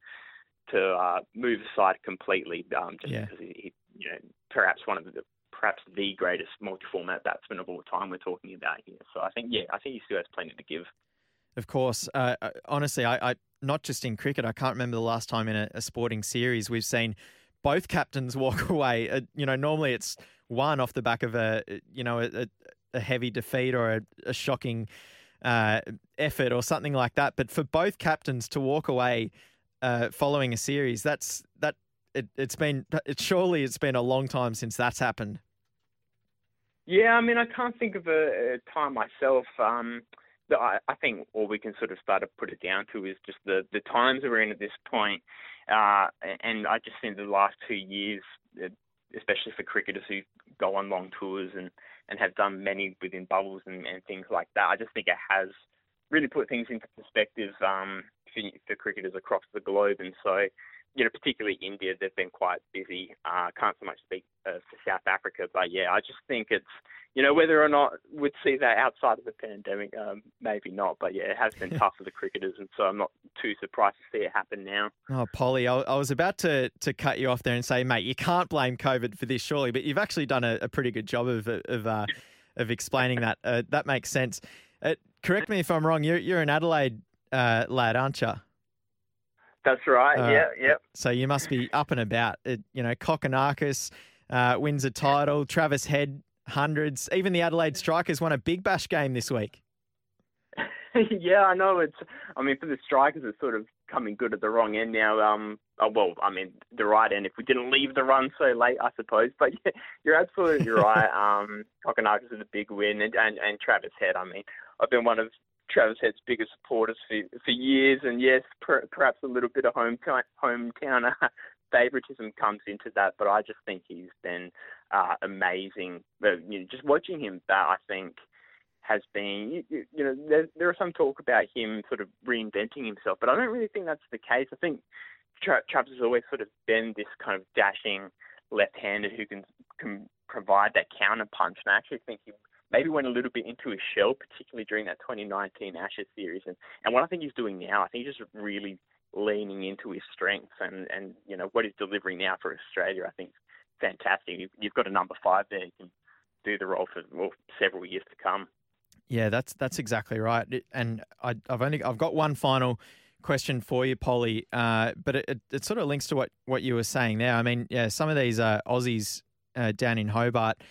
[0.72, 3.22] to uh, move aside completely, um, just yeah.
[3.22, 4.18] because he, he, you know,
[4.50, 5.22] perhaps one of the
[5.52, 8.96] perhaps the greatest multi-format batsman of all time we're talking about here.
[9.14, 10.84] So I think, yeah, I think he still has plenty to give.
[11.58, 14.46] Of course, uh, uh honestly, I, I, not just in cricket.
[14.46, 17.16] I can't remember the last time in a, a sporting series we've seen
[17.64, 19.10] both captains walk away.
[19.10, 20.16] Uh, you know, normally it's
[20.48, 22.48] one off the back of a you know a,
[22.94, 24.88] a heavy defeat or a, a shocking
[25.44, 25.82] uh,
[26.18, 27.36] effort or something like that.
[27.36, 29.32] But for both captains to walk away
[29.82, 31.04] uh, following a series.
[31.04, 31.76] That's that.
[32.16, 35.40] It, it's been it, surely it's been a long time since that's happened.
[36.86, 39.46] Yeah, I mean, I can't think of a, a time myself.
[39.60, 40.02] Um,
[40.52, 43.16] I, I think all we can sort of start to put it down to is
[43.26, 45.22] just the the times we're in at this point.
[45.70, 46.08] Uh,
[46.42, 48.24] and I just think the last two years,
[48.64, 48.70] uh,
[49.16, 50.22] especially for cricketers who
[50.60, 51.70] go on long tours and,
[52.10, 55.16] and have done many within bubbles and, and things like that, I just think it
[55.30, 55.50] has
[56.10, 58.04] really put things into perspective um,
[58.34, 59.98] for, for cricketers across the globe.
[60.00, 60.48] And so,
[60.96, 63.16] you know, particularly India, they've been quite busy.
[63.26, 66.66] Uh, can't so much speak uh, for South Africa, but yeah, I just think it's
[67.16, 70.98] you know, whether or not we'd see that outside of the pandemic, um, maybe not.
[71.00, 73.12] But yeah, it has been tough for the cricketers, and so I'm not
[73.42, 74.90] too surprised to see it happen now.
[75.10, 78.06] Oh, Polly, I, I, was about to, to cut you off there and say, mate,
[78.06, 81.08] you can't blame COVID for this, surely, but you've actually done a, a pretty good
[81.08, 82.06] job of of, uh,
[82.58, 83.40] of explaining that.
[83.44, 84.40] Uh, that makes sense.
[84.82, 86.04] Uh, correct me if I'm wrong.
[86.04, 87.02] You're you're an Adelaide
[87.32, 88.34] uh, lad, aren't you?
[89.66, 90.18] That's right.
[90.18, 90.74] Uh, yeah, yeah.
[90.96, 92.38] So you must be up and about.
[92.46, 93.92] It, you know, Kokkinakis
[94.30, 95.46] uh, wins a title.
[95.46, 97.10] Travis Head hundreds.
[97.14, 99.62] Even the Adelaide Strikers won a big bash game this week.
[101.20, 101.80] yeah, I know.
[101.80, 101.96] It's.
[102.36, 105.20] I mean, for the Strikers, it's sort of coming good at the wrong end now.
[105.20, 107.26] Um, oh, well, I mean, the right end.
[107.26, 109.32] If we didn't leave the run so late, I suppose.
[109.38, 109.72] But yeah,
[110.04, 111.10] you're absolutely right.
[111.20, 114.16] Um, Kokkinakis is a big win, and, and and Travis Head.
[114.16, 114.44] I mean,
[114.80, 115.30] I've been one of
[115.72, 119.74] Travis Head's biggest supporters for for years, and yes, per, perhaps a little bit of
[119.74, 121.12] hometown hometown
[121.72, 124.52] favoritism comes into that, but I just think he's been
[124.92, 126.04] uh, amazing.
[126.20, 128.16] But, you know, just watching him that, I think,
[128.82, 132.86] has been, you, you know, there, there are some talk about him sort of reinventing
[132.86, 134.48] himself, but I don't really think that's the case.
[134.52, 134.80] I think
[135.44, 138.10] Tra- Travis has always sort of been this kind of dashing
[138.52, 139.44] left-hander who can
[139.80, 142.32] can provide that counter punch, and I actually think he
[142.72, 146.44] maybe went a little bit into his shell, particularly during that 2019 Ashes series.
[146.46, 146.56] And,
[146.86, 148.78] and what I think he's doing now, I think he's just really
[149.16, 153.06] leaning into his strengths and, and you know what he's delivering now for Australia.
[153.08, 153.32] I think
[153.82, 154.50] fantastic.
[154.60, 155.92] You've got a number five there who can
[156.46, 157.30] do the role for well,
[157.60, 158.48] several years to come.
[159.08, 160.46] Yeah, that's that's exactly right.
[160.72, 162.80] And I, have only I've got one final
[163.22, 164.46] question for you, Polly.
[164.54, 167.36] Uh, but it, it, it, sort of links to what, what you were saying there.
[167.36, 169.24] I mean, yeah, some of these uh, Aussies
[169.56, 170.62] uh, down in Hobart,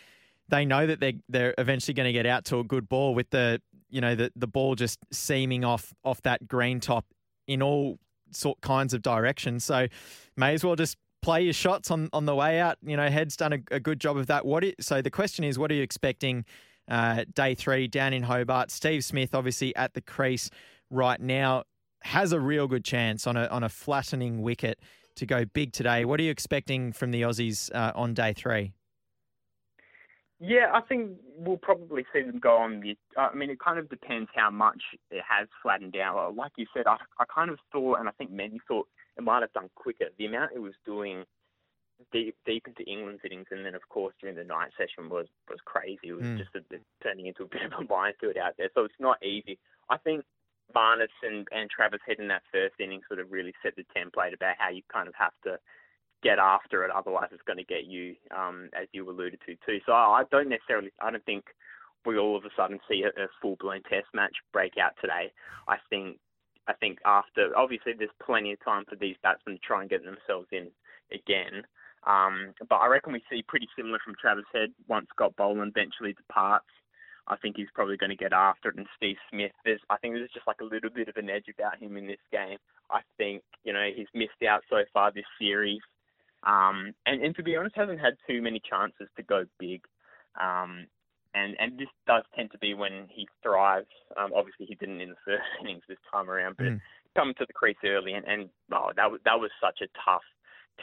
[0.48, 3.30] they know that they they're eventually going to get out to a good ball with
[3.30, 7.04] the you know the the ball just seaming off off that green top
[7.46, 7.98] in all
[8.30, 9.64] sort kinds of directions.
[9.64, 9.88] So
[10.36, 12.78] may as well just play your shots on, on the way out.
[12.82, 14.44] You know, Head's done a, a good job of that.
[14.44, 16.44] What is, so the question is, what are you expecting
[16.88, 18.70] uh, day three down in Hobart?
[18.70, 20.50] Steve Smith, obviously at the crease
[20.90, 21.64] right now,
[22.02, 24.78] has a real good chance on a on a flattening wicket
[25.16, 26.04] to go big today.
[26.04, 28.72] What are you expecting from the Aussies uh, on day three?
[30.40, 32.97] Yeah, I think we'll probably see them go on the.
[33.16, 36.36] I mean, it kind of depends how much it has flattened out.
[36.36, 38.86] Like you said, I, I kind of thought, and I think many thought
[39.16, 40.06] it might have done quicker.
[40.16, 41.24] The amount it was doing
[42.12, 45.59] deep deep into England's innings, and then of course during the night session was was
[45.65, 46.09] crazy.
[46.09, 46.39] It was mm.
[46.39, 46.62] just a,
[47.02, 48.70] turning into a bit of a minefield out there.
[48.74, 49.59] So it's not easy.
[49.90, 50.24] I think
[50.73, 54.35] Barnett and, and Travis Head in that first inning sort of really set the template
[54.35, 55.59] about how you kind of have to
[56.23, 56.90] get after it.
[56.90, 59.78] Otherwise, it's going to get you, um, as you alluded to too.
[59.86, 61.45] So I don't necessarily, I don't think
[62.07, 65.32] we all of a sudden see a, a full blown Test match break out today.
[65.69, 66.19] I think,
[66.66, 70.05] I think after obviously there's plenty of time for these batsmen to try and get
[70.05, 70.69] themselves in
[71.12, 71.65] again.
[72.07, 76.12] Um, but I reckon we see pretty similar from Travis Head once Scott Boland eventually
[76.12, 76.66] departs.
[77.27, 78.77] I think he's probably going to get after it.
[78.77, 81.45] And Steve Smith, there's, I think there's just like a little bit of an edge
[81.53, 82.57] about him in this game.
[82.90, 85.81] I think, you know, he's missed out so far this series.
[86.48, 89.82] Um, and, and to be honest, hasn't had too many chances to go big.
[90.40, 90.86] Um,
[91.34, 93.92] and and this does tend to be when he thrives.
[94.16, 96.80] Um, obviously, he didn't in the first innings this time around, but mm.
[97.14, 100.24] come to the crease early, and, and oh, that was that was such a tough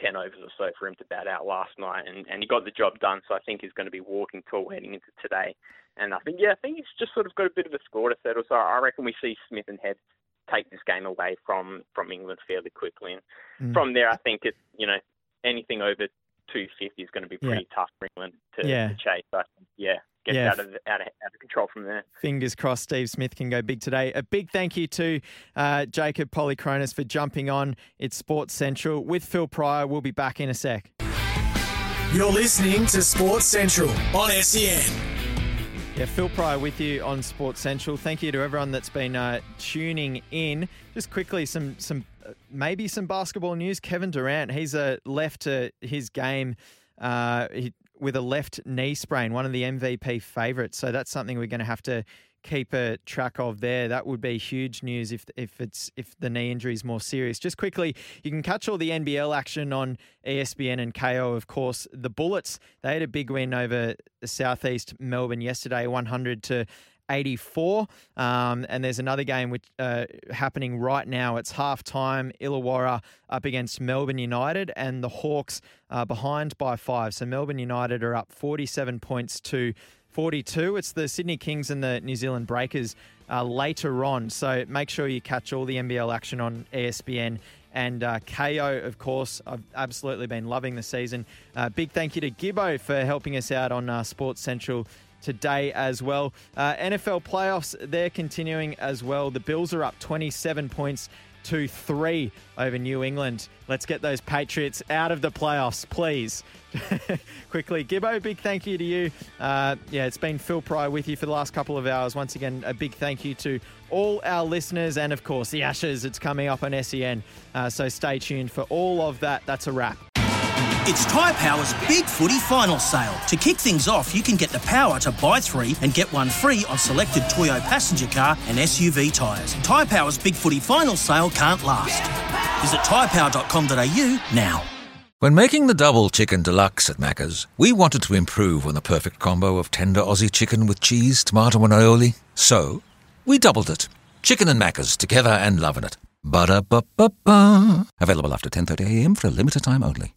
[0.01, 2.63] ten overs or so for him to bat out last night, and, and he got
[2.63, 3.21] the job done.
[3.27, 5.55] So I think he's going to be walking tall heading into today.
[5.97, 7.79] And I think yeah, I think he's just sort of got a bit of a
[7.85, 8.43] score to settle.
[8.47, 9.95] So I reckon we see Smith and Head
[10.53, 13.23] take this game away from from England fairly quickly, and
[13.61, 13.73] mm.
[13.73, 14.99] from there I think it you know
[15.45, 16.07] anything over
[16.51, 17.75] 250 is going to be pretty yeah.
[17.75, 18.89] tough for England to, yeah.
[18.89, 19.23] to chase.
[19.31, 19.45] But
[19.77, 19.95] yeah,
[20.25, 20.51] get yeah.
[20.51, 22.03] out of out of out of control from there.
[22.21, 24.11] Fingers crossed, Steve Smith can go big today.
[24.13, 25.21] A big thank you to
[25.55, 27.75] uh, Jacob Polychronis for jumping on.
[27.99, 29.87] It's Sports Central with Phil Pryor.
[29.87, 30.91] We'll be back in a sec.
[32.13, 35.01] You're listening to Sports Central on SEN.
[35.95, 37.95] Yeah, Phil Pryor with you on Sports Central.
[37.95, 40.67] Thank you to everyone that's been uh, tuning in.
[40.93, 42.05] Just quickly, some some
[42.49, 43.79] maybe some basketball news.
[43.79, 46.55] Kevin Durant, he's uh, left to his game
[46.99, 50.77] uh, he, with a left knee sprain, one of the MVP favourites.
[50.77, 52.03] So that's something we're going to have to
[52.43, 53.87] keep a track of there.
[53.87, 57.39] That would be huge news if if it's if the knee injury is more serious.
[57.39, 61.35] Just quickly, you can catch all the NBL action on ESPN and Kayo.
[61.35, 66.65] Of course, the Bullets they had a big win over Southeast Melbourne yesterday, 100 to
[67.09, 67.87] 84.
[68.17, 71.37] Um, and there's another game which uh, happening right now.
[71.37, 72.31] It's half time.
[72.41, 77.13] Illawarra up against Melbourne United, and the Hawks are behind by five.
[77.13, 79.73] So Melbourne United are up 47 points to
[80.09, 80.77] 42.
[80.77, 82.95] It's the Sydney Kings and the New Zealand Breakers
[83.29, 84.29] uh, later on.
[84.29, 87.39] So make sure you catch all the NBL action on ESPN.
[87.73, 91.25] And uh, Kayo, of course, I've absolutely been loving the season.
[91.57, 94.87] Uh, big thank you to Gibbo for helping us out on uh, Sports Central
[95.25, 96.33] today as well.
[96.55, 99.31] Uh, NFL playoffs, they're continuing as well.
[99.31, 101.09] The Bills are up 27 points
[101.45, 103.49] to three over New England.
[103.67, 106.43] Let's get those Patriots out of the playoffs, please.
[107.49, 109.11] Quickly, Gibbo, big thank you to you.
[109.39, 112.15] Uh, yeah, it's been Phil Pry with you for the last couple of hours.
[112.15, 116.05] Once again, a big thank you to all our listeners and, of course, the Ashes.
[116.05, 117.23] It's coming up on SEN.
[117.53, 119.43] Uh, so stay tuned for all of that.
[119.45, 119.97] That's a wrap.
[120.87, 123.15] It's Tyre Power's Big Footy Final Sale.
[123.29, 126.29] To kick things off, you can get the power to buy three and get one
[126.29, 129.55] free on selected Toyo passenger car and SUV tyres.
[129.63, 132.03] Tyre Power's Big Footy Final Sale can't last.
[132.61, 134.63] Visit tyrepower.com.au now.
[135.17, 139.17] When making the double chicken deluxe at Macca's, we wanted to improve on the perfect
[139.17, 142.15] combo of tender Aussie chicken with cheese, tomato, and aioli.
[142.35, 142.83] So,
[143.25, 143.89] we doubled it.
[144.21, 145.97] Chicken and Macca's together and loving it.
[146.23, 147.87] Ba-da-ba-ba-ba.
[147.99, 150.13] Available after 10.30am for a limited time only.